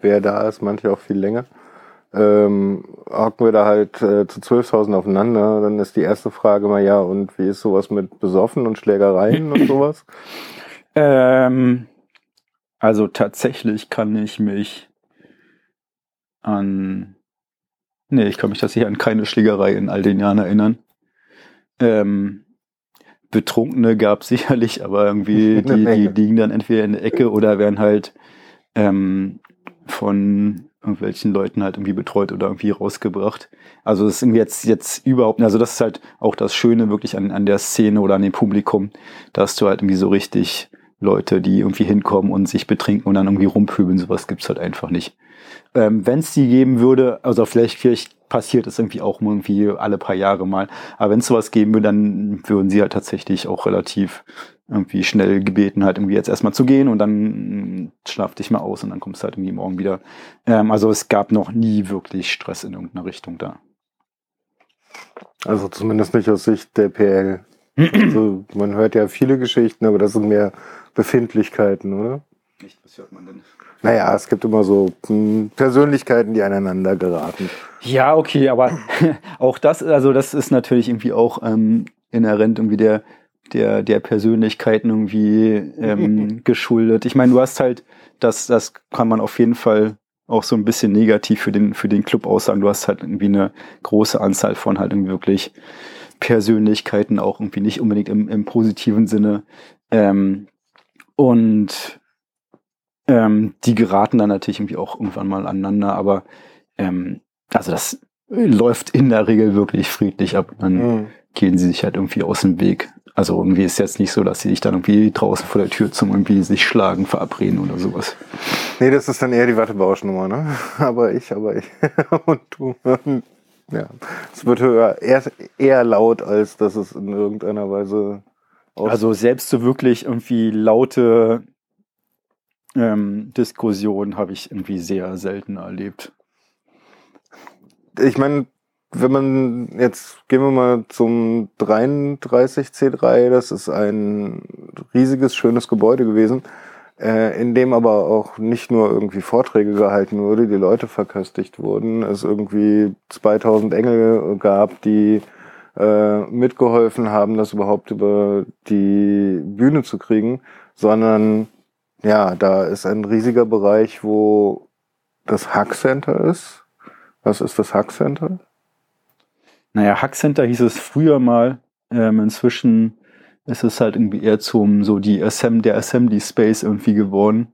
wer 0.00 0.20
da 0.20 0.48
ist, 0.48 0.62
manche 0.62 0.92
auch 0.92 0.98
viel 0.98 1.18
länger, 1.18 1.44
ähm, 2.12 2.84
hocken 3.08 3.46
wir 3.46 3.52
da 3.52 3.64
halt 3.64 4.02
äh, 4.02 4.26
zu 4.26 4.40
12.000 4.40 4.94
aufeinander. 4.94 5.60
Dann 5.60 5.78
ist 5.78 5.96
die 5.96 6.02
erste 6.02 6.30
Frage 6.30 6.66
mal, 6.68 6.82
ja, 6.82 7.00
und 7.00 7.38
wie 7.38 7.48
ist 7.48 7.60
sowas 7.60 7.90
mit 7.90 8.18
Besoffen 8.18 8.66
und 8.66 8.78
Schlägereien 8.78 9.52
und 9.52 9.66
sowas? 9.66 10.04
Ähm, 10.94 11.86
also 12.78 13.08
tatsächlich 13.08 13.88
kann 13.88 14.14
ich 14.14 14.38
mich 14.38 14.90
an. 16.42 17.16
Nee, 18.08 18.26
ich 18.26 18.36
kann 18.36 18.50
mich 18.50 18.58
tatsächlich 18.58 18.86
an 18.86 18.98
keine 18.98 19.24
Schlägerei 19.24 19.72
in 19.72 19.88
all 19.88 20.02
den 20.02 20.20
Jahren 20.20 20.38
erinnern. 20.38 20.78
Ähm, 21.80 22.44
Betrunkene 23.30 23.96
gab 23.96 24.24
sicherlich, 24.24 24.84
aber 24.84 25.06
irgendwie, 25.06 25.62
die, 25.62 25.84
die 25.84 26.08
liegen 26.08 26.36
dann 26.36 26.50
entweder 26.50 26.84
in 26.84 26.92
der 26.92 27.04
Ecke 27.04 27.30
oder 27.30 27.58
werden 27.58 27.78
halt 27.78 28.14
ähm, 28.74 29.40
von 29.86 30.68
irgendwelchen 30.82 31.32
Leuten 31.32 31.62
halt 31.62 31.76
irgendwie 31.76 31.92
betreut 31.92 32.32
oder 32.32 32.46
irgendwie 32.46 32.70
rausgebracht. 32.70 33.48
Also 33.84 34.04
das 34.04 34.22
ist 34.22 34.34
jetzt, 34.34 34.64
jetzt 34.64 35.06
überhaupt, 35.06 35.40
also 35.40 35.58
das 35.58 35.74
ist 35.74 35.80
halt 35.80 36.00
auch 36.18 36.34
das 36.34 36.54
Schöne 36.54 36.88
wirklich 36.88 37.16
an, 37.16 37.30
an 37.30 37.46
der 37.46 37.58
Szene 37.58 38.00
oder 38.00 38.16
an 38.16 38.22
dem 38.22 38.32
Publikum, 38.32 38.90
dass 39.32 39.54
du 39.56 39.68
halt 39.68 39.80
irgendwie 39.80 39.96
so 39.96 40.08
richtig 40.08 40.70
Leute, 41.02 41.40
die 41.40 41.60
irgendwie 41.60 41.84
hinkommen 41.84 42.32
und 42.32 42.48
sich 42.48 42.66
betrinken 42.66 43.08
und 43.08 43.14
dann 43.14 43.26
irgendwie 43.26 43.46
rumpöbeln, 43.46 43.98
sowas 43.98 44.26
gibt's 44.26 44.48
halt 44.48 44.58
einfach 44.58 44.90
nicht. 44.90 45.16
Ähm, 45.74 46.06
wenn 46.06 46.20
es 46.20 46.32
die 46.32 46.48
geben 46.48 46.80
würde, 46.80 47.20
also 47.22 47.44
vielleicht, 47.44 47.78
vielleicht 47.78 48.28
passiert 48.28 48.66
es 48.66 48.78
irgendwie 48.78 49.02
auch 49.02 49.20
irgendwie 49.20 49.68
alle 49.68 49.98
paar 49.98 50.14
Jahre 50.14 50.46
mal, 50.46 50.68
aber 50.96 51.10
wenn 51.10 51.18
es 51.20 51.26
sowas 51.26 51.50
geben 51.50 51.74
würde, 51.74 51.88
dann 51.88 52.40
würden 52.46 52.70
sie 52.70 52.80
halt 52.80 52.92
tatsächlich 52.92 53.46
auch 53.46 53.66
relativ 53.66 54.24
irgendwie 54.68 55.04
schnell 55.04 55.42
gebeten, 55.44 55.84
halt 55.84 55.98
irgendwie 55.98 56.14
jetzt 56.14 56.28
erstmal 56.28 56.54
zu 56.54 56.64
gehen 56.64 56.88
und 56.88 56.98
dann 56.98 57.84
mm, 57.84 57.92
schlaf 58.08 58.34
dich 58.34 58.50
mal 58.50 58.60
aus 58.60 58.82
und 58.82 58.90
dann 58.90 59.00
kommst 59.00 59.22
du 59.22 59.24
halt 59.24 59.34
irgendwie 59.34 59.52
morgen 59.52 59.78
wieder. 59.78 60.00
Ähm, 60.46 60.70
also 60.70 60.90
es 60.90 61.08
gab 61.08 61.30
noch 61.30 61.52
nie 61.52 61.88
wirklich 61.88 62.32
Stress 62.32 62.64
in 62.64 62.72
irgendeiner 62.72 63.04
Richtung 63.04 63.38
da. 63.38 63.60
Also 65.44 65.68
zumindest 65.68 66.14
nicht 66.14 66.28
aus 66.30 66.44
Sicht 66.44 66.76
der 66.76 66.88
PL. 66.88 67.44
also 67.76 68.44
man 68.54 68.74
hört 68.74 68.94
ja 68.94 69.08
viele 69.08 69.38
Geschichten, 69.38 69.86
aber 69.86 69.98
das 69.98 70.12
sind 70.12 70.28
mehr 70.28 70.52
Befindlichkeiten, 70.94 71.92
oder? 71.98 72.20
Nicht, 72.62 72.78
was 72.84 72.96
hört 72.98 73.12
man 73.12 73.26
denn? 73.26 73.40
Naja, 73.82 74.14
es 74.14 74.28
gibt 74.28 74.44
immer 74.44 74.62
so 74.62 74.92
hm, 75.06 75.50
Persönlichkeiten, 75.56 76.34
die 76.34 76.42
aneinander 76.42 76.94
geraten. 76.94 77.50
Ja, 77.80 78.14
okay, 78.14 78.48
aber 78.48 78.78
auch 79.38 79.58
das, 79.58 79.82
also 79.82 80.12
das 80.12 80.34
ist 80.34 80.50
natürlich 80.50 80.88
irgendwie 80.88 81.12
auch 81.12 81.42
ähm, 81.42 81.86
inhärent 82.12 82.58
irgendwie 82.58 82.76
der, 82.76 83.02
der, 83.52 83.82
der 83.82 83.98
Persönlichkeiten 83.98 84.90
irgendwie 84.90 85.72
ähm, 85.80 86.40
geschuldet. 86.44 87.04
Ich 87.04 87.16
meine, 87.16 87.32
du 87.32 87.40
hast 87.40 87.58
halt, 87.58 87.84
das, 88.20 88.46
das 88.46 88.72
kann 88.90 89.08
man 89.08 89.20
auf 89.20 89.38
jeden 89.40 89.56
Fall 89.56 89.96
auch 90.28 90.44
so 90.44 90.54
ein 90.54 90.64
bisschen 90.64 90.92
negativ 90.92 91.40
für 91.40 91.52
den, 91.52 91.74
für 91.74 91.88
den 91.88 92.04
Club 92.04 92.26
aussagen. 92.26 92.60
Du 92.60 92.68
hast 92.68 92.86
halt 92.86 93.02
irgendwie 93.02 93.26
eine 93.26 93.50
große 93.82 94.20
Anzahl 94.20 94.54
von 94.54 94.78
halt 94.78 94.92
irgendwie 94.92 95.10
wirklich 95.10 95.52
Persönlichkeiten, 96.20 97.18
auch 97.18 97.40
irgendwie 97.40 97.60
nicht 97.60 97.80
unbedingt 97.80 98.08
im, 98.08 98.28
im 98.28 98.44
positiven 98.44 99.08
Sinne. 99.08 99.42
Ähm, 99.90 100.46
und 101.22 102.00
ähm, 103.06 103.54
die 103.62 103.76
geraten 103.76 104.18
dann 104.18 104.28
natürlich 104.28 104.58
irgendwie 104.58 104.76
auch 104.76 104.98
irgendwann 104.98 105.28
mal 105.28 105.46
aneinander, 105.46 105.94
aber 105.94 106.24
ähm, 106.78 107.20
also 107.54 107.70
das 107.70 108.00
läuft 108.28 108.90
in 108.90 109.08
der 109.08 109.28
Regel 109.28 109.54
wirklich 109.54 109.88
friedlich 109.88 110.36
ab. 110.36 110.52
Dann 110.58 110.74
mhm. 110.74 111.06
gehen 111.34 111.58
sie 111.58 111.68
sich 111.68 111.84
halt 111.84 111.94
irgendwie 111.94 112.24
aus 112.24 112.40
dem 112.40 112.58
Weg. 112.58 112.92
Also 113.14 113.38
irgendwie 113.38 113.62
ist 113.62 113.78
jetzt 113.78 114.00
nicht 114.00 114.10
so, 114.10 114.24
dass 114.24 114.40
sie 114.40 114.48
sich 114.48 114.60
dann 114.60 114.74
irgendwie 114.74 115.12
draußen 115.12 115.46
vor 115.46 115.60
der 115.60 115.70
Tür 115.70 115.92
zum 115.92 116.10
irgendwie 116.10 116.42
sich 116.42 116.66
schlagen, 116.66 117.06
verabreden 117.06 117.60
oder 117.60 117.78
sowas. 117.78 118.16
Nee, 118.80 118.90
das 118.90 119.08
ist 119.08 119.22
dann 119.22 119.32
eher 119.32 119.46
die 119.46 119.56
Wattebauschnummer, 119.56 120.26
ne? 120.26 120.56
Aber 120.78 121.12
ich, 121.12 121.30
aber 121.30 121.54
ich 121.54 121.70
und 122.26 122.40
du. 122.58 122.74
Ja, 123.70 123.86
es 124.32 124.44
wird 124.44 124.60
eher, 124.60 125.22
eher 125.56 125.84
laut, 125.84 126.20
als 126.20 126.56
dass 126.56 126.74
es 126.74 126.90
in 126.92 127.08
irgendeiner 127.08 127.70
Weise. 127.70 128.24
Also 128.74 129.12
selbst 129.12 129.48
so 129.48 129.62
wirklich 129.62 130.04
irgendwie 130.04 130.50
laute 130.50 131.42
ähm, 132.74 133.32
Diskussionen 133.36 134.16
habe 134.16 134.32
ich 134.32 134.50
irgendwie 134.50 134.78
sehr 134.78 135.16
selten 135.16 135.56
erlebt. 135.56 136.12
Ich 137.98 138.16
meine, 138.16 138.46
wenn 138.92 139.12
man 139.12 139.68
jetzt 139.78 140.26
gehen 140.28 140.40
wir 140.40 140.50
mal 140.50 140.84
zum 140.88 141.48
33C3, 141.58 143.30
das 143.30 143.50
ist 143.50 143.68
ein 143.68 144.42
riesiges, 144.94 145.34
schönes 145.34 145.68
Gebäude 145.68 146.04
gewesen, 146.04 146.42
äh, 147.00 147.38
in 147.40 147.54
dem 147.54 147.72
aber 147.72 148.06
auch 148.06 148.38
nicht 148.38 148.70
nur 148.70 148.90
irgendwie 148.90 149.22
Vorträge 149.22 149.74
gehalten 149.74 150.18
wurde, 150.18 150.46
die 150.46 150.56
Leute 150.56 150.88
verköstigt 150.88 151.58
wurden, 151.58 152.02
es 152.02 152.24
irgendwie 152.24 152.94
2000 153.10 153.74
Engel 153.74 154.36
gab, 154.38 154.80
die 154.82 155.22
äh, 155.76 156.20
mitgeholfen 156.26 157.08
haben, 157.08 157.36
das 157.36 157.52
überhaupt 157.52 157.90
über 157.90 158.44
die 158.68 159.40
Bühne 159.42 159.82
zu 159.82 159.98
kriegen, 159.98 160.40
sondern 160.74 161.48
ja, 162.02 162.34
da 162.34 162.64
ist 162.64 162.84
ein 162.86 163.04
riesiger 163.04 163.46
Bereich, 163.46 164.02
wo 164.02 164.68
das 165.24 165.54
Hack 165.54 165.74
Center 165.74 166.20
ist. 166.24 166.64
Was 167.22 167.40
ist 167.40 167.58
das 167.58 167.74
Hack 167.74 167.92
Center? 167.92 168.40
Naja, 169.72 170.02
Hack 170.02 170.14
Center 170.14 170.44
hieß 170.44 170.60
es 170.60 170.78
früher 170.78 171.18
mal. 171.18 171.58
Ähm, 171.90 172.20
inzwischen 172.20 172.98
ist 173.46 173.64
es 173.64 173.80
halt 173.80 173.96
irgendwie 173.96 174.22
eher 174.22 174.38
zum 174.38 174.84
so 174.84 174.98
die 174.98 175.22
Assemb 175.22 175.62
der 175.62 175.76
Assembly 175.76 176.20
Space 176.20 176.62
irgendwie 176.62 176.94
geworden. 176.94 177.52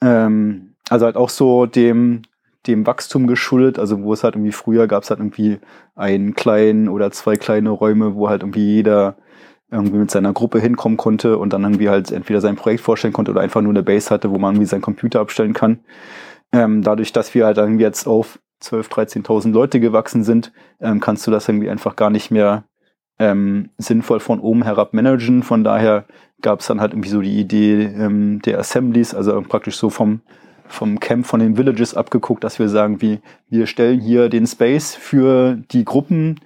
Ähm, 0.00 0.74
also 0.88 1.06
halt 1.06 1.16
auch 1.16 1.30
so 1.30 1.66
dem 1.66 2.22
dem 2.66 2.86
Wachstum 2.86 3.26
geschuldet, 3.26 3.78
also 3.78 4.02
wo 4.02 4.12
es 4.12 4.24
halt 4.24 4.34
irgendwie 4.36 4.52
früher 4.52 4.86
gab 4.86 5.02
es 5.02 5.10
halt 5.10 5.20
irgendwie 5.20 5.58
einen 5.94 6.34
kleinen 6.34 6.88
oder 6.88 7.10
zwei 7.10 7.36
kleine 7.36 7.70
Räume, 7.70 8.14
wo 8.14 8.28
halt 8.28 8.42
irgendwie 8.42 8.74
jeder 8.74 9.16
irgendwie 9.70 9.98
mit 9.98 10.10
seiner 10.10 10.32
Gruppe 10.32 10.60
hinkommen 10.60 10.96
konnte 10.96 11.38
und 11.38 11.52
dann 11.52 11.62
irgendwie 11.62 11.88
halt 11.88 12.12
entweder 12.12 12.40
sein 12.40 12.56
Projekt 12.56 12.82
vorstellen 12.82 13.12
konnte 13.12 13.32
oder 13.32 13.40
einfach 13.40 13.60
nur 13.60 13.72
eine 13.72 13.82
Base 13.82 14.10
hatte, 14.10 14.30
wo 14.30 14.38
man 14.38 14.54
irgendwie 14.54 14.68
seinen 14.68 14.82
Computer 14.82 15.20
abstellen 15.20 15.52
kann. 15.52 15.80
Ähm, 16.52 16.82
dadurch, 16.82 17.12
dass 17.12 17.34
wir 17.34 17.46
halt 17.46 17.58
irgendwie 17.58 17.82
jetzt 17.82 18.06
auf 18.06 18.38
12.000, 18.62 19.24
13.000 19.24 19.52
Leute 19.52 19.80
gewachsen 19.80 20.22
sind, 20.22 20.52
ähm, 20.80 21.00
kannst 21.00 21.26
du 21.26 21.30
das 21.30 21.48
irgendwie 21.48 21.68
einfach 21.68 21.96
gar 21.96 22.10
nicht 22.10 22.30
mehr 22.30 22.64
ähm, 23.18 23.70
sinnvoll 23.78 24.20
von 24.20 24.40
oben 24.40 24.62
herab 24.62 24.94
managen. 24.94 25.42
Von 25.42 25.64
daher 25.64 26.06
gab 26.40 26.60
es 26.60 26.66
dann 26.66 26.80
halt 26.80 26.92
irgendwie 26.92 27.08
so 27.08 27.20
die 27.20 27.38
Idee 27.38 27.84
ähm, 27.84 28.40
der 28.42 28.58
Assemblies, 28.58 29.14
also 29.14 29.40
praktisch 29.42 29.76
so 29.76 29.90
vom, 29.90 30.20
vom 30.66 31.00
Camp 31.00 31.26
von 31.26 31.40
den 31.40 31.56
Villages 31.56 31.94
abgeguckt, 31.94 32.44
dass 32.44 32.58
wir 32.58 32.68
sagen, 32.68 33.00
wie, 33.00 33.20
wir 33.48 33.66
stellen 33.66 34.00
hier 34.00 34.28
den 34.28 34.46
Space 34.46 34.94
für 34.94 35.56
die 35.70 35.84
Gruppen, 35.84 36.40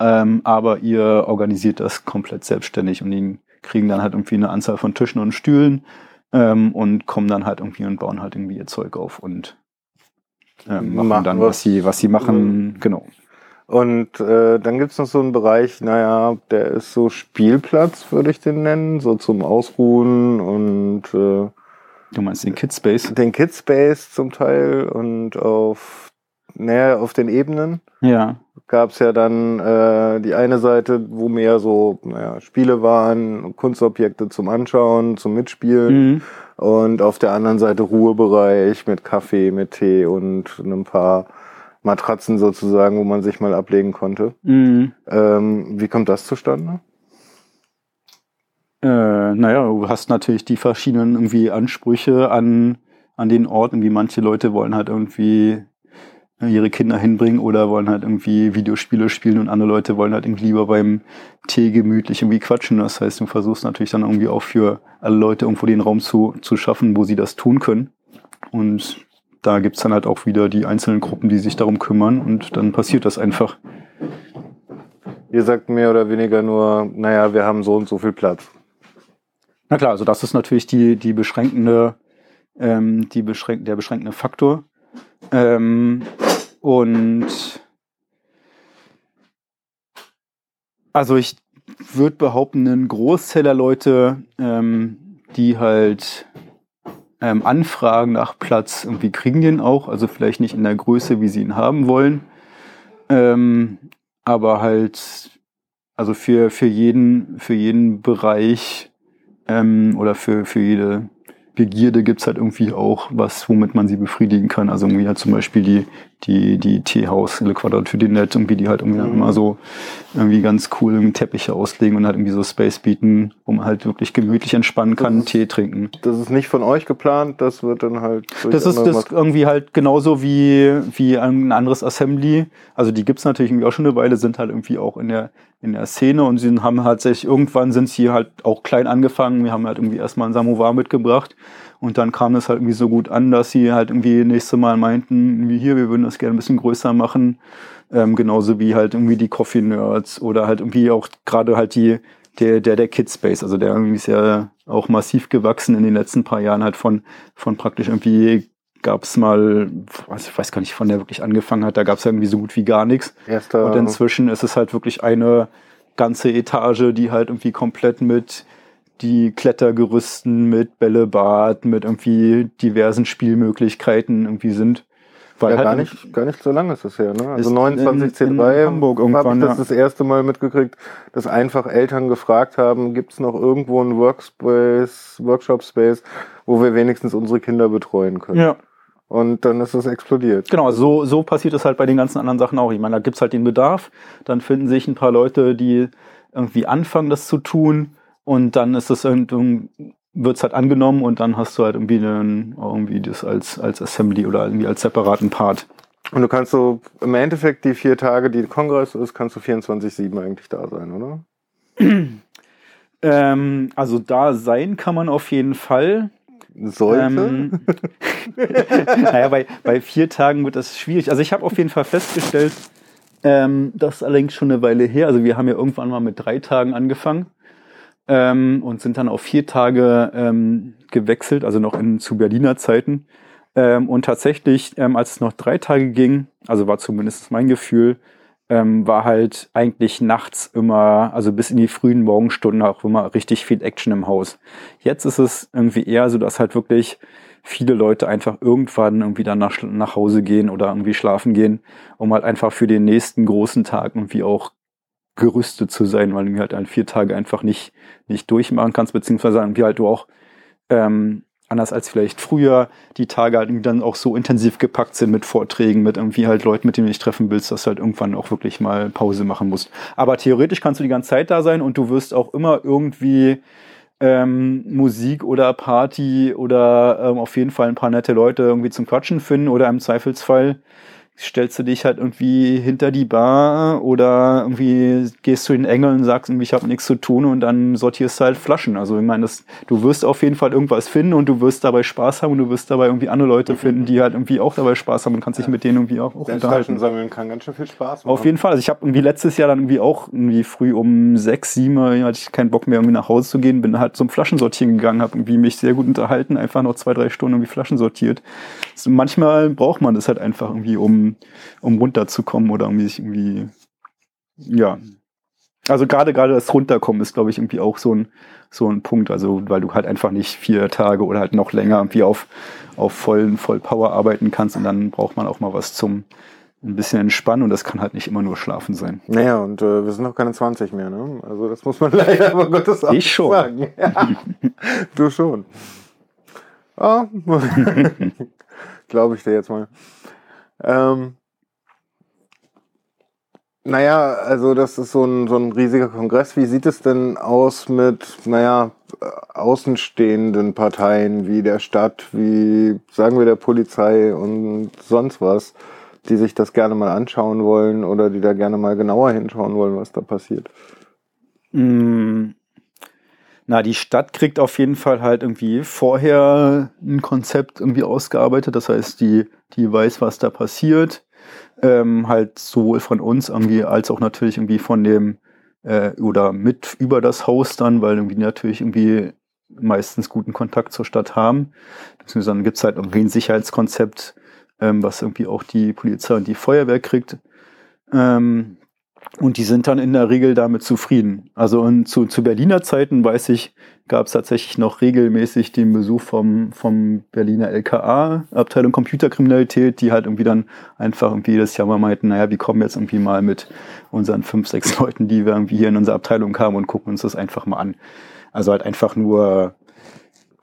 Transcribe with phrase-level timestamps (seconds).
[0.00, 4.76] ähm, aber ihr organisiert das komplett selbstständig und die kriegen dann halt irgendwie eine Anzahl
[4.76, 5.84] von Tischen und Stühlen
[6.32, 9.56] ähm, und kommen dann halt irgendwie und bauen halt irgendwie ihr Zeug auf und
[10.68, 12.80] ähm, machen, machen dann, was sie, was sie machen, mhm.
[12.80, 13.06] genau.
[13.66, 18.38] Und äh, dann gibt's noch so einen Bereich, naja, der ist so Spielplatz, würde ich
[18.38, 21.48] den nennen, so zum Ausruhen und äh,
[22.14, 23.14] Du meinst den Kidspace?
[23.14, 26.10] Den Kidspace zum Teil und auf,
[26.54, 27.80] naja, auf den Ebenen.
[28.00, 28.36] Ja.
[28.66, 34.48] Gab's ja dann äh, die eine Seite, wo mehr so naja, Spiele waren, Kunstobjekte zum
[34.48, 36.14] Anschauen, zum Mitspielen.
[36.14, 36.22] Mhm.
[36.56, 41.26] Und auf der anderen Seite Ruhebereich mit Kaffee, mit Tee und ein paar
[41.82, 44.34] Matratzen sozusagen, wo man sich mal ablegen konnte.
[44.42, 44.92] Mhm.
[45.08, 46.80] Ähm, wie kommt das zustande?
[48.84, 52.76] Äh, naja, du hast natürlich die verschiedenen irgendwie Ansprüche an,
[53.16, 55.62] an den Orten, wie manche Leute wollen halt irgendwie
[56.38, 60.44] ihre Kinder hinbringen oder wollen halt irgendwie Videospiele spielen und andere Leute wollen halt irgendwie
[60.44, 61.00] lieber beim
[61.48, 62.76] Tee gemütlich irgendwie quatschen.
[62.76, 66.34] Das heißt, du versuchst natürlich dann irgendwie auch für alle Leute irgendwo den Raum zu,
[66.42, 67.88] zu schaffen, wo sie das tun können.
[68.50, 68.98] Und
[69.40, 72.72] da gibt's dann halt auch wieder die einzelnen Gruppen, die sich darum kümmern und dann
[72.72, 73.56] passiert das einfach.
[75.30, 78.50] Ihr sagt mehr oder weniger nur, naja, wir haben so und so viel Platz.
[79.74, 81.96] Na klar, also das ist natürlich die, die beschränkende,
[82.60, 84.62] ähm, die beschränk der beschränkende Faktor.
[85.32, 86.02] Ähm,
[86.60, 87.26] und
[90.92, 91.34] also ich
[91.92, 96.26] würde behaupten, ein Großteil der Leute, ähm, die halt
[97.20, 101.26] ähm, anfragen nach Platz, irgendwie kriegen den auch, also vielleicht nicht in der Größe, wie
[101.26, 102.20] sie ihn haben wollen.
[103.08, 103.78] Ähm,
[104.24, 105.30] aber halt,
[105.96, 108.92] also für, für jeden, für jeden Bereich
[109.48, 111.08] ähm, oder für, für jede
[111.54, 114.68] Begierde gibt's halt irgendwie auch was, womit man sie befriedigen kann.
[114.68, 115.86] Also irgendwie halt zum Beispiel die,
[116.26, 119.58] die, die Teehaus, Le Quadrature du Net, irgendwie, die halt irgendwie dann immer so
[120.14, 123.84] irgendwie ganz cool irgendwie Teppiche auslegen und halt irgendwie so Space bieten, wo man halt
[123.84, 125.90] wirklich gemütlich entspannen kann, Tee trinken.
[126.02, 128.26] Das ist nicht von euch geplant, das wird dann halt.
[128.50, 132.46] Das ist das irgendwie halt genauso wie, wie ein anderes Assembly.
[132.74, 135.30] Also die gibt's natürlich irgendwie auch schon eine Weile, sind halt irgendwie auch in der,
[135.60, 139.44] in der Szene und sie haben halt sich, irgendwann sind sie halt auch klein angefangen.
[139.44, 141.34] Wir haben halt irgendwie erstmal einen Samovar mitgebracht
[141.84, 144.76] und dann kam das halt irgendwie so gut an, dass sie halt irgendwie nächste Mal
[144.76, 147.38] meinten, irgendwie hier, wir würden das gerne ein bisschen größer machen.
[147.92, 151.98] Ähm, genauso wie halt irgendwie die Coffee Nerds oder halt irgendwie auch gerade halt die,
[152.40, 156.24] der, der, der Kidspace, also der irgendwie ist ja auch massiv gewachsen in den letzten
[156.24, 157.02] paar Jahren halt von,
[157.34, 158.48] von praktisch irgendwie
[158.82, 159.70] gab's mal,
[160.06, 162.56] was, ich weiß gar nicht, wann der wirklich angefangen hat, da gab's irgendwie so gut
[162.56, 163.14] wie gar nichts.
[163.26, 165.48] Erster, Und inzwischen ist es halt wirklich eine
[165.96, 168.44] ganze Etage, die halt irgendwie komplett mit
[169.00, 174.84] die Klettergerüsten, mit Bällebad, mit irgendwie diversen Spielmöglichkeiten irgendwie sind.
[175.40, 177.28] Weil ja, halt gar nicht, gar nicht so lange ist es her, ne?
[177.30, 179.64] Also Ist 29 in- in C3 Hamburg irgendwann, ich das ja.
[179.64, 180.76] das erste Mal mitgekriegt,
[181.12, 186.04] dass einfach Eltern gefragt haben, gibt's noch irgendwo einen Workspace, Workshop Space,
[186.46, 188.38] wo wir wenigstens unsere Kinder betreuen können.
[188.38, 188.56] Ja,
[189.08, 190.48] Und dann ist es explodiert.
[190.50, 192.70] genau, so, so passiert es halt bei den ganzen anderen Sachen auch.
[192.72, 193.90] Ich meine, da gibt's halt den Bedarf,
[194.24, 195.88] dann finden sich ein paar Leute, die
[196.32, 199.68] irgendwie anfangen, das zu tun und dann ist es irgendwie,
[200.14, 204.26] wird's halt angenommen und dann hast du halt irgendwie, einen, irgendwie das als, als Assembly
[204.26, 205.66] oder irgendwie als separaten Part.
[206.12, 210.22] Und du kannst so im Endeffekt die vier Tage, die Kongress ist, kannst du 24-7
[210.22, 211.20] eigentlich da sein, oder?
[213.02, 216.10] Ähm, also da sein kann man auf jeden Fall.
[216.56, 217.04] Sollte.
[217.04, 217.60] Ähm,
[219.02, 221.10] naja, bei, bei vier Tagen wird das schwierig.
[221.10, 222.52] Also ich habe auf jeden Fall festgestellt,
[223.24, 225.08] ähm, das ist allerdings schon eine Weile her.
[225.08, 227.26] Also wir haben ja irgendwann mal mit drei Tagen angefangen
[228.08, 233.06] ähm, und sind dann auf vier Tage ähm, gewechselt, also noch in, zu Berliner Zeiten.
[233.56, 237.98] Ähm, und tatsächlich, ähm, als es noch drei Tage ging, also war zumindest mein Gefühl,
[238.48, 243.46] ähm, war halt eigentlich nachts immer, also bis in die frühen Morgenstunden auch immer richtig
[243.46, 244.38] viel Action im Haus.
[244.80, 246.98] Jetzt ist es irgendwie eher so, dass halt wirklich
[247.42, 251.60] viele Leute einfach irgendwann irgendwie dann nach, nach Hause gehen oder irgendwie schlafen gehen,
[251.98, 254.52] um halt einfach für den nächsten großen Tag irgendwie auch
[255.16, 257.72] gerüstet zu sein, weil du halt an vier Tage einfach nicht,
[258.06, 260.06] nicht durchmachen kannst, beziehungsweise irgendwie halt du auch
[260.68, 265.10] ähm, anders als vielleicht früher die Tage halt irgendwie dann auch so intensiv gepackt sind
[265.10, 267.78] mit Vorträgen, mit irgendwie halt Leuten, mit denen du dich treffen willst, dass du halt
[267.78, 269.70] irgendwann auch wirklich mal Pause machen musst.
[269.96, 273.42] Aber theoretisch kannst du die ganze Zeit da sein und du wirst auch immer irgendwie
[274.00, 278.86] ähm, Musik oder Party oder ähm, auf jeden Fall ein paar nette Leute irgendwie zum
[278.86, 280.60] Quatschen finden oder im Zweifelsfall
[281.16, 286.04] stellst du dich halt irgendwie hinter die Bar oder irgendwie gehst zu den Engeln und
[286.04, 288.76] sagst irgendwie, ich habe nichts zu tun und dann sortierst du halt Flaschen.
[288.76, 291.84] Also ich meine, das, du wirst auf jeden Fall irgendwas finden und du wirst dabei
[291.84, 294.74] Spaß haben und du wirst dabei irgendwie andere Leute finden, die halt irgendwie auch dabei
[294.74, 296.48] Spaß haben und kannst dich mit denen irgendwie auch, auch unterhalten.
[296.48, 298.12] Flaschen sammeln kann ganz schön viel Spaß machen.
[298.12, 298.52] Auf jeden Fall.
[298.52, 302.18] Also ich habe irgendwie letztes Jahr dann irgendwie auch irgendwie früh um sechs, sieben hatte
[302.18, 305.16] ich keinen Bock mehr irgendwie nach Hause zu gehen, bin halt zum Flaschensortieren gegangen, habe
[305.16, 308.22] irgendwie mich sehr gut unterhalten, einfach noch zwei, drei Stunden irgendwie Flaschen sortiert.
[308.72, 311.03] Also manchmal braucht man das halt einfach irgendwie, um,
[311.60, 313.48] um runterzukommen oder irgendwie sich irgendwie,
[314.36, 314.78] ja.
[315.68, 318.08] Also gerade gerade das Runterkommen ist, glaube ich, irgendwie auch so ein,
[318.50, 319.10] so ein Punkt.
[319.10, 322.26] Also weil du halt einfach nicht vier Tage oder halt noch länger irgendwie auf,
[322.76, 326.04] auf vollen, voll Power arbeiten kannst und dann braucht man auch mal was zum
[326.62, 329.02] ein bisschen entspannen und das kann halt nicht immer nur schlafen sein.
[329.06, 331.20] Naja, und äh, wir sind noch keine 20 mehr, ne?
[331.22, 333.30] Also das muss man leider aber Gottes auch Ich schon.
[333.30, 333.68] sagen.
[333.76, 334.08] Ja,
[334.94, 335.44] du schon.
[336.76, 337.06] Ah,
[338.88, 339.68] glaube ich dir jetzt mal.
[340.64, 341.16] Ähm,
[343.66, 346.36] naja, also das ist so ein, so ein riesiger Kongress.
[346.36, 353.18] Wie sieht es denn aus mit, naja, äh, außenstehenden Parteien wie der Stadt, wie, sagen
[353.18, 355.54] wir, der Polizei und sonst was,
[356.08, 359.76] die sich das gerne mal anschauen wollen oder die da gerne mal genauer hinschauen wollen,
[359.76, 360.50] was da passiert?
[361.52, 362.32] Mm,
[363.46, 368.56] Na, die Stadt kriegt auf jeden Fall halt irgendwie vorher ein Konzept irgendwie ausgearbeitet.
[368.56, 371.04] Das heißt, die, die weiß, was da passiert.
[371.62, 375.18] Ähm, halt sowohl von uns irgendwie als auch natürlich irgendwie von dem
[375.62, 379.12] äh, oder mit über das Haus dann, weil irgendwie natürlich irgendwie
[379.48, 381.52] meistens guten Kontakt zur Stadt haben.
[381.98, 384.14] Beziehungsweise dann gibt's halt irgendwie ein Sicherheitskonzept,
[384.60, 387.18] ähm, was irgendwie auch die Polizei und die Feuerwehr kriegt.
[387.92, 388.56] Ähm,
[389.20, 391.30] und die sind dann in der Regel damit zufrieden.
[391.34, 393.54] Also und zu, zu Berliner Zeiten, weiß ich,
[393.86, 400.06] gab es tatsächlich noch regelmäßig den Besuch vom, vom Berliner LKA, Abteilung Computerkriminalität, die halt
[400.06, 400.46] irgendwie dann
[400.78, 403.48] einfach irgendwie jedes Jahr mal meinten, naja, wir kommen jetzt irgendwie mal mit
[403.90, 407.02] unseren fünf, sechs Leuten, die wir irgendwie hier in unsere Abteilung kamen und gucken uns
[407.02, 407.76] das einfach mal an.
[408.32, 409.54] Also halt einfach nur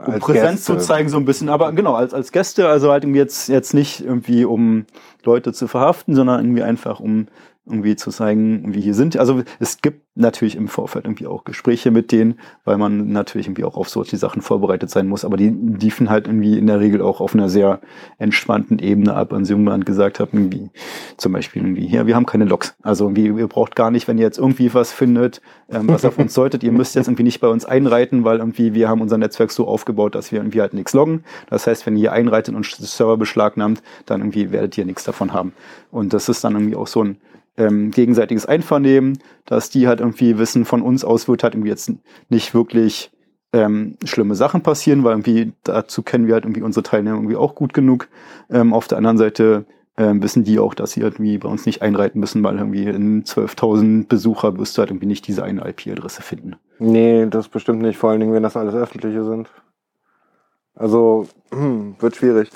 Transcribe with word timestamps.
um 0.05 0.19
Präsenz 0.19 0.65
Gäste. 0.65 0.77
zu 0.77 0.85
zeigen, 0.85 1.09
so 1.09 1.17
ein 1.17 1.25
bisschen, 1.25 1.49
aber 1.49 1.71
genau, 1.73 1.93
als, 1.93 2.13
als 2.13 2.31
Gäste, 2.31 2.67
also 2.67 2.91
halt 2.91 3.03
irgendwie 3.03 3.19
jetzt, 3.19 3.49
jetzt 3.49 3.73
nicht 3.73 4.01
irgendwie, 4.03 4.45
um 4.45 4.85
Leute 5.23 5.53
zu 5.53 5.67
verhaften, 5.67 6.15
sondern 6.15 6.39
irgendwie 6.39 6.63
einfach, 6.63 6.99
um 6.99 7.27
irgendwie 7.65 7.95
zu 7.95 8.09
zeigen, 8.09 8.73
wie 8.73 8.81
hier 8.81 8.95
sind. 8.95 9.17
Also 9.17 9.43
es 9.59 9.81
gibt 9.81 10.01
natürlich 10.15 10.55
im 10.55 10.67
Vorfeld 10.67 11.05
irgendwie 11.05 11.27
auch 11.27 11.43
Gespräche 11.43 11.91
mit 11.91 12.11
denen, 12.11 12.39
weil 12.65 12.77
man 12.77 13.11
natürlich 13.11 13.47
irgendwie 13.47 13.63
auch 13.63 13.77
auf 13.77 13.87
solche 13.87 14.17
Sachen 14.17 14.41
vorbereitet 14.41 14.89
sein 14.89 15.07
muss, 15.07 15.23
aber 15.23 15.37
die 15.37 15.49
liefen 15.49 16.09
halt 16.09 16.27
irgendwie 16.27 16.57
in 16.57 16.67
der 16.67 16.79
Regel 16.79 17.01
auch 17.01 17.21
auf 17.21 17.33
einer 17.33 17.49
sehr 17.49 17.79
entspannten 18.17 18.79
Ebene 18.79 19.13
ab, 19.13 19.31
und 19.31 19.45
sie 19.45 19.53
irgendwann 19.53 19.85
gesagt 19.85 20.19
haben, 20.19 20.29
irgendwie, 20.33 20.69
zum 21.17 21.31
Beispiel 21.31 21.61
irgendwie, 21.61 21.87
hier, 21.87 22.07
wir 22.07 22.15
haben 22.15 22.25
keine 22.25 22.45
Logs. 22.45 22.75
Also 22.81 23.05
irgendwie, 23.05 23.27
ihr 23.27 23.47
braucht 23.47 23.75
gar 23.75 23.91
nicht, 23.91 24.07
wenn 24.07 24.17
ihr 24.17 24.25
jetzt 24.25 24.39
irgendwie 24.39 24.73
was 24.73 24.91
findet, 24.91 25.41
ähm, 25.69 25.87
was 25.87 26.03
auf 26.03 26.17
uns 26.17 26.33
deutet, 26.33 26.63
ihr 26.63 26.71
müsst 26.71 26.95
jetzt 26.95 27.07
irgendwie 27.07 27.23
nicht 27.23 27.39
bei 27.39 27.47
uns 27.47 27.65
einreiten, 27.65 28.23
weil 28.23 28.39
irgendwie 28.39 28.73
wir 28.73 28.89
haben 28.89 29.01
unser 29.01 29.17
Netzwerk 29.17 29.51
so 29.51 29.67
aufgebaut, 29.67 30.15
dass 30.15 30.31
wir 30.31 30.39
irgendwie 30.39 30.61
halt 30.61 30.73
nichts 30.73 30.93
loggen. 30.93 31.23
Das 31.49 31.67
heißt, 31.67 31.85
wenn 31.85 31.95
ihr 31.95 32.11
einreitet 32.11 32.55
und 32.55 32.65
Server 32.65 33.17
beschlagnahmt, 33.17 33.81
dann 34.07 34.21
irgendwie 34.21 34.51
werdet 34.51 34.77
ihr 34.77 34.85
nichts 34.85 35.03
davon 35.03 35.31
haben. 35.31 35.53
Und 35.91 36.11
das 36.13 36.27
ist 36.27 36.43
dann 36.43 36.53
irgendwie 36.53 36.75
auch 36.75 36.87
so 36.87 37.03
ein 37.03 37.17
ähm, 37.57 37.91
gegenseitiges 37.91 38.45
Einvernehmen, 38.45 39.19
dass 39.45 39.69
die 39.69 39.87
halt 39.87 39.99
irgendwie 39.99 40.37
wissen, 40.37 40.65
von 40.65 40.81
uns 40.81 41.03
aus 41.03 41.27
wird 41.27 41.43
halt 41.43 41.53
irgendwie 41.53 41.69
jetzt 41.69 41.91
nicht 42.29 42.53
wirklich 42.53 43.11
ähm, 43.53 43.97
schlimme 44.05 44.35
Sachen 44.35 44.61
passieren, 44.61 45.03
weil 45.03 45.13
irgendwie 45.13 45.53
dazu 45.63 46.03
kennen 46.03 46.27
wir 46.27 46.35
halt 46.35 46.45
irgendwie 46.45 46.61
unsere 46.61 46.83
Teilnehmer 46.83 47.17
irgendwie 47.17 47.35
auch 47.35 47.55
gut 47.55 47.73
genug. 47.73 48.07
Ähm, 48.49 48.73
auf 48.73 48.87
der 48.87 48.97
anderen 48.97 49.17
Seite 49.17 49.65
ähm, 49.97 50.23
wissen 50.23 50.43
die 50.43 50.59
auch, 50.59 50.73
dass 50.73 50.91
sie 50.91 51.01
irgendwie 51.01 51.37
bei 51.37 51.49
uns 51.49 51.65
nicht 51.65 51.81
einreiten 51.81 52.19
müssen, 52.19 52.43
weil 52.43 52.57
irgendwie 52.57 52.85
in 52.85 53.23
12.000 53.23 54.07
Besucher 54.07 54.57
wirst 54.57 54.77
du 54.77 54.79
halt 54.79 54.89
irgendwie 54.89 55.05
nicht 55.05 55.27
diese 55.27 55.43
eine 55.43 55.67
IP-Adresse 55.67 56.21
finden. 56.21 56.55
Nee, 56.79 57.27
das 57.29 57.49
bestimmt 57.49 57.81
nicht, 57.81 57.97
vor 57.97 58.09
allen 58.09 58.21
Dingen, 58.21 58.33
wenn 58.33 58.43
das 58.43 58.55
alles 58.55 58.73
öffentliche 58.73 59.23
sind. 59.25 59.49
Also, 60.75 61.27
hm, 61.51 61.95
wird 61.99 62.15
schwierig. 62.15 62.49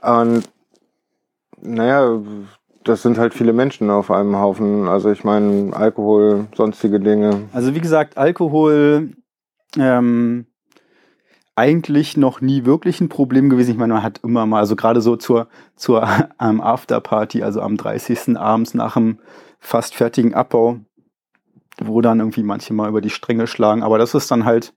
Und, 0.00 0.48
naja, 1.60 2.20
das 2.84 3.02
sind 3.02 3.18
halt 3.18 3.34
viele 3.34 3.52
Menschen 3.52 3.90
auf 3.90 4.10
einem 4.10 4.36
Haufen. 4.36 4.88
Also 4.88 5.10
ich 5.10 5.24
meine, 5.24 5.74
Alkohol, 5.74 6.46
sonstige 6.56 7.00
Dinge. 7.00 7.48
Also 7.52 7.74
wie 7.74 7.80
gesagt, 7.80 8.16
Alkohol 8.16 9.12
ähm, 9.76 10.46
eigentlich 11.56 12.16
noch 12.16 12.40
nie 12.40 12.64
wirklich 12.64 13.00
ein 13.00 13.10
Problem 13.10 13.50
gewesen. 13.50 13.72
Ich 13.72 13.76
meine, 13.76 13.94
man 13.94 14.02
hat 14.02 14.20
immer 14.24 14.46
mal, 14.46 14.60
also 14.60 14.76
gerade 14.76 15.00
so 15.00 15.16
zur, 15.16 15.48
zur 15.76 16.08
ähm, 16.40 16.60
Afterparty, 16.60 17.42
also 17.42 17.60
am 17.60 17.76
30. 17.76 18.38
abends 18.38 18.74
nach 18.74 18.94
dem 18.94 19.18
fast 19.58 19.94
fertigen 19.94 20.32
Abbau, 20.32 20.78
wo 21.82 22.00
dann 22.00 22.20
irgendwie 22.20 22.42
manche 22.42 22.72
mal 22.72 22.88
über 22.88 23.02
die 23.02 23.10
Stränge 23.10 23.46
schlagen. 23.46 23.82
Aber 23.82 23.98
das 23.98 24.14
ist 24.14 24.30
dann 24.30 24.46
halt 24.46 24.72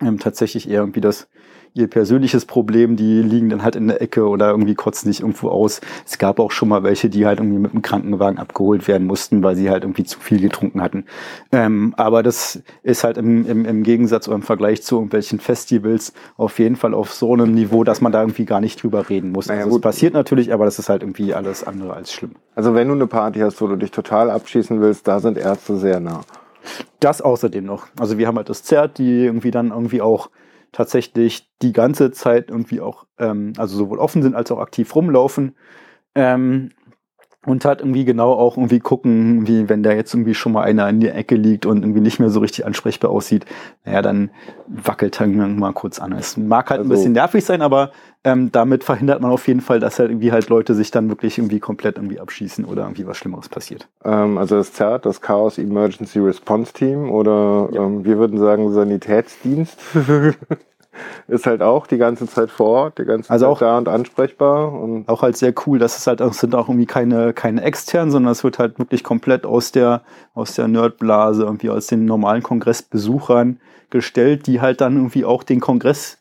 ähm, 0.00 0.20
tatsächlich 0.20 0.68
eher 0.68 0.80
irgendwie 0.80 1.00
das 1.00 1.28
ihr 1.76 1.88
persönliches 1.88 2.46
Problem, 2.46 2.94
die 2.94 3.20
liegen 3.20 3.50
dann 3.50 3.64
halt 3.64 3.74
in 3.74 3.88
der 3.88 4.00
Ecke 4.00 4.28
oder 4.28 4.50
irgendwie 4.50 4.76
kotzen 4.76 5.10
sich 5.10 5.20
irgendwo 5.22 5.48
aus. 5.48 5.80
Es 6.06 6.18
gab 6.18 6.38
auch 6.38 6.52
schon 6.52 6.68
mal 6.68 6.84
welche, 6.84 7.10
die 7.10 7.26
halt 7.26 7.40
irgendwie 7.40 7.58
mit 7.58 7.72
dem 7.72 7.82
Krankenwagen 7.82 8.38
abgeholt 8.38 8.86
werden 8.86 9.08
mussten, 9.08 9.42
weil 9.42 9.56
sie 9.56 9.68
halt 9.68 9.82
irgendwie 9.82 10.04
zu 10.04 10.20
viel 10.20 10.40
getrunken 10.40 10.80
hatten. 10.80 11.04
Ähm, 11.50 11.92
aber 11.96 12.22
das 12.22 12.62
ist 12.84 13.02
halt 13.02 13.18
im, 13.18 13.44
im, 13.48 13.64
im 13.64 13.82
Gegensatz 13.82 14.28
oder 14.28 14.36
im 14.36 14.42
Vergleich 14.42 14.84
zu 14.84 14.94
irgendwelchen 14.94 15.40
Festivals 15.40 16.12
auf 16.36 16.60
jeden 16.60 16.76
Fall 16.76 16.94
auf 16.94 17.12
so 17.12 17.32
einem 17.32 17.52
Niveau, 17.52 17.82
dass 17.82 18.00
man 18.00 18.12
da 18.12 18.20
irgendwie 18.20 18.44
gar 18.44 18.60
nicht 18.60 18.80
drüber 18.80 19.10
reden 19.10 19.32
muss. 19.32 19.48
Naja, 19.48 19.64
also 19.64 19.74
es 19.76 19.82
passiert 19.82 20.14
natürlich, 20.14 20.52
aber 20.52 20.66
das 20.66 20.78
ist 20.78 20.88
halt 20.88 21.02
irgendwie 21.02 21.34
alles 21.34 21.64
andere 21.64 21.94
als 21.94 22.12
schlimm. 22.12 22.36
Also 22.54 22.74
wenn 22.76 22.86
du 22.86 22.94
eine 22.94 23.08
Party 23.08 23.40
hast, 23.40 23.60
wo 23.60 23.66
du 23.66 23.74
dich 23.74 23.90
total 23.90 24.30
abschießen 24.30 24.80
willst, 24.80 25.08
da 25.08 25.18
sind 25.18 25.36
Ärzte 25.36 25.76
sehr 25.76 25.98
nah. 25.98 26.20
Das 27.00 27.20
außerdem 27.20 27.64
noch. 27.64 27.88
Also 27.98 28.16
wir 28.16 28.28
haben 28.28 28.36
halt 28.36 28.48
das 28.48 28.62
Zert, 28.62 28.98
die 28.98 29.24
irgendwie 29.24 29.50
dann 29.50 29.70
irgendwie 29.70 30.00
auch 30.00 30.30
tatsächlich 30.74 31.48
die 31.62 31.72
ganze 31.72 32.10
Zeit 32.10 32.50
irgendwie 32.50 32.80
auch, 32.80 33.06
ähm, 33.18 33.54
also 33.56 33.76
sowohl 33.76 33.98
offen 33.98 34.22
sind 34.22 34.34
als 34.34 34.50
auch 34.50 34.58
aktiv 34.58 34.94
rumlaufen. 34.94 35.56
Ähm, 36.14 36.70
und 37.46 37.64
halt 37.64 37.80
irgendwie 37.80 38.04
genau 38.04 38.32
auch 38.32 38.56
irgendwie 38.56 38.80
gucken, 38.80 39.46
wie 39.46 39.68
wenn 39.68 39.82
da 39.82 39.92
jetzt 39.92 40.14
irgendwie 40.14 40.34
schon 40.34 40.52
mal 40.52 40.62
einer 40.62 40.88
in 40.88 41.00
der 41.00 41.14
Ecke 41.16 41.34
liegt 41.34 41.66
und 41.66 41.82
irgendwie 41.82 42.00
nicht 42.00 42.18
mehr 42.20 42.30
so 42.30 42.40
richtig 42.40 42.64
ansprechbar 42.66 43.10
aussieht, 43.10 43.44
naja, 43.84 44.02
dann 44.02 44.30
wackelt 44.66 45.20
dann 45.20 45.58
mal 45.58 45.72
kurz 45.72 45.98
an. 45.98 46.12
Es 46.12 46.36
mag 46.36 46.70
halt 46.70 46.80
ein 46.80 46.84
Also- 46.84 46.94
bisschen 46.94 47.12
nervig 47.12 47.44
sein, 47.44 47.62
aber 47.62 47.90
ähm, 48.26 48.50
damit 48.50 48.84
verhindert 48.84 49.20
man 49.20 49.30
auf 49.30 49.46
jeden 49.48 49.60
Fall, 49.60 49.80
dass 49.80 49.98
halt 49.98 50.10
irgendwie 50.10 50.32
halt 50.32 50.48
Leute 50.48 50.74
sich 50.74 50.90
dann 50.90 51.10
wirklich 51.10 51.36
irgendwie 51.36 51.60
komplett 51.60 51.96
irgendwie 51.98 52.18
abschießen 52.20 52.64
oder 52.64 52.82
irgendwie 52.84 53.06
was 53.06 53.18
Schlimmeres 53.18 53.50
passiert. 53.50 53.86
Ähm, 54.04 54.38
also 54.38 54.56
das 54.56 54.72
ZERT, 54.72 55.04
das 55.04 55.20
Chaos 55.20 55.58
Emergency 55.58 56.20
Response 56.20 56.72
Team 56.72 57.10
oder 57.10 57.68
Ja. 57.72 57.82
ähm, 57.84 58.04
wir 58.06 58.18
würden 58.18 58.38
sagen 58.38 58.72
Sanitätsdienst, 58.72 59.78
ist 61.28 61.46
halt 61.46 61.62
auch 61.62 61.86
die 61.86 61.98
ganze 61.98 62.26
Zeit 62.26 62.50
vor 62.50 62.66
Ort, 62.66 62.98
die 62.98 63.04
ganze 63.04 63.30
Also 63.30 63.46
Zeit 63.46 63.52
auch- 63.52 63.58
da 63.60 63.78
und 63.78 63.88
ansprechbar. 63.88 64.72
Und 64.72 65.08
auch 65.08 65.22
halt 65.22 65.36
sehr 65.36 65.54
cool, 65.66 65.78
dass 65.78 65.96
es 65.98 66.06
halt 66.06 66.20
auch 66.22 66.32
sind 66.32 66.54
auch 66.54 66.68
irgendwie 66.68 66.86
keine 66.86 67.32
keine 67.32 67.62
externen, 67.62 68.10
sondern 68.10 68.32
es 68.32 68.44
wird 68.44 68.58
halt 68.58 68.78
wirklich 68.78 69.04
komplett 69.04 69.46
aus 69.46 69.72
der 69.72 70.02
aus 70.34 70.54
der 70.54 70.68
Nerdblase 70.68 71.44
irgendwie 71.44 71.70
aus 71.70 71.86
den 71.86 72.04
normalen 72.04 72.42
Kongressbesuchern 72.42 73.58
gestellt, 73.90 74.46
die 74.46 74.60
halt 74.60 74.80
dann 74.80 74.96
irgendwie 74.96 75.24
auch 75.24 75.42
den 75.42 75.60
Kongress 75.60 76.18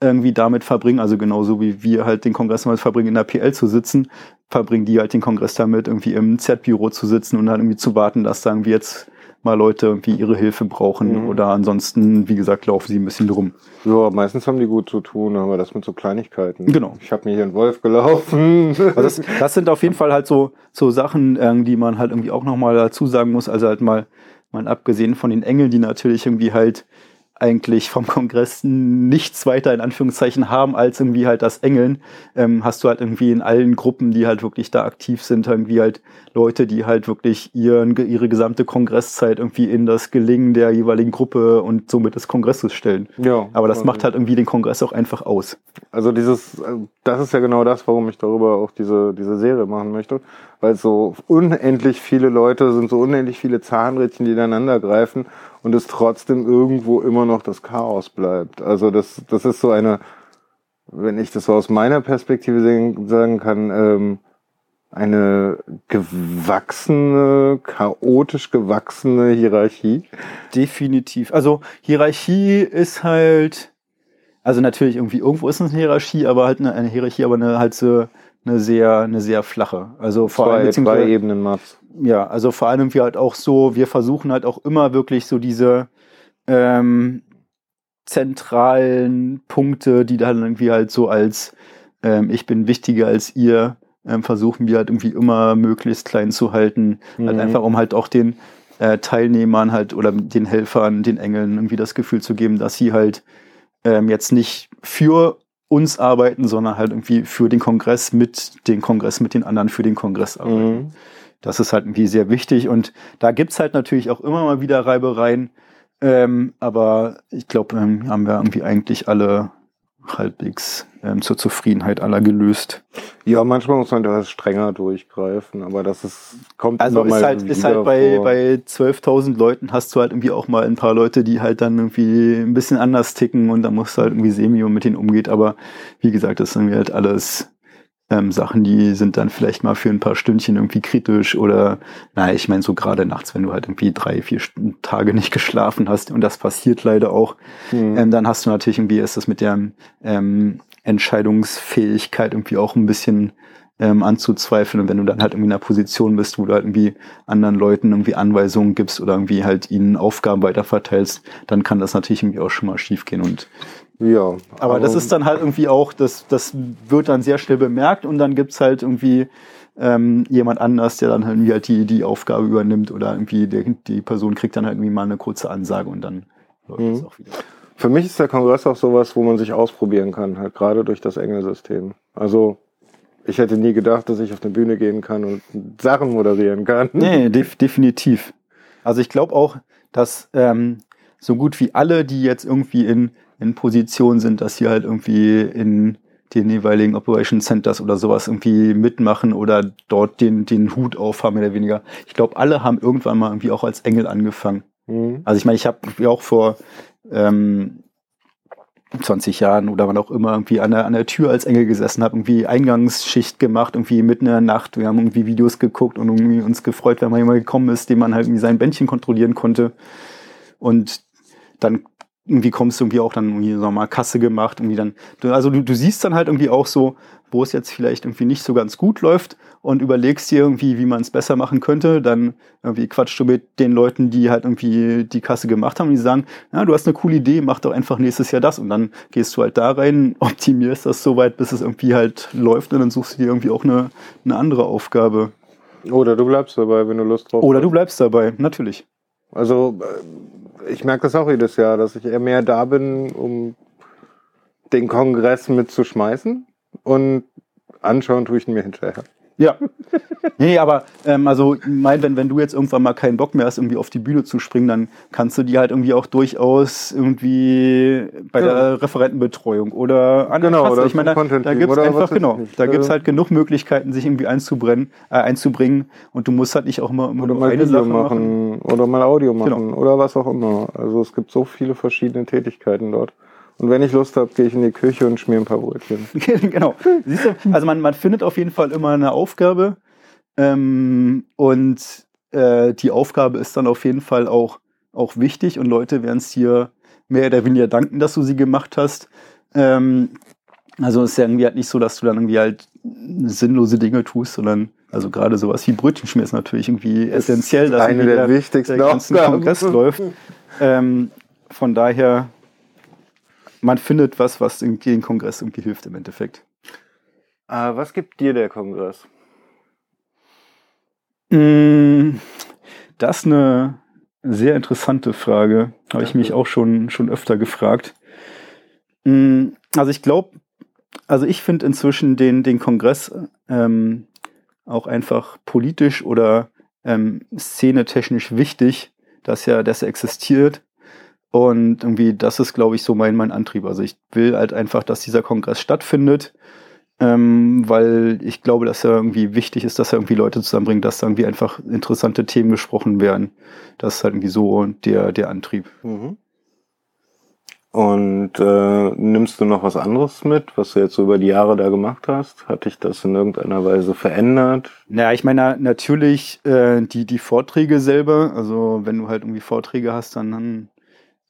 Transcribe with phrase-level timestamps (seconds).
[0.00, 3.52] irgendwie damit verbringen, also genauso wie wir halt den Kongress damit verbringen, in der PL
[3.54, 4.08] zu sitzen,
[4.50, 7.94] verbringen die halt den Kongress damit, irgendwie im Z-Büro zu sitzen und dann irgendwie zu
[7.94, 9.06] warten, dass da irgendwie jetzt
[9.44, 11.28] mal Leute irgendwie ihre Hilfe brauchen Mhm.
[11.28, 13.52] oder ansonsten, wie gesagt, laufen sie ein bisschen drum.
[13.84, 16.66] ja, meistens haben die gut zu tun, aber das mit so Kleinigkeiten.
[16.66, 16.96] Genau.
[17.00, 18.74] Ich habe mir hier einen Wolf gelaufen.
[18.78, 22.10] Also das, das sind auf jeden Fall halt so, so Sachen, ähm, die man halt
[22.12, 23.48] irgendwie auch nochmal dazu sagen muss.
[23.48, 24.06] Also halt mal,
[24.52, 26.84] mal abgesehen von den Engeln, die natürlich irgendwie halt
[27.34, 32.00] eigentlich vom Kongress nichts weiter in Anführungszeichen haben als irgendwie halt das Engeln,
[32.36, 35.80] ähm, hast du halt irgendwie in allen Gruppen, die halt wirklich da aktiv sind, irgendwie
[35.80, 36.02] halt
[36.34, 41.62] Leute, die halt wirklich ihren, ihre gesamte Kongresszeit irgendwie in das Gelingen der jeweiligen Gruppe
[41.62, 43.08] und somit des Kongresses stellen.
[43.18, 45.58] ja, Aber das also- macht halt irgendwie den Kongress auch einfach aus.
[45.90, 49.66] Also dieses, äh, das ist ja genau das, warum ich darüber auch diese, diese Serie
[49.66, 50.20] machen möchte.
[50.60, 55.26] Weil so unendlich viele Leute sind, so unendlich viele Zahnrädchen, die ineinander greifen
[55.62, 58.60] und es trotzdem irgendwo immer noch das Chaos bleibt.
[58.62, 60.00] Also das, das ist so eine,
[60.86, 62.60] wenn ich das so aus meiner Perspektive
[63.06, 64.18] sagen kann, ähm,
[64.90, 65.58] eine
[65.88, 70.04] gewachsene, chaotisch gewachsene Hierarchie.
[70.54, 71.32] Definitiv.
[71.32, 73.72] Also Hierarchie ist halt,
[74.42, 77.72] also natürlich irgendwie irgendwo ist eine Hierarchie, aber halt eine, eine Hierarchie, aber eine halt
[77.74, 78.06] so
[78.44, 79.90] eine sehr, eine sehr flache.
[79.98, 81.78] Also vor allem Zwei, beziehungsweise- drei Ebenen Maps.
[82.02, 85.38] ja, also vor allem wir halt auch so, wir versuchen halt auch immer wirklich so
[85.38, 85.88] diese
[86.46, 87.22] ähm,
[88.06, 91.54] zentralen Punkte, die dann irgendwie halt so als
[92.02, 96.52] ähm, ich bin wichtiger als ihr, ähm, versuchen wir halt irgendwie immer möglichst klein zu
[96.52, 96.98] halten.
[97.18, 97.40] Halt Mhm.
[97.40, 98.34] einfach, um halt auch den
[98.80, 102.92] äh, Teilnehmern halt oder den Helfern, den Engeln irgendwie das Gefühl zu geben, dass sie
[102.92, 103.22] halt
[103.84, 105.38] ähm, jetzt nicht für
[105.72, 109.82] uns arbeiten, sondern halt irgendwie für den Kongress mit den Kongress mit den anderen für
[109.82, 110.74] den Kongress arbeiten.
[110.74, 110.90] Mhm.
[111.40, 114.84] Das ist halt irgendwie sehr wichtig und da gibt's halt natürlich auch immer mal wieder
[114.84, 115.48] Reibereien.
[116.02, 119.50] Ähm, aber ich glaube, ähm, haben wir irgendwie eigentlich alle
[120.06, 122.82] halbwegs ähm, zur Zufriedenheit aller gelöst.
[123.24, 127.42] Ja, manchmal muss man da strenger durchgreifen, aber das ist, kommt Also ist mal halt,
[127.42, 128.24] ist halt bei, vor.
[128.24, 131.78] bei 12.000 Leuten hast du halt irgendwie auch mal ein paar Leute, die halt dann
[131.78, 134.84] irgendwie ein bisschen anders ticken und da musst du halt irgendwie sehen, wie man mit
[134.84, 135.28] denen umgeht.
[135.28, 135.56] Aber
[136.00, 137.48] wie gesagt, das sind halt alles
[138.12, 141.78] ähm, Sachen, die sind dann vielleicht mal für ein paar Stündchen irgendwie kritisch oder,
[142.14, 144.40] naja, ich meine so gerade nachts, wenn du halt irgendwie drei, vier
[144.82, 147.36] Tage nicht geschlafen hast und das passiert leider auch,
[147.70, 147.96] Hm.
[147.96, 149.58] ähm, dann hast du natürlich irgendwie ist das mit der
[150.02, 153.32] ähm, Entscheidungsfähigkeit irgendwie auch ein bisschen
[153.78, 154.82] ähm, anzuzweifeln.
[154.82, 156.94] Und wenn du dann halt irgendwie in einer Position bist, wo du halt irgendwie
[157.26, 162.22] anderen Leuten irgendwie Anweisungen gibst oder irgendwie halt ihnen Aufgaben weiterverteilst, dann kann das natürlich
[162.22, 163.22] irgendwie auch schon mal schief gehen.
[163.22, 163.48] Und
[164.02, 166.54] ja, aber das ist dann halt irgendwie auch, das, das
[166.88, 169.28] wird dann sehr schnell bemerkt und dann gibt's halt irgendwie
[169.78, 173.64] ähm, jemand anders, der dann halt irgendwie halt die, die Aufgabe übernimmt oder irgendwie der,
[173.86, 176.26] die Person kriegt dann halt irgendwie mal eine kurze Ansage und dann
[176.68, 176.92] läuft Mhm.
[176.92, 177.30] das auch wieder.
[177.76, 181.00] Für mich ist der Kongress auch sowas, wo man sich ausprobieren kann, halt gerade durch
[181.00, 181.94] das Engelsystem.
[182.14, 182.58] Also
[183.24, 185.42] ich hätte nie gedacht, dass ich auf eine Bühne gehen kann und
[185.80, 186.90] Sachen moderieren kann.
[186.92, 188.34] Nee, def definitiv.
[188.84, 189.56] Also ich glaube auch,
[189.90, 190.78] dass ähm,
[191.18, 193.12] so gut wie alle, die jetzt irgendwie in,
[193.42, 195.98] in Position sind, dass sie halt irgendwie in
[196.34, 201.46] den jeweiligen Operation Centers oder sowas irgendwie mitmachen oder dort den, den Hut aufhaben, mehr
[201.46, 201.82] oder weniger.
[202.06, 204.62] Ich glaube, alle haben irgendwann mal irgendwie auch als Engel angefangen.
[204.86, 205.20] Mhm.
[205.24, 206.56] Also ich meine, ich habe ja auch vor
[207.10, 207.82] ähm,
[209.00, 212.02] 20 Jahren oder wann auch immer irgendwie an der, an der Tür als Engel gesessen,
[212.02, 214.76] habe irgendwie Eingangsschicht gemacht, irgendwie mitten in der Nacht.
[214.76, 217.98] Wir haben irgendwie Videos geguckt und irgendwie uns gefreut, wenn mal jemand gekommen ist, dem
[217.98, 219.72] man halt irgendwie sein Bändchen kontrollieren konnte.
[220.58, 221.02] Und
[221.60, 221.84] dann
[222.24, 225.62] irgendwie kommst du irgendwie auch dann irgendwie so mal Kasse gemacht, irgendwie dann, also du,
[225.62, 226.96] du siehst dann halt irgendwie auch so,
[227.32, 230.86] wo es jetzt vielleicht irgendwie nicht so ganz gut läuft und überlegst dir irgendwie, wie
[230.86, 235.04] man es besser machen könnte, dann irgendwie quatschst du mit den Leuten, die halt irgendwie
[235.04, 237.98] die Kasse gemacht haben, die sagen, ja, du hast eine coole Idee, mach doch einfach
[237.98, 241.52] nächstes Jahr das und dann gehst du halt da rein, optimierst das so weit, bis
[241.52, 243.90] es irgendwie halt läuft und dann suchst du dir irgendwie auch eine,
[244.24, 245.32] eine andere Aufgabe.
[245.90, 247.64] Oder du bleibst dabei, wenn du Lust drauf Oder hast.
[247.64, 248.86] du bleibst dabei, natürlich.
[249.32, 253.54] Also äh, ich merke das auch jedes Jahr, dass ich eher mehr da bin, um
[254.72, 256.46] den Kongress mitzuschmeißen
[256.82, 257.24] und
[257.80, 259.04] anschauen tue ich ihn mir hinterher.
[259.38, 259.56] Ja.
[260.38, 263.58] Nee, aber ähm, also mein, wenn, wenn du jetzt irgendwann mal keinen Bock mehr hast,
[263.58, 268.06] irgendwie auf die Bühne zu springen, dann kannst du die halt irgendwie auch durchaus irgendwie
[268.30, 268.46] bei Ja.
[268.70, 270.72] der Referentenbetreuung oder an Genau, Kasse.
[270.74, 272.58] oder Ich meine, da, da oder was einfach, genau, ich nicht.
[272.58, 276.80] da gibt's halt genug Möglichkeiten, sich irgendwie einzubrennen, äh, einzubringen und du musst halt nicht
[276.80, 278.60] auch immer, immer Oder nur mal eine Video Sache machen, machen.
[278.62, 279.76] oder mal Audio machen Genau.
[279.76, 280.68] oder was auch immer.
[280.74, 283.12] Also es gibt so viele verschiedene Tätigkeiten dort.
[283.58, 286.08] Und wenn ich Lust habe, gehe ich in die Küche und schmier ein paar Brötchen.
[286.14, 286.74] genau.
[287.04, 289.76] Siehst du, also man, man findet auf jeden Fall immer eine Aufgabe
[290.36, 294.58] ähm, und äh, die Aufgabe ist dann auf jeden Fall auch,
[294.92, 296.70] auch wichtig und Leute werden es dir
[297.08, 299.08] mehr oder weniger danken, dass du sie gemacht hast.
[299.54, 300.10] Ähm,
[300.80, 304.04] also es ist ja irgendwie halt nicht so, dass du dann irgendwie halt sinnlose Dinge
[304.04, 308.28] tust, sondern also gerade sowas wie Brötchenschmier ist natürlich irgendwie essentiell, dass eine irgendwie der
[308.28, 309.34] wichtigsten der ganzen Aufgaben.
[309.34, 310.02] Kongress läuft.
[310.60, 311.10] Ähm,
[311.50, 312.28] von daher,
[313.62, 316.44] man findet was, was irgendwie den Kongress irgendwie hilft im Endeffekt.
[317.48, 319.06] Äh, was gibt dir der Kongress?
[321.30, 322.16] Mm,
[322.98, 323.78] Das ist eine
[324.22, 325.72] sehr interessante Frage.
[325.92, 327.94] Habe ich mich auch schon, schon öfter gefragt.
[329.04, 330.38] Mm, Also ich glaube,
[331.06, 333.12] also ich finde inzwischen den, den Kongress
[333.48, 334.06] ähm,
[334.64, 336.50] auch einfach politisch oder
[336.84, 338.92] ähm, szenetechnisch wichtig,
[339.22, 340.62] dass er, dass er existiert.
[341.32, 343.64] Und irgendwie, das ist, glaube ich, so mein, mein Antrieb.
[343.64, 346.32] Also ich will halt einfach, dass dieser Kongress stattfindet
[347.02, 350.98] ähm, weil ich glaube, dass er irgendwie wichtig ist, dass er irgendwie Leute zusammenbringt, dass
[350.98, 353.32] da irgendwie einfach interessante Themen gesprochen werden.
[353.78, 355.68] Das ist halt irgendwie so der, der Antrieb.
[355.82, 356.16] Mhm.
[357.72, 361.56] Und äh, nimmst du noch was anderes mit, was du jetzt so über die Jahre
[361.56, 362.46] da gemacht hast?
[362.46, 364.70] Hat dich das in irgendeiner Weise verändert?
[364.88, 369.92] Naja, ich meine natürlich äh, die, die Vorträge selber, also wenn du halt irgendwie Vorträge
[369.94, 370.68] hast, dann, dann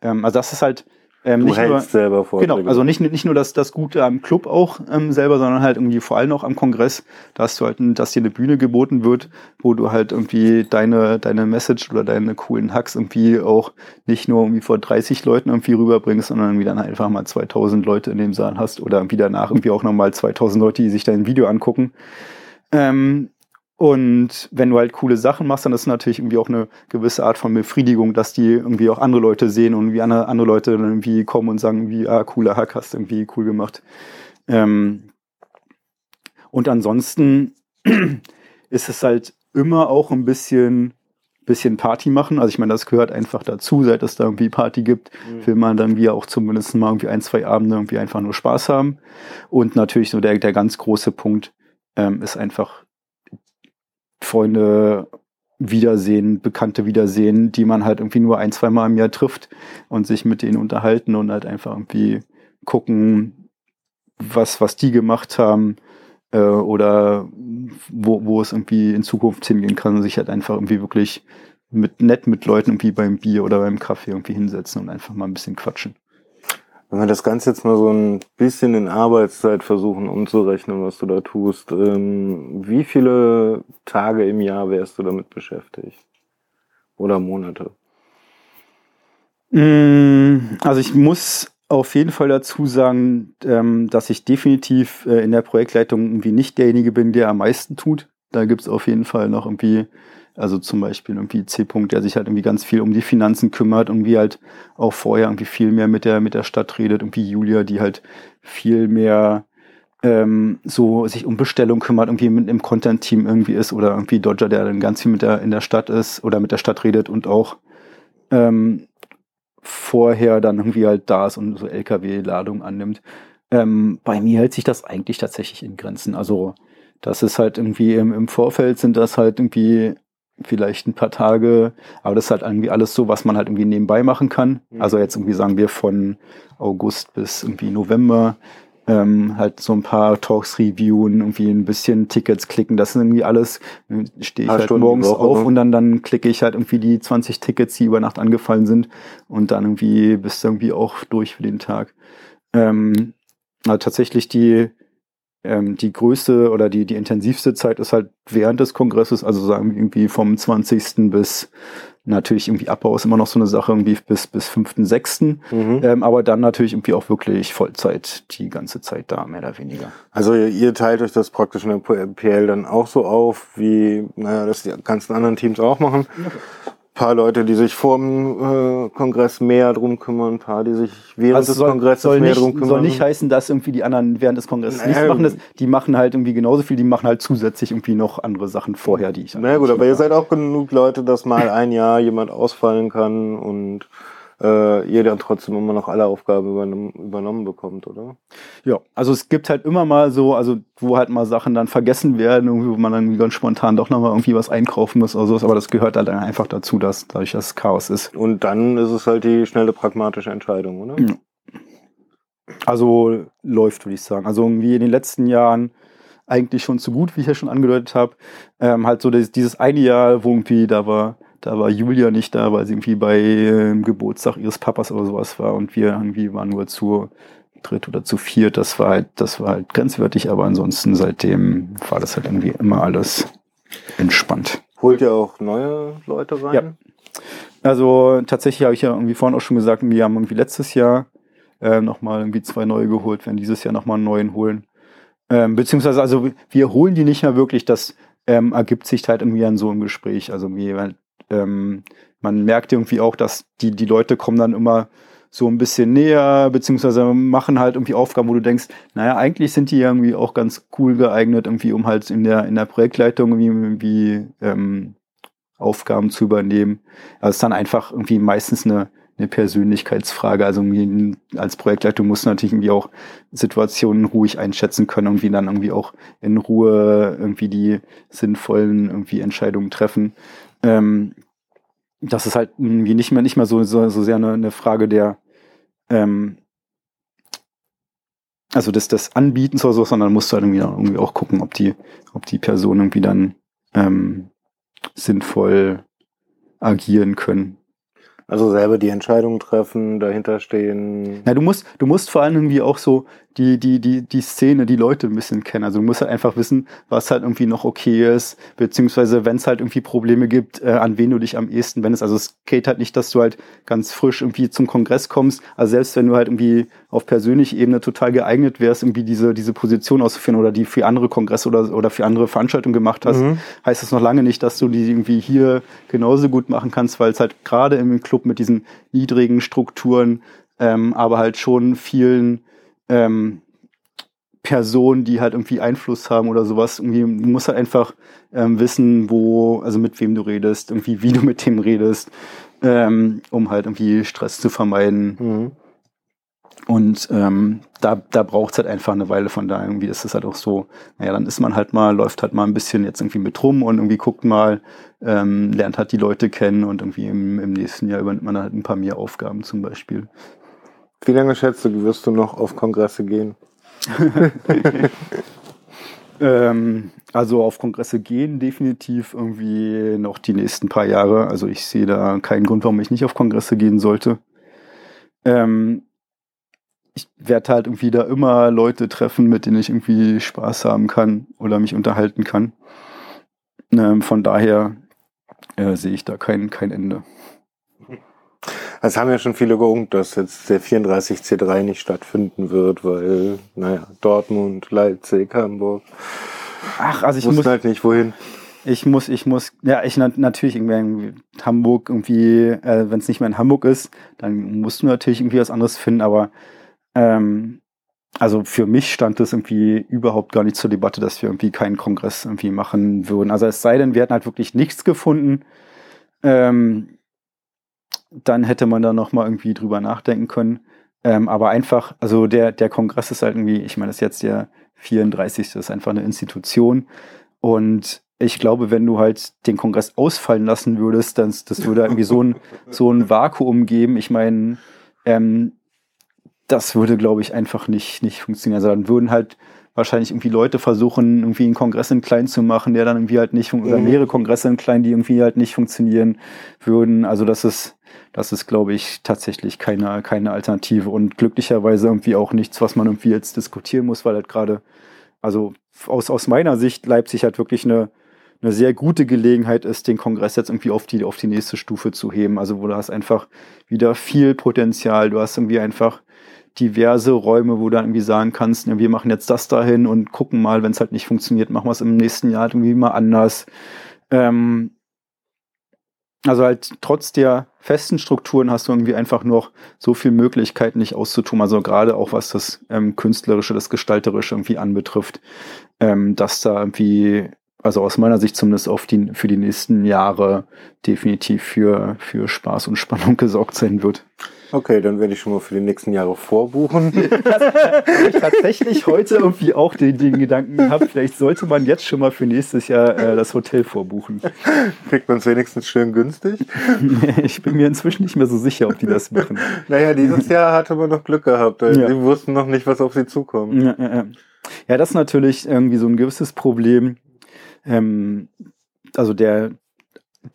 [0.03, 0.85] ähm, also das ist halt
[1.25, 2.53] ähm, Du nicht nur, hältst selber Vorträge.
[2.53, 5.77] Genau, also nicht, nicht nur das, das Gute am Club auch ähm, selber, sondern halt
[5.77, 9.29] irgendwie vor allem auch am Kongress, dass du halt, dass dir eine Bühne geboten wird,
[9.61, 13.73] wo du halt irgendwie deine, deine Message oder deine coolen Hacks irgendwie auch
[14.07, 18.11] nicht nur irgendwie vor 30 Leuten irgendwie rüberbringst, sondern irgendwie dann einfach mal 2000 Leute
[18.11, 21.27] in dem Saal hast oder irgendwie danach irgendwie auch nochmal 2000 Leute, die sich dein
[21.27, 21.93] Video angucken.
[22.73, 23.29] Ähm,
[23.83, 27.25] und wenn du halt coole Sachen machst, dann ist es natürlich irgendwie auch eine gewisse
[27.25, 30.71] Art von Befriedigung, dass die irgendwie auch andere Leute sehen und wie andere, andere Leute
[30.71, 33.83] dann irgendwie kommen und sagen, wie, ah, cooler Hack, hast irgendwie cool gemacht.
[34.47, 35.11] Ähm,
[36.53, 37.57] und ansonsten
[38.71, 40.95] ist es halt immer auch ein bisschen
[41.45, 42.39] bisschen Party machen.
[42.39, 45.11] Also ich meine, das gehört einfach dazu, seit es da irgendwie Party gibt,
[45.45, 48.69] will man dann wie auch zumindest mal irgendwie ein, zwei Abende irgendwie einfach nur Spaß
[48.69, 48.99] haben.
[49.51, 51.53] Und natürlich so der, der ganz große Punkt
[51.97, 52.85] ähm, ist einfach
[54.25, 55.09] Freunde
[55.59, 59.49] wiedersehen, Bekannte wiedersehen, die man halt irgendwie nur ein, zwei Mal im Jahr trifft
[59.89, 62.21] und sich mit denen unterhalten und halt einfach irgendwie
[62.65, 63.49] gucken,
[64.19, 65.77] was, was die gemacht haben
[66.33, 67.29] äh, oder
[67.89, 71.25] wo, wo es irgendwie in Zukunft hingehen kann und sich halt einfach irgendwie wirklich
[71.71, 75.27] mit nett mit Leuten irgendwie beim Bier oder beim Kaffee irgendwie hinsetzen und einfach mal
[75.27, 75.95] ein bisschen quatschen.
[76.93, 81.07] Wenn wir das Ganze jetzt mal so ein bisschen in Arbeitszeit versuchen umzurechnen, was du
[81.07, 86.05] da tust, ähm, wie viele Tage im Jahr wärst du damit beschäftigt?
[86.99, 87.71] Oder Monate?
[89.53, 95.31] Mm, Also ich muss auf jeden Fall dazu sagen, ähm, dass ich definitiv äh, in
[95.31, 98.11] der Projektleitung irgendwie nicht derjenige bin, der am meisten tut.
[98.33, 99.87] Da gibt es auf jeden Fall noch irgendwie,
[100.37, 103.89] also zum Beispiel irgendwie C-Punkt, der sich halt irgendwie ganz viel um die Finanzen kümmert,
[103.89, 104.39] irgendwie halt
[104.77, 108.03] auch vorher irgendwie viel mehr mit der, mit der Stadt redet, irgendwie Julia, die halt
[108.41, 109.45] viel mehr
[110.03, 114.49] ähm, so sich um Bestellung kümmert, irgendwie mit im Content-Team irgendwie ist oder irgendwie Dodger,
[114.49, 117.09] der dann ganz viel mit der in der Stadt ist oder mit der Stadt redet
[117.09, 117.59] und auch
[118.31, 118.89] ähm,
[119.61, 123.01] vorher dann irgendwie halt da ist und so LKW-Ladung annimmt.
[123.51, 126.15] Ähm, bei mir hält sich das eigentlich tatsächlich in Grenzen.
[126.15, 126.55] Also
[127.01, 129.95] das ist halt irgendwie im, im Vorfeld sind das halt irgendwie
[130.47, 131.73] vielleicht ein paar Tage,
[132.03, 134.61] aber das ist halt irgendwie alles so, was man halt irgendwie nebenbei machen kann.
[134.79, 136.17] Also jetzt irgendwie sagen wir von
[136.59, 138.37] August bis irgendwie November
[138.87, 143.25] ähm, halt so ein paar Talks reviewen, irgendwie ein bisschen Tickets klicken, das sind irgendwie
[143.25, 145.45] alles, äh, stehe ich halt Stunden morgens Woche, auf ne?
[145.45, 148.89] und dann, dann klicke ich halt irgendwie die 20 Tickets, die über Nacht angefallen sind
[149.29, 151.95] und dann irgendwie bist du irgendwie auch durch für den Tag.
[152.53, 153.15] Ähm,
[153.67, 154.71] also tatsächlich die,
[155.45, 159.71] ähm, die größte oder die, die intensivste Zeit ist halt während des Kongresses, also sagen
[159.71, 161.11] wir irgendwie vom 20.
[161.11, 161.51] bis
[162.05, 165.39] natürlich irgendwie Abbau ist immer noch so eine Sache, irgendwie bis, bis 5.6.
[165.51, 165.81] Mhm.
[165.85, 169.93] Ähm, aber dann natürlich irgendwie auch wirklich Vollzeit die ganze Zeit da, mehr oder weniger.
[170.11, 174.09] Also ihr, ihr teilt euch das praktisch in der PL dann auch so auf, wie
[174.17, 176.07] naja, das die ganzen anderen Teams auch machen.
[176.95, 180.91] Paar Leute, die sich vor dem äh, Kongress mehr drum kümmern, ein paar, die sich
[181.17, 182.69] während Also des soll, Kongresses soll, mehr nicht, drum kümmern.
[182.69, 185.23] soll nicht heißen, dass irgendwie die anderen während des Kongresses Naja, nichts machen.
[185.23, 188.75] Das, die machen halt irgendwie genauso viel, die machen halt zusätzlich irgendwie noch andere Sachen
[188.75, 191.73] vorher, die ich Na gut, nicht aber ihr seid auch genug Leute, dass mal ein
[191.73, 193.89] Jahr jemand ausfallen kann und
[194.43, 198.17] äh, ihr dann trotzdem immer noch alle Aufgaben übernommen, übernommen bekommt, oder?
[198.65, 202.19] Ja, also es gibt halt immer mal so, also wo halt mal Sachen dann vergessen
[202.19, 205.45] werden, irgendwie, wo man dann ganz spontan doch nochmal irgendwie was einkaufen muss oder sowas,
[205.45, 208.15] aber das gehört halt dann einfach dazu, dass dadurch das Chaos ist.
[208.17, 211.01] Und dann ist es halt die schnelle pragmatische Entscheidung, oder?
[211.01, 211.15] Ja.
[212.67, 214.27] Also läuft, würde ich sagen.
[214.27, 215.71] Also irgendwie in den letzten Jahren
[216.27, 218.17] eigentlich schon zu gut, wie ich ja schon angedeutet habe.
[218.61, 222.35] Ähm, halt so das, dieses eine Jahr, wo irgendwie da war, da war Julia nicht
[222.35, 226.33] da, weil sie irgendwie bei ähm, Geburtstag ihres Papas oder sowas war und wir irgendwie
[226.33, 227.11] waren nur zu
[227.63, 228.57] dritt oder zu viert.
[228.57, 232.83] Das war halt, das war halt grenzwertig, aber ansonsten seitdem war das halt irgendwie immer
[232.83, 233.27] alles
[233.99, 234.63] entspannt.
[234.81, 236.55] Holt ihr auch neue Leute rein?
[236.55, 236.63] Ja.
[237.63, 241.07] Also tatsächlich habe ich ja irgendwie vorhin auch schon gesagt, wir haben irgendwie letztes Jahr
[241.61, 244.65] äh, nochmal irgendwie zwei neue geholt, werden dieses Jahr nochmal einen neuen holen.
[245.29, 249.45] Ähm, beziehungsweise, also wir holen die nicht mehr wirklich, das ähm, ergibt sich halt irgendwie
[249.45, 250.33] an so einem Gespräch.
[250.33, 250.95] Also weil,
[251.31, 251.85] ähm,
[252.21, 254.89] man merkt irgendwie auch, dass die, die Leute kommen dann immer
[255.35, 259.71] so ein bisschen näher, beziehungsweise machen halt irgendwie Aufgaben, wo du denkst, naja, eigentlich sind
[259.71, 263.47] die irgendwie auch ganz cool geeignet, irgendwie, um halt in der, in der Projektleitung irgendwie,
[263.47, 264.95] irgendwie ähm,
[265.57, 266.81] Aufgaben zu übernehmen.
[267.21, 270.45] Also es ist dann einfach irgendwie meistens eine, eine Persönlichkeitsfrage.
[270.45, 270.63] Also
[271.37, 272.91] als Projektleitung muss natürlich irgendwie auch
[273.31, 279.71] Situationen ruhig einschätzen können, irgendwie dann irgendwie auch in Ruhe irgendwie die sinnvollen irgendwie Entscheidungen
[279.71, 280.13] treffen.
[280.63, 281.15] Ähm,
[282.01, 284.89] das ist halt irgendwie nicht mehr nicht mehr so, so, so sehr eine, eine Frage
[284.89, 285.19] der
[285.89, 286.39] ähm,
[288.55, 291.55] also des, des Anbietens oder so, sondern musst du halt irgendwie, irgendwie auch gucken, ob
[291.55, 291.75] die,
[292.13, 293.35] ob die Person irgendwie dann
[293.75, 294.31] ähm,
[294.95, 295.85] sinnvoll
[296.61, 297.57] agieren können.
[298.29, 301.23] Also selber die Entscheidung treffen, dahinter stehen.
[301.25, 303.07] Na, du musst, du musst vor allem irgendwie auch so
[303.37, 305.65] die, die, die, die Szene, die Leute ein bisschen kennen.
[305.65, 309.47] Also du musst halt einfach wissen, was halt irgendwie noch okay ist, beziehungsweise wenn es
[309.47, 312.03] halt irgendwie Probleme gibt, äh, an wen du dich am ehesten wendest.
[312.03, 315.43] Also es geht halt nicht, dass du halt ganz frisch irgendwie zum Kongress kommst.
[315.57, 319.53] Also selbst wenn du halt irgendwie auf persönlicher Ebene total geeignet wärst, irgendwie diese, diese
[319.53, 323.39] Position auszuführen oder die für andere Kongresse oder, oder für andere Veranstaltungen gemacht hast, Mhm.
[323.65, 327.13] heißt das noch lange nicht, dass du die irgendwie hier genauso gut machen kannst, weil
[327.13, 330.23] es halt gerade im Club mit diesen niedrigen Strukturen,
[330.59, 332.41] ähm, aber halt schon vielen
[332.93, 333.41] ähm,
[334.43, 336.79] Personen, die halt irgendwie Einfluss haben oder sowas.
[336.79, 337.95] Irgendwie, du musst halt einfach
[338.33, 342.11] ähm, wissen, wo, also mit wem du redest, irgendwie, wie du mit dem redest,
[342.61, 345.17] ähm, um halt irgendwie Stress zu vermeiden.
[345.19, 345.51] Mhm.
[346.69, 350.15] Und ähm, da, da braucht es halt einfach eine Weile von da irgendwie ist es
[350.15, 350.67] halt auch so,
[350.99, 353.65] naja, dann ist man halt mal, läuft halt mal ein bisschen jetzt irgendwie mit rum
[353.65, 354.61] und irgendwie guckt mal,
[355.01, 358.53] ähm, lernt halt die Leute kennen und irgendwie im, im nächsten Jahr übernimmt man halt
[358.53, 360.09] ein paar mehr Aufgaben zum Beispiel.
[361.05, 363.35] Wie lange schätzt du, wirst du noch auf Kongresse gehen?
[366.23, 371.27] Ähm, also auf Kongresse gehen definitiv irgendwie noch die nächsten paar Jahre.
[371.27, 374.19] Also ich sehe da keinen Grund, warum ich nicht auf Kongresse gehen sollte.
[375.25, 375.83] Ähm,
[376.95, 381.27] ich werde halt irgendwie da immer Leute treffen, mit denen ich irgendwie Spaß haben kann
[381.39, 382.53] oder mich unterhalten kann.
[383.73, 384.77] Ähm, von daher
[385.57, 387.03] äh, sehe ich da kein, kein Ende.
[388.81, 393.87] Es haben ja schon viele geungt, dass jetzt der 34C3 nicht stattfinden wird, weil, naja,
[394.01, 395.83] Dortmund, Leipzig, Hamburg.
[396.79, 398.13] Ach, also ich muss halt nicht wohin.
[398.65, 403.09] Ich muss, ich muss, ja, ich nat- natürlich irgendwie in Hamburg irgendwie, äh, wenn es
[403.09, 406.31] nicht mehr in Hamburg ist, dann musst du natürlich irgendwie was anderes finden, aber
[406.95, 407.61] ähm,
[408.19, 411.77] also für mich stand das irgendwie überhaupt gar nicht zur Debatte, dass wir irgendwie keinen
[411.77, 413.31] Kongress irgendwie machen würden.
[413.31, 415.43] Also es sei denn, wir hätten halt wirklich nichts gefunden,
[416.23, 416.99] ähm,
[418.25, 420.61] dann hätte man da nochmal irgendwie drüber nachdenken können.
[421.05, 424.23] Ähm, aber einfach, also der, der Kongress ist halt irgendwie, ich meine, das ist jetzt
[424.23, 425.53] der 34.
[425.53, 426.87] Das ist einfach eine Institution.
[427.41, 432.05] Und ich glaube, wenn du halt den Kongress ausfallen lassen würdest, dann das würde irgendwie
[432.05, 432.37] so ein,
[432.71, 433.97] so ein Vakuum geben.
[433.97, 434.59] Ich meine,
[435.05, 435.53] ähm,
[436.47, 438.57] das würde, glaube ich, einfach nicht, nicht funktionieren.
[438.57, 439.37] Also dann würden halt
[439.75, 443.33] wahrscheinlich irgendwie Leute versuchen, irgendwie einen Kongress in klein zu machen, der dann irgendwie halt
[443.33, 443.85] nicht, oder Mhm.
[443.85, 446.19] mehrere Kongresse in klein, die irgendwie halt nicht funktionieren
[446.61, 447.05] würden.
[447.05, 447.77] Also das ist,
[448.13, 452.87] das ist, glaube ich, tatsächlich keine, keine Alternative und glücklicherweise irgendwie auch nichts, was man
[452.87, 454.61] irgendwie jetzt diskutieren muss, weil halt gerade,
[455.23, 455.55] also
[455.87, 457.91] aus, aus meiner Sicht Leipzig halt wirklich eine,
[458.43, 461.93] eine sehr gute Gelegenheit ist, den Kongress jetzt irgendwie auf die, auf die nächste Stufe
[461.93, 462.39] zu heben.
[462.39, 463.29] Also wo du hast einfach
[463.69, 466.03] wieder viel Potenzial, du hast irgendwie einfach
[466.59, 470.13] diverse Räume, wo du dann irgendwie sagen kannst, ja, wir machen jetzt das dahin und
[470.13, 472.75] gucken mal, wenn es halt nicht funktioniert, machen wir es im nächsten Jahr halt irgendwie
[472.75, 473.47] mal anders.
[474.11, 474.73] Ähm,
[476.27, 480.95] also halt trotz der festen Strukturen hast du irgendwie einfach noch so viel Möglichkeiten, nicht
[480.95, 481.41] auszutun.
[481.41, 485.21] Also gerade auch was das ähm, Künstlerische, das Gestalterische irgendwie anbetrifft,
[485.81, 487.29] ähm, dass da irgendwie,
[487.63, 490.45] also aus meiner Sicht zumindest auf die, für die nächsten Jahre
[490.87, 494.05] definitiv für, für Spaß und Spannung gesorgt sein wird.
[494.55, 496.93] Okay, dann werde ich schon mal für die nächsten Jahre vorbuchen.
[498.09, 502.11] ich tatsächlich heute irgendwie auch den, den Gedanken gehabt, vielleicht sollte man jetzt schon mal
[502.11, 504.21] für nächstes Jahr äh, das Hotel vorbuchen.
[504.91, 506.45] Kriegt man es wenigstens schön günstig.
[507.23, 509.39] ich bin mir inzwischen nicht mehr so sicher, ob die das machen.
[509.69, 511.63] Naja, dieses Jahr hatte man noch Glück gehabt.
[511.63, 511.89] weil Ja.
[511.89, 513.55] Sie wussten noch nicht, was auf sie zukommt.
[513.55, 514.07] Ja, ja, ja.
[514.69, 516.97] ja, das ist natürlich irgendwie so ein gewisses Problem.
[517.65, 518.29] Ähm,
[518.97, 519.53] also der,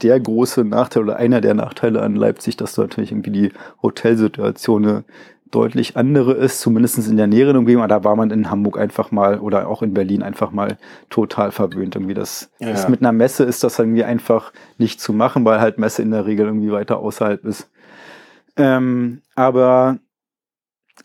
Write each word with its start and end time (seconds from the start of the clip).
der 0.01 0.19
große 0.19 0.63
Nachteil 0.63 1.03
oder 1.03 1.17
einer 1.17 1.41
der 1.41 1.53
Nachteile 1.53 2.01
an 2.01 2.15
Leipzig, 2.15 2.57
dass 2.57 2.73
da 2.75 2.83
natürlich 2.83 3.11
irgendwie 3.11 3.31
die 3.31 3.51
Hotelsituation 3.81 4.85
eine 4.85 5.03
deutlich 5.51 5.95
andere 5.95 6.33
ist, 6.33 6.59
zumindest 6.59 6.97
in 7.07 7.17
der 7.17 7.27
näheren 7.27 7.57
Umgebung. 7.57 7.83
Aber 7.83 7.93
Da 7.93 8.03
war 8.03 8.15
man 8.15 8.31
in 8.31 8.51
Hamburg 8.51 8.77
einfach 8.77 9.11
mal 9.11 9.39
oder 9.39 9.67
auch 9.67 9.81
in 9.81 9.93
Berlin 9.93 10.23
einfach 10.23 10.51
mal 10.51 10.77
total 11.09 11.51
verwöhnt. 11.51 11.95
Irgendwie 11.95 12.13
das 12.13 12.51
Ja. 12.59 12.71
ist 12.71 12.89
mit 12.89 13.01
einer 13.01 13.13
Messe 13.13 13.43
ist 13.43 13.63
das 13.63 13.79
irgendwie 13.79 14.03
einfach 14.03 14.51
nicht 14.77 14.99
zu 14.99 15.13
machen, 15.13 15.45
weil 15.45 15.61
halt 15.61 15.77
Messe 15.77 16.01
in 16.01 16.11
der 16.11 16.25
Regel 16.25 16.47
irgendwie 16.47 16.71
weiter 16.71 16.99
außerhalb 16.99 17.45
ist. 17.45 17.69
Ähm, 18.57 19.21
aber 19.35 19.99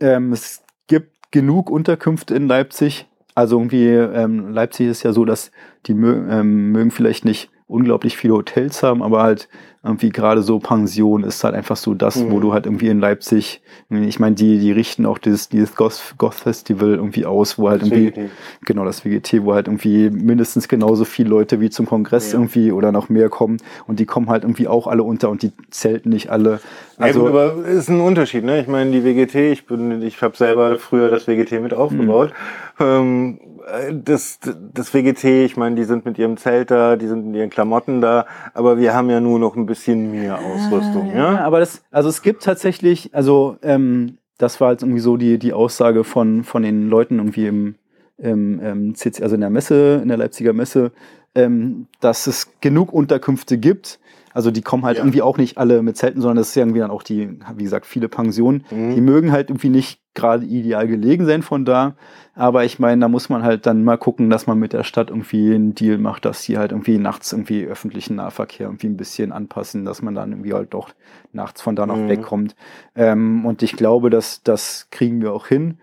ähm, 0.01 0.33
es 0.33 0.63
gibt 0.87 1.31
genug 1.31 1.71
Unterkünfte 1.71 2.35
in 2.35 2.49
Leipzig. 2.49 3.07
Also 3.35 3.59
irgendwie, 3.59 3.89
ähm, 3.89 4.53
Leipzig 4.53 4.89
ist 4.89 5.03
ja 5.03 5.13
so, 5.13 5.25
dass 5.25 5.51
die 5.87 5.95
mö 5.95 6.27
ähm, 6.31 6.73
mögen 6.73 6.91
vielleicht 6.91 7.25
nicht 7.25 7.51
unglaublich 7.73 8.17
viele 8.17 8.35
Hotels 8.35 8.83
haben, 8.83 9.03
aber 9.03 9.23
halt 9.23 9.49
irgendwie 9.85 10.11
gerade 10.11 10.43
so 10.43 10.61
Pension 10.61 11.25
ist 11.25 11.43
halt 11.43 11.57
einfach 11.57 11.75
so 11.77 11.93
das, 11.95 12.25
wo 12.31 12.37
Mhm. 12.37 12.41
du 12.41 12.53
halt 12.53 12.67
irgendwie 12.67 12.87
in 12.87 13.01
Leipzig, 13.01 13.63
ich 13.91 14.21
meine, 14.21 14.37
die, 14.37 14.61
die 14.61 14.71
richten 14.71 15.07
auch 15.07 15.19
dieses, 15.19 15.49
dieses 15.49 15.75
Goth, 15.75 16.15
Goth 16.19 16.35
Festival 16.35 16.91
irgendwie 16.91 17.27
aus, 17.27 17.59
wo 17.59 17.69
halt 17.69 17.83
Das 17.83 17.89
irgendwie, 17.89 18.15
WGT. 18.17 18.31
genau 18.65 18.85
das 18.85 19.05
WGT, 19.05 19.43
wo 19.45 19.55
halt 19.55 19.67
irgendwie 19.67 20.09
mindestens 20.11 20.69
genauso 20.69 21.05
viele 21.05 21.31
Leute 21.31 21.61
wie 21.61 21.69
zum 21.69 21.87
Kongress 21.87 22.33
Ja. 22.33 22.39
irgendwie 22.39 22.71
oder 22.71 22.93
noch 22.93 23.09
mehr 23.09 23.29
kommen 23.29 23.57
und 23.89 23.99
die 23.99 24.07
kommen 24.07 24.29
halt 24.29 24.45
irgendwie 24.45 24.69
auch 24.69 24.87
alle 24.87 25.03
unter 25.03 25.31
und 25.31 25.43
die 25.43 25.51
zelten 25.71 26.11
nicht 26.11 26.31
alle. 26.31 26.61
Also, 26.99 27.27
Also, 27.27 27.29
aber 27.29 27.65
ist 27.67 27.89
ein 27.89 28.01
Unterschied, 28.01 28.45
ne? 28.45 28.61
Ich 28.61 28.69
meine, 28.69 28.93
die 28.93 29.03
WGT, 29.05 29.35
ich 29.51 29.67
bin, 29.67 30.01
ich 30.03 30.23
habe 30.23 30.37
selber 30.37 30.79
früher 30.79 31.11
das 31.11 31.27
WGT 31.27 31.61
mit 31.61 31.75
aufgebaut. 31.75 32.33
Ähm, 32.79 33.41
äh, 33.43 33.52
das, 33.93 34.39
das 34.73 34.93
WGT, 34.95 35.25
ich 35.45 35.57
meine, 35.57 35.77
die 35.77 35.85
sind 35.85 36.05
mit 36.05 36.19
ihrem 36.19 36.37
Zelt 36.37 36.71
da, 36.71 36.97
die 36.97 37.07
sind 37.07 37.27
in 37.27 37.35
ihren 37.35 37.51
Klamotten 37.51 38.01
da, 38.01 38.27
aber 38.55 38.79
wir 38.79 38.95
haben 38.95 39.09
ja 39.11 39.21
nur 39.21 39.39
noch 39.39 39.57
ein 39.57 39.67
bisschen 39.67 40.11
mehr 40.11 40.39
Ausrüstung, 40.39 41.11
Ja, 41.11 41.35
ja? 41.35 41.39
aber 41.45 41.61
das, 41.61 41.83
also 41.91 42.09
es 42.09 42.23
gibt 42.23 42.43
tatsächlich, 42.43 43.15
also 43.15 43.57
ähm, 43.63 44.19
das 44.39 44.61
war 44.61 44.73
jetzt 44.73 44.83
irgendwie 44.83 45.01
so 45.01 45.17
die, 45.17 45.39
die 45.39 45.53
Aussage 45.53 46.05
von, 46.05 46.43
von 46.45 46.63
den 46.63 46.89
Leuten 46.89 47.19
irgendwie 47.19 47.47
im, 47.47 47.75
im, 48.19 48.61
im 48.61 48.95
CC, 48.95 49.23
also 49.23 49.35
in 49.37 49.41
der 49.41 49.51
Messe, 49.51 50.01
in 50.03 50.09
der 50.09 50.17
Leipziger 50.17 50.53
Messe, 50.53 50.93
ähm, 51.35 51.87
dass 52.01 52.27
es 52.27 52.53
genug 52.61 52.93
Unterkünfte 52.93 53.57
gibt. 53.59 54.01
Also 54.35 54.51
die 54.51 54.63
kommen 54.63 54.85
halt 54.85 54.97
Ja. 54.99 55.03
irgendwie 55.05 55.23
auch 55.23 55.37
nicht 55.39 55.59
alle 55.59 55.83
mit 55.83 55.97
Zelten, 55.97 56.21
sondern 56.21 56.39
das 56.39 56.49
ist 56.49 56.55
ja 56.57 56.63
irgendwie 56.63 56.81
dann 56.81 56.91
auch 56.91 57.03
die, 57.03 57.39
wie 57.57 57.63
gesagt, 57.65 57.87
viele 57.87 58.09
Pensionen. 58.09 58.65
Mhm. 58.71 58.95
Die 58.95 59.01
mögen 59.01 59.31
halt 59.33 59.51
irgendwie 59.51 59.69
nicht 59.69 60.01
gerade 60.15 60.45
ideal 60.45 60.87
gelegen 60.89 61.25
sein 61.27 61.43
von 61.43 61.65
da. 61.65 61.95
Aber 62.35 62.65
ich 62.65 62.79
meine, 62.79 63.01
da 63.03 63.09
muss 63.09 63.29
man 63.29 63.43
halt 63.43 63.67
dann 63.67 63.85
mal 63.85 63.99
gucken, 63.99 64.31
dass 64.31 64.47
man 64.47 64.59
mit 64.59 64.73
der 64.73 64.85
Stadt 64.85 65.11
irgendwie 65.11 65.55
einen 65.55 65.75
Deal 65.75 65.99
macht, 65.99 66.25
dass 66.25 66.43
die 66.43 66.57
halt 66.59 66.73
irgendwie 66.73 66.99
nachts 66.99 67.33
irgendwie 67.33 67.65
öffentlichen 67.65 68.17
Nahverkehr 68.17 68.67
irgendwie 68.67 68.87
ein 68.87 68.97
bisschen 68.97 69.33
anpassen, 69.33 69.85
dass 69.85 70.01
man 70.03 70.15
dann 70.15 70.33
irgendwie 70.33 70.55
halt 70.55 70.73
doch 70.75 70.91
nachts 71.33 71.61
von 71.61 71.77
da 71.77 71.87
noch 71.87 71.97
Mhm. 71.97 72.09
wegkommt. 72.09 72.55
Ähm, 72.95 73.45
und 73.45 73.63
ich 73.63 73.77
glaube, 73.77 74.09
dass 74.11 74.43
das 74.43 74.89
kriegen 74.91 75.21
wir 75.21 75.33
auch 75.33 75.47
hin. 75.47 75.79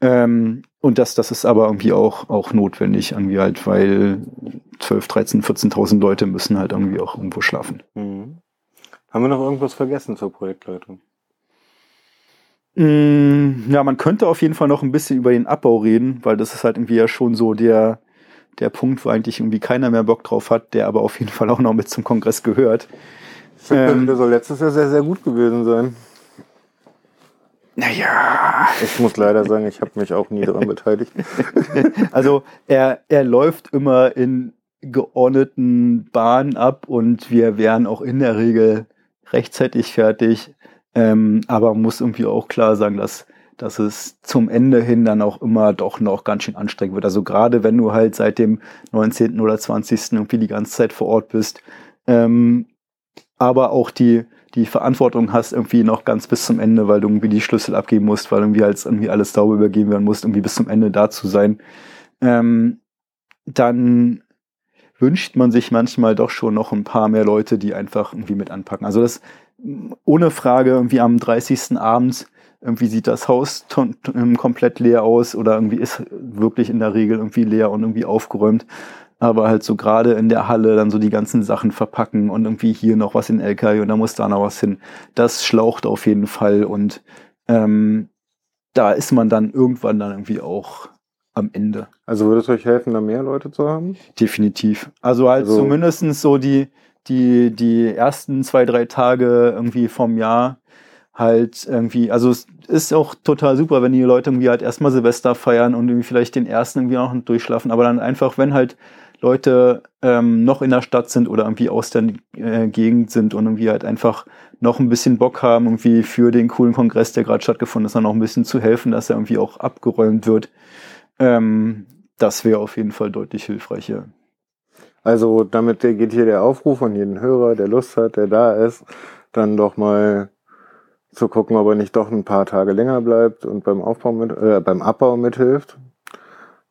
Ähm, 0.00 0.62
und 0.80 0.98
das, 0.98 1.14
das 1.14 1.30
ist 1.30 1.44
aber 1.46 1.66
irgendwie 1.66 1.92
auch, 1.92 2.28
auch 2.28 2.52
notwendig, 2.52 3.12
irgendwie 3.12 3.38
halt, 3.38 3.66
weil 3.66 4.20
12, 4.80 5.08
13, 5.08 5.42
14.000 5.42 6.00
Leute 6.00 6.26
müssen 6.26 6.58
halt 6.58 6.72
irgendwie 6.72 7.00
auch 7.00 7.16
irgendwo 7.16 7.40
schlafen. 7.40 7.82
Mhm. 7.94 8.38
Haben 9.10 9.22
wir 9.24 9.28
noch 9.28 9.40
irgendwas 9.40 9.74
vergessen 9.74 10.16
zur 10.16 10.32
Projektleitung? 10.32 11.00
Mm, 12.76 13.70
Ja, 13.70 13.84
man 13.84 13.96
könnte 13.96 14.26
auf 14.26 14.42
jeden 14.42 14.54
Fall 14.54 14.68
noch 14.68 14.82
ein 14.82 14.92
bisschen 14.92 15.18
über 15.18 15.30
den 15.30 15.46
Abbau 15.46 15.78
reden, 15.78 16.20
weil 16.22 16.36
das 16.36 16.54
ist 16.54 16.64
halt 16.64 16.76
irgendwie 16.76 16.96
ja 16.96 17.08
schon 17.08 17.34
so 17.34 17.54
der, 17.54 17.98
der 18.58 18.70
Punkt, 18.70 19.04
wo 19.04 19.10
eigentlich 19.10 19.40
irgendwie 19.40 19.60
keiner 19.60 19.90
mehr 19.90 20.04
Bock 20.04 20.24
drauf 20.24 20.50
hat, 20.50 20.74
der 20.74 20.86
aber 20.86 21.02
auf 21.02 21.18
jeden 21.20 21.30
Fall 21.30 21.50
auch 21.50 21.60
noch 21.60 21.72
mit 21.72 21.88
zum 21.88 22.04
Kongress 22.04 22.42
gehört. 22.42 22.88
Ähm, 23.70 24.06
Der 24.06 24.16
soll 24.16 24.30
letztes 24.30 24.60
Jahr 24.60 24.70
sehr, 24.70 24.90
sehr 24.90 25.02
gut 25.02 25.24
gewesen 25.24 25.64
sein. 25.64 25.96
naja, 27.76 28.68
Ich 28.82 28.98
muss 29.00 29.16
leider 29.16 29.44
sagen, 29.44 29.66
ich 29.66 29.80
habe 29.80 29.92
mich 29.94 30.12
auch 30.12 30.30
nie 30.30 30.44
daran 30.44 30.66
beteiligt. 30.68 31.12
also 32.12 32.42
er, 32.66 33.00
er 33.08 33.24
läuft 33.24 33.72
immer 33.72 34.16
in 34.16 34.52
geordneten 34.82 36.10
Bahnen 36.12 36.56
ab 36.56 36.84
und 36.88 37.30
wir 37.30 37.56
wären 37.56 37.86
auch 37.86 38.02
in 38.02 38.18
der 38.18 38.36
Regel 38.36 38.86
rechtzeitig 39.32 39.92
fertig. 39.92 40.54
Ähm, 40.94 41.40
aber 41.48 41.74
muss 41.74 42.00
irgendwie 42.00 42.26
auch 42.26 42.48
klar 42.48 42.76
sagen, 42.76 42.96
dass, 42.96 43.26
dass 43.56 43.78
es 43.78 44.20
zum 44.22 44.48
Ende 44.48 44.80
hin 44.80 45.04
dann 45.04 45.22
auch 45.22 45.42
immer 45.42 45.72
doch 45.72 46.00
noch 46.00 46.24
ganz 46.24 46.44
schön 46.44 46.56
anstrengend 46.56 46.94
wird. 46.94 47.04
Also 47.04 47.22
gerade 47.22 47.62
wenn 47.64 47.76
du 47.76 47.92
halt 47.92 48.14
seit 48.14 48.38
dem 48.38 48.60
19. 48.92 49.40
oder 49.40 49.58
20. 49.58 50.12
irgendwie 50.12 50.38
die 50.38 50.46
ganze 50.46 50.72
Zeit 50.72 50.92
vor 50.92 51.08
Ort 51.08 51.28
bist, 51.28 51.62
ähm, 52.06 52.66
aber 53.38 53.72
auch 53.72 53.90
die, 53.90 54.24
die 54.54 54.66
Verantwortung 54.66 55.32
hast 55.32 55.52
irgendwie 55.52 55.82
noch 55.82 56.04
ganz 56.04 56.28
bis 56.28 56.46
zum 56.46 56.60
Ende, 56.60 56.86
weil 56.86 57.00
du 57.00 57.08
irgendwie 57.08 57.28
die 57.28 57.40
Schlüssel 57.40 57.74
abgeben 57.74 58.04
musst, 58.04 58.30
weil 58.30 58.40
irgendwie 58.40 58.62
als 58.62 58.86
irgendwie 58.86 59.10
alles 59.10 59.32
sauber 59.32 59.54
übergeben 59.54 59.90
werden 59.90 60.04
muss, 60.04 60.22
irgendwie 60.22 60.40
bis 60.40 60.54
zum 60.54 60.68
Ende 60.68 60.90
da 60.90 61.10
zu 61.10 61.26
sein, 61.26 61.58
ähm, 62.20 62.80
dann 63.46 64.22
wünscht 64.98 65.36
man 65.36 65.50
sich 65.50 65.72
manchmal 65.72 66.14
doch 66.14 66.30
schon 66.30 66.54
noch 66.54 66.72
ein 66.72 66.84
paar 66.84 67.08
mehr 67.08 67.24
Leute, 67.24 67.58
die 67.58 67.74
einfach 67.74 68.12
irgendwie 68.12 68.36
mit 68.36 68.50
anpacken. 68.50 68.86
Also 68.86 69.02
das 69.02 69.20
ohne 70.04 70.30
Frage 70.30 70.70
irgendwie 70.70 71.00
am 71.00 71.18
30. 71.18 71.76
Abend 71.78 72.26
irgendwie 72.60 72.86
sieht 72.86 73.06
das 73.06 73.28
Haus 73.28 73.66
ton- 73.68 73.96
komplett 74.38 74.80
leer 74.80 75.02
aus 75.02 75.34
oder 75.34 75.54
irgendwie 75.54 75.76
ist 75.76 76.02
wirklich 76.10 76.70
in 76.70 76.78
der 76.78 76.94
Regel 76.94 77.18
irgendwie 77.18 77.44
leer 77.44 77.70
und 77.70 77.82
irgendwie 77.82 78.04
aufgeräumt. 78.06 78.66
Aber 79.18 79.48
halt 79.48 79.62
so 79.62 79.76
gerade 79.76 80.12
in 80.14 80.28
der 80.28 80.48
Halle 80.48 80.74
dann 80.76 80.90
so 80.90 80.98
die 80.98 81.10
ganzen 81.10 81.42
Sachen 81.42 81.72
verpacken 81.72 82.30
und 82.30 82.44
irgendwie 82.44 82.72
hier 82.72 82.96
noch 82.96 83.14
was 83.14 83.28
in 83.30 83.40
LKW 83.40 83.80
und 83.80 83.88
da 83.88 83.96
muss 83.96 84.14
da 84.14 84.28
noch 84.28 84.40
was 84.42 84.58
hin. 84.60 84.78
Das 85.14 85.44
schlaucht 85.44 85.84
auf 85.86 86.06
jeden 86.06 86.26
Fall 86.26 86.64
und 86.64 87.02
ähm, 87.48 88.08
da 88.72 88.92
ist 88.92 89.12
man 89.12 89.28
dann 89.28 89.50
irgendwann 89.52 89.98
dann 89.98 90.10
irgendwie 90.12 90.40
auch 90.40 90.88
am 91.34 91.50
Ende. 91.52 91.88
Also 92.06 92.26
würde 92.26 92.40
es 92.40 92.48
euch 92.48 92.64
helfen, 92.64 92.92
da 92.94 93.00
mehr 93.00 93.22
Leute 93.22 93.50
zu 93.50 93.68
haben? 93.68 93.96
Definitiv. 94.18 94.90
Also 95.00 95.28
halt 95.28 95.44
Also- 95.44 95.58
zumindestens 95.58 96.20
so 96.22 96.38
die, 96.38 96.68
die, 97.08 97.50
die 97.50 97.94
ersten 97.94 98.42
zwei, 98.44 98.64
drei 98.64 98.86
Tage 98.86 99.52
irgendwie 99.54 99.88
vom 99.88 100.18
Jahr 100.18 100.58
halt 101.14 101.66
irgendwie, 101.68 102.10
also 102.10 102.30
es 102.30 102.46
ist 102.66 102.92
auch 102.92 103.14
total 103.14 103.56
super, 103.56 103.82
wenn 103.82 103.92
die 103.92 104.02
Leute 104.02 104.30
irgendwie 104.30 104.48
halt 104.48 104.62
erstmal 104.62 104.90
Silvester 104.90 105.34
feiern 105.34 105.74
und 105.74 105.88
irgendwie 105.88 106.06
vielleicht 106.06 106.34
den 106.34 106.46
ersten 106.46 106.80
irgendwie 106.80 106.98
auch 106.98 107.12
noch 107.12 107.24
durchschlafen, 107.24 107.70
aber 107.70 107.84
dann 107.84 108.00
einfach, 108.00 108.36
wenn 108.36 108.52
halt 108.52 108.76
Leute 109.20 109.82
ähm, 110.02 110.44
noch 110.44 110.60
in 110.60 110.70
der 110.70 110.82
Stadt 110.82 111.08
sind 111.08 111.28
oder 111.28 111.44
irgendwie 111.44 111.70
aus 111.70 111.90
der 111.90 112.04
äh, 112.36 112.68
Gegend 112.68 113.10
sind 113.10 113.32
und 113.32 113.44
irgendwie 113.46 113.70
halt 113.70 113.84
einfach 113.84 114.26
noch 114.60 114.80
ein 114.80 114.88
bisschen 114.88 115.18
Bock 115.18 115.42
haben, 115.42 115.66
irgendwie 115.66 116.02
für 116.02 116.30
den 116.30 116.48
coolen 116.48 116.74
Kongress, 116.74 117.12
der 117.12 117.24
gerade 117.24 117.42
stattgefunden 117.42 117.86
ist, 117.86 117.94
dann 117.94 118.02
noch 118.02 118.12
ein 118.12 118.20
bisschen 118.20 118.44
zu 118.44 118.60
helfen, 118.60 118.92
dass 118.92 119.08
er 119.08 119.16
irgendwie 119.16 119.38
auch 119.38 119.58
abgeräumt 119.58 120.26
wird. 120.26 120.50
Ähm, 121.18 121.86
das 122.18 122.44
wäre 122.44 122.58
auf 122.58 122.76
jeden 122.76 122.92
Fall 122.92 123.10
deutlich 123.10 123.44
hilfreicher. 123.44 124.06
Also 125.04 125.44
damit 125.44 125.80
geht 125.80 126.12
hier 126.12 126.24
der 126.24 126.42
Aufruf 126.42 126.82
an 126.82 126.96
jeden 126.96 127.20
Hörer, 127.20 127.54
der 127.54 127.68
Lust 127.68 127.96
hat, 127.96 128.16
der 128.16 128.26
da 128.26 128.54
ist, 128.54 128.84
dann 129.32 129.56
doch 129.56 129.76
mal 129.76 130.30
zu 131.12 131.28
gucken, 131.28 131.56
ob 131.56 131.68
er 131.68 131.74
nicht 131.74 131.94
doch 131.94 132.10
ein 132.10 132.24
paar 132.24 132.46
Tage 132.46 132.72
länger 132.72 133.00
bleibt 133.00 133.44
und 133.44 133.64
beim 133.64 133.82
Aufbau 133.82 134.12
mit, 134.12 134.32
äh, 134.36 134.60
beim 134.60 134.82
Abbau 134.82 135.16
mithilft. 135.16 135.78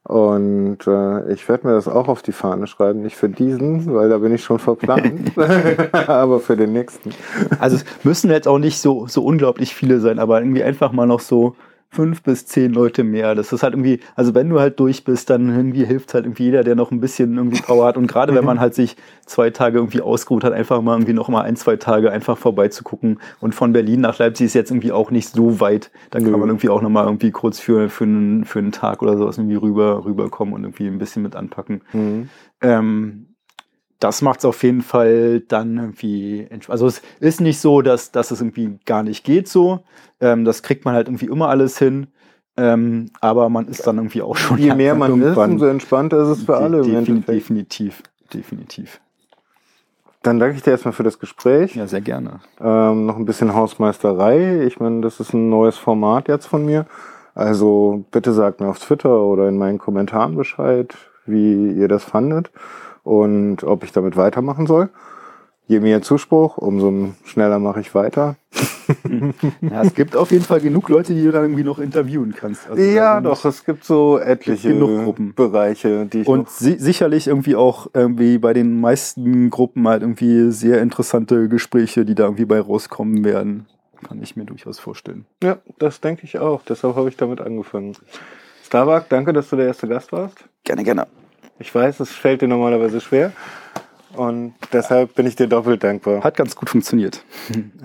Und 0.04 0.80
äh, 0.86 1.32
ich 1.32 1.48
werde 1.48 1.68
mir 1.68 1.74
das 1.74 1.88
auch 1.88 2.10
auf 2.10 2.22
die 2.22 2.34
Fahne 2.34 2.68
schreiben, 2.68 3.04
nicht 3.04 3.16
für 3.16 3.30
diesen, 3.30 3.94
weil 3.94 4.10
da 4.10 4.18
bin 4.18 4.34
ich 4.34 4.44
schon 4.44 4.60
verplant, 4.60 5.32
aber 6.08 6.42
für 6.42 6.58
den 6.58 6.74
nächsten. 6.74 7.12
Also 7.60 7.78
es 7.78 7.86
müssen 8.04 8.30
jetzt 8.30 8.48
auch 8.48 8.60
nicht 8.60 8.80
so, 8.80 9.08
so 9.08 9.24
unglaublich 9.24 9.74
viele 9.74 10.02
sein, 10.02 10.20
aber 10.20 10.42
irgendwie 10.42 10.64
einfach 10.64 10.92
mal 10.92 11.06
noch 11.06 11.22
so 11.22 11.56
fünf 11.94 12.24
bis 12.24 12.46
zehn 12.46 12.74
Leute 12.74 13.04
mehr. 13.04 13.36
Das 13.36 13.54
ist 13.54 13.64
halt 13.64 13.74
irgendwie, 13.74 14.00
also 14.16 14.34
wenn 14.34 14.50
du 14.50 14.60
halt 14.60 14.80
durch 14.80 15.04
bist, 15.04 15.30
dann 15.30 15.50
irgendwie 15.50 15.86
hilft 15.86 16.14
halt 16.14 16.26
irgendwie 16.26 16.46
jeder, 16.46 16.64
der 16.64 16.76
noch 16.76 16.92
ein 16.92 17.00
bisschen 17.00 17.38
irgendwie 17.38 17.62
Power 17.62 17.86
hat. 17.86 17.98
Und 17.98 18.08
gerade 18.08 18.34
wenn 18.34 18.44
man 18.44 18.60
halt 18.60 18.74
sich 18.74 18.98
zwei 19.26 19.52
Tage 19.52 19.78
irgendwie 19.78 20.02
ausgeruht 20.02 20.44
hat, 20.44 20.54
einfach 20.54 20.82
mal 20.82 20.96
irgendwie 20.96 21.14
noch 21.14 21.30
mal 21.30 21.42
ein, 21.42 21.56
zwei 21.56 21.76
Tage 21.78 22.12
einfach 22.12 22.38
vorbeizugucken. 22.38 23.20
Und 23.40 23.54
von 23.54 23.74
Berlin 23.74 24.02
nach 24.02 24.18
Leipzig 24.18 24.48
ist 24.48 24.54
jetzt 24.56 24.72
irgendwie 24.72 24.92
auch 24.92 25.12
nicht 25.12 25.30
so 25.30 25.60
weit. 25.60 25.92
Dann 26.10 26.24
kann 26.24 26.40
man 26.40 26.50
irgendwie 26.50 26.70
auch 26.70 26.82
noch 26.82 26.90
mal 26.90 27.06
irgendwie 27.06 27.32
kurz 27.32 27.60
für, 27.60 27.90
für, 27.90 28.06
einen, 28.06 28.46
für 28.46 28.60
einen 28.60 28.72
Tag 28.72 29.02
oder 29.02 29.18
sowas 29.18 29.38
irgendwie 29.38 29.56
rüber, 29.56 30.04
rüberkommen 30.04 30.54
und 30.54 30.64
irgendwie 30.64 30.88
ein 30.88 30.98
bisschen 30.98 31.22
mit 31.22 31.36
anpacken. 31.36 31.82
Mhm. 31.94 32.30
Ähm, 32.62 33.33
das 34.04 34.22
macht 34.22 34.40
es 34.40 34.46
auf 34.46 34.62
jeden 34.64 34.82
Fall 34.82 35.40
dann 35.48 35.78
irgendwie. 35.78 36.48
Also 36.68 36.88
es 36.88 37.02
ist 37.22 37.40
nicht 37.40 37.60
so, 37.60 37.82
dass, 37.82 38.12
dass 38.12 38.32
es 38.32 38.42
irgendwie 38.42 38.78
gar 38.86 39.02
nicht 39.02 39.24
geht 39.24 39.48
so. 39.48 39.80
Ähm, 40.20 40.44
das 40.44 40.62
kriegt 40.62 40.84
man 40.84 40.94
halt 40.94 41.08
irgendwie 41.08 41.28
immer 41.28 41.48
alles 41.48 41.78
hin. 41.78 42.08
Ähm, 42.58 43.12
aber 43.22 43.48
man 43.48 43.68
ist 43.68 43.88
dann 43.88 43.98
irgendwie 43.98 44.22
auch 44.22 44.36
schon. 44.36 44.58
Je 44.58 44.76
mehr 44.76 44.94
man 44.96 45.22
ist, 45.22 45.38
umso 45.38 45.66
entspannter 45.68 46.22
ist 46.24 46.28
es 46.28 46.44
für 46.44 46.58
alle 46.58 46.82
Defin-. 46.82 47.26
Definitiv, 47.26 48.04
definitiv. 48.34 49.00
Dann 50.22 50.40
danke 50.40 50.58
ich 50.58 50.64
dir 50.64 50.72
erstmal 50.72 50.94
für 50.94 51.04
das 51.04 51.18
Gespräch. 51.18 51.76
Ja, 51.76 51.88
sehr 51.88 52.02
gerne. 52.02 52.42
Ähm, 52.60 53.06
noch 53.06 53.16
ein 53.16 53.26
bisschen 53.26 53.54
Hausmeisterei. 53.54 54.66
Ich 54.66 54.80
meine, 54.82 55.02
das 55.02 55.22
ist 55.22 55.34
ein 55.34 55.50
neues 55.50 55.78
Format 55.78 56.28
jetzt 56.28 56.46
von 56.46 56.66
mir. 56.66 56.86
Also 57.36 58.04
bitte 58.12 58.34
sagt 58.34 58.60
mir 58.60 58.68
auf 58.68 58.80
Twitter 58.80 59.22
oder 59.22 59.48
in 59.48 59.58
meinen 59.58 59.80
Kommentaren 59.80 60.36
Bescheid, 60.36 60.94
wie 61.26 61.72
ihr 61.72 61.88
das 61.88 62.04
fandet 62.04 62.52
und 63.04 63.64
ob 63.64 63.84
ich 63.84 63.92
damit 63.92 64.18
weitermachen 64.18 64.68
soll. 64.68 64.90
Je 65.68 65.80
mehr 65.80 66.02
Zuspruch, 66.02 66.58
umso 66.58 67.14
schneller 67.26 67.60
mache 67.60 67.80
ich 67.82 67.94
weiter. 67.96 68.36
Ja, 69.62 69.82
es 69.82 69.94
gibt 69.94 70.16
auf 70.16 70.32
jeden 70.32 70.44
Fall 70.44 70.60
genug 70.60 70.90
Leute, 70.90 71.14
die 71.14 71.24
du 71.24 71.32
dann 71.32 71.44
irgendwie 71.44 71.64
noch 71.64 71.80
interviewen 71.80 72.34
kannst. 72.36 72.70
Also, 72.70 72.82
ja, 72.82 73.22
doch, 73.22 73.46
es 73.46 73.64
gibt 73.64 73.86
so 73.86 74.20
etliche 74.20 74.70
genug 74.70 75.06
Gruppen. 75.06 75.34
Bereiche, 75.34 76.06
die 76.06 76.22
ich 76.22 76.28
Und 76.28 76.40
noch 76.40 76.50
si 76.50 76.78
sicherlich 76.78 77.28
irgendwie 77.28 77.56
auch 77.56 77.88
irgendwie 77.94 78.38
bei 78.38 78.54
den 78.54 78.82
meisten 78.82 79.50
Gruppen 79.50 79.88
halt 79.88 80.02
irgendwie 80.02 80.52
sehr 80.52 80.82
interessante 80.82 81.48
Gespräche, 81.48 82.04
die 82.04 82.16
da 82.16 82.24
irgendwie 82.24 82.46
bei 82.46 82.60
rauskommen 82.60 83.24
werden. 83.24 83.68
Kann 84.06 84.22
ich 84.22 84.36
mir 84.36 84.46
durchaus 84.46 84.80
vorstellen. 84.80 85.26
Ja, 85.42 85.60
das 85.80 86.02
denke 86.02 86.26
ich 86.26 86.40
auch. 86.40 86.62
Deshalb 86.64 86.96
habe 86.96 87.08
ich 87.08 87.16
damit 87.16 87.40
angefangen. 87.40 87.96
Starbuck, 88.66 89.06
danke, 89.08 89.32
dass 89.32 89.50
du 89.50 89.56
der 89.56 89.68
erste 89.68 89.88
Gast 89.88 90.12
warst. 90.12 90.44
Gerne, 90.66 90.84
gerne. 90.84 91.08
Ich 91.60 91.74
weiß, 91.74 92.00
es 92.00 92.12
fällt 92.12 92.42
dir 92.42 92.48
normalerweise 92.48 93.00
schwer. 93.02 93.32
Und 94.16 94.54
deshalb 94.72 95.16
bin 95.16 95.26
ich 95.26 95.36
dir 95.36 95.48
doppelt 95.48 95.84
dankbar. 95.84 96.24
Hat 96.24 96.38
ganz 96.38 96.56
gut 96.56 96.70
funktioniert. 96.70 97.24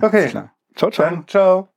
Okay, 0.01 0.27
Klar. 0.27 0.53
Ciao, 0.75 0.91
ciao. 0.91 1.09
dann 1.09 1.27
ciao. 1.27 1.69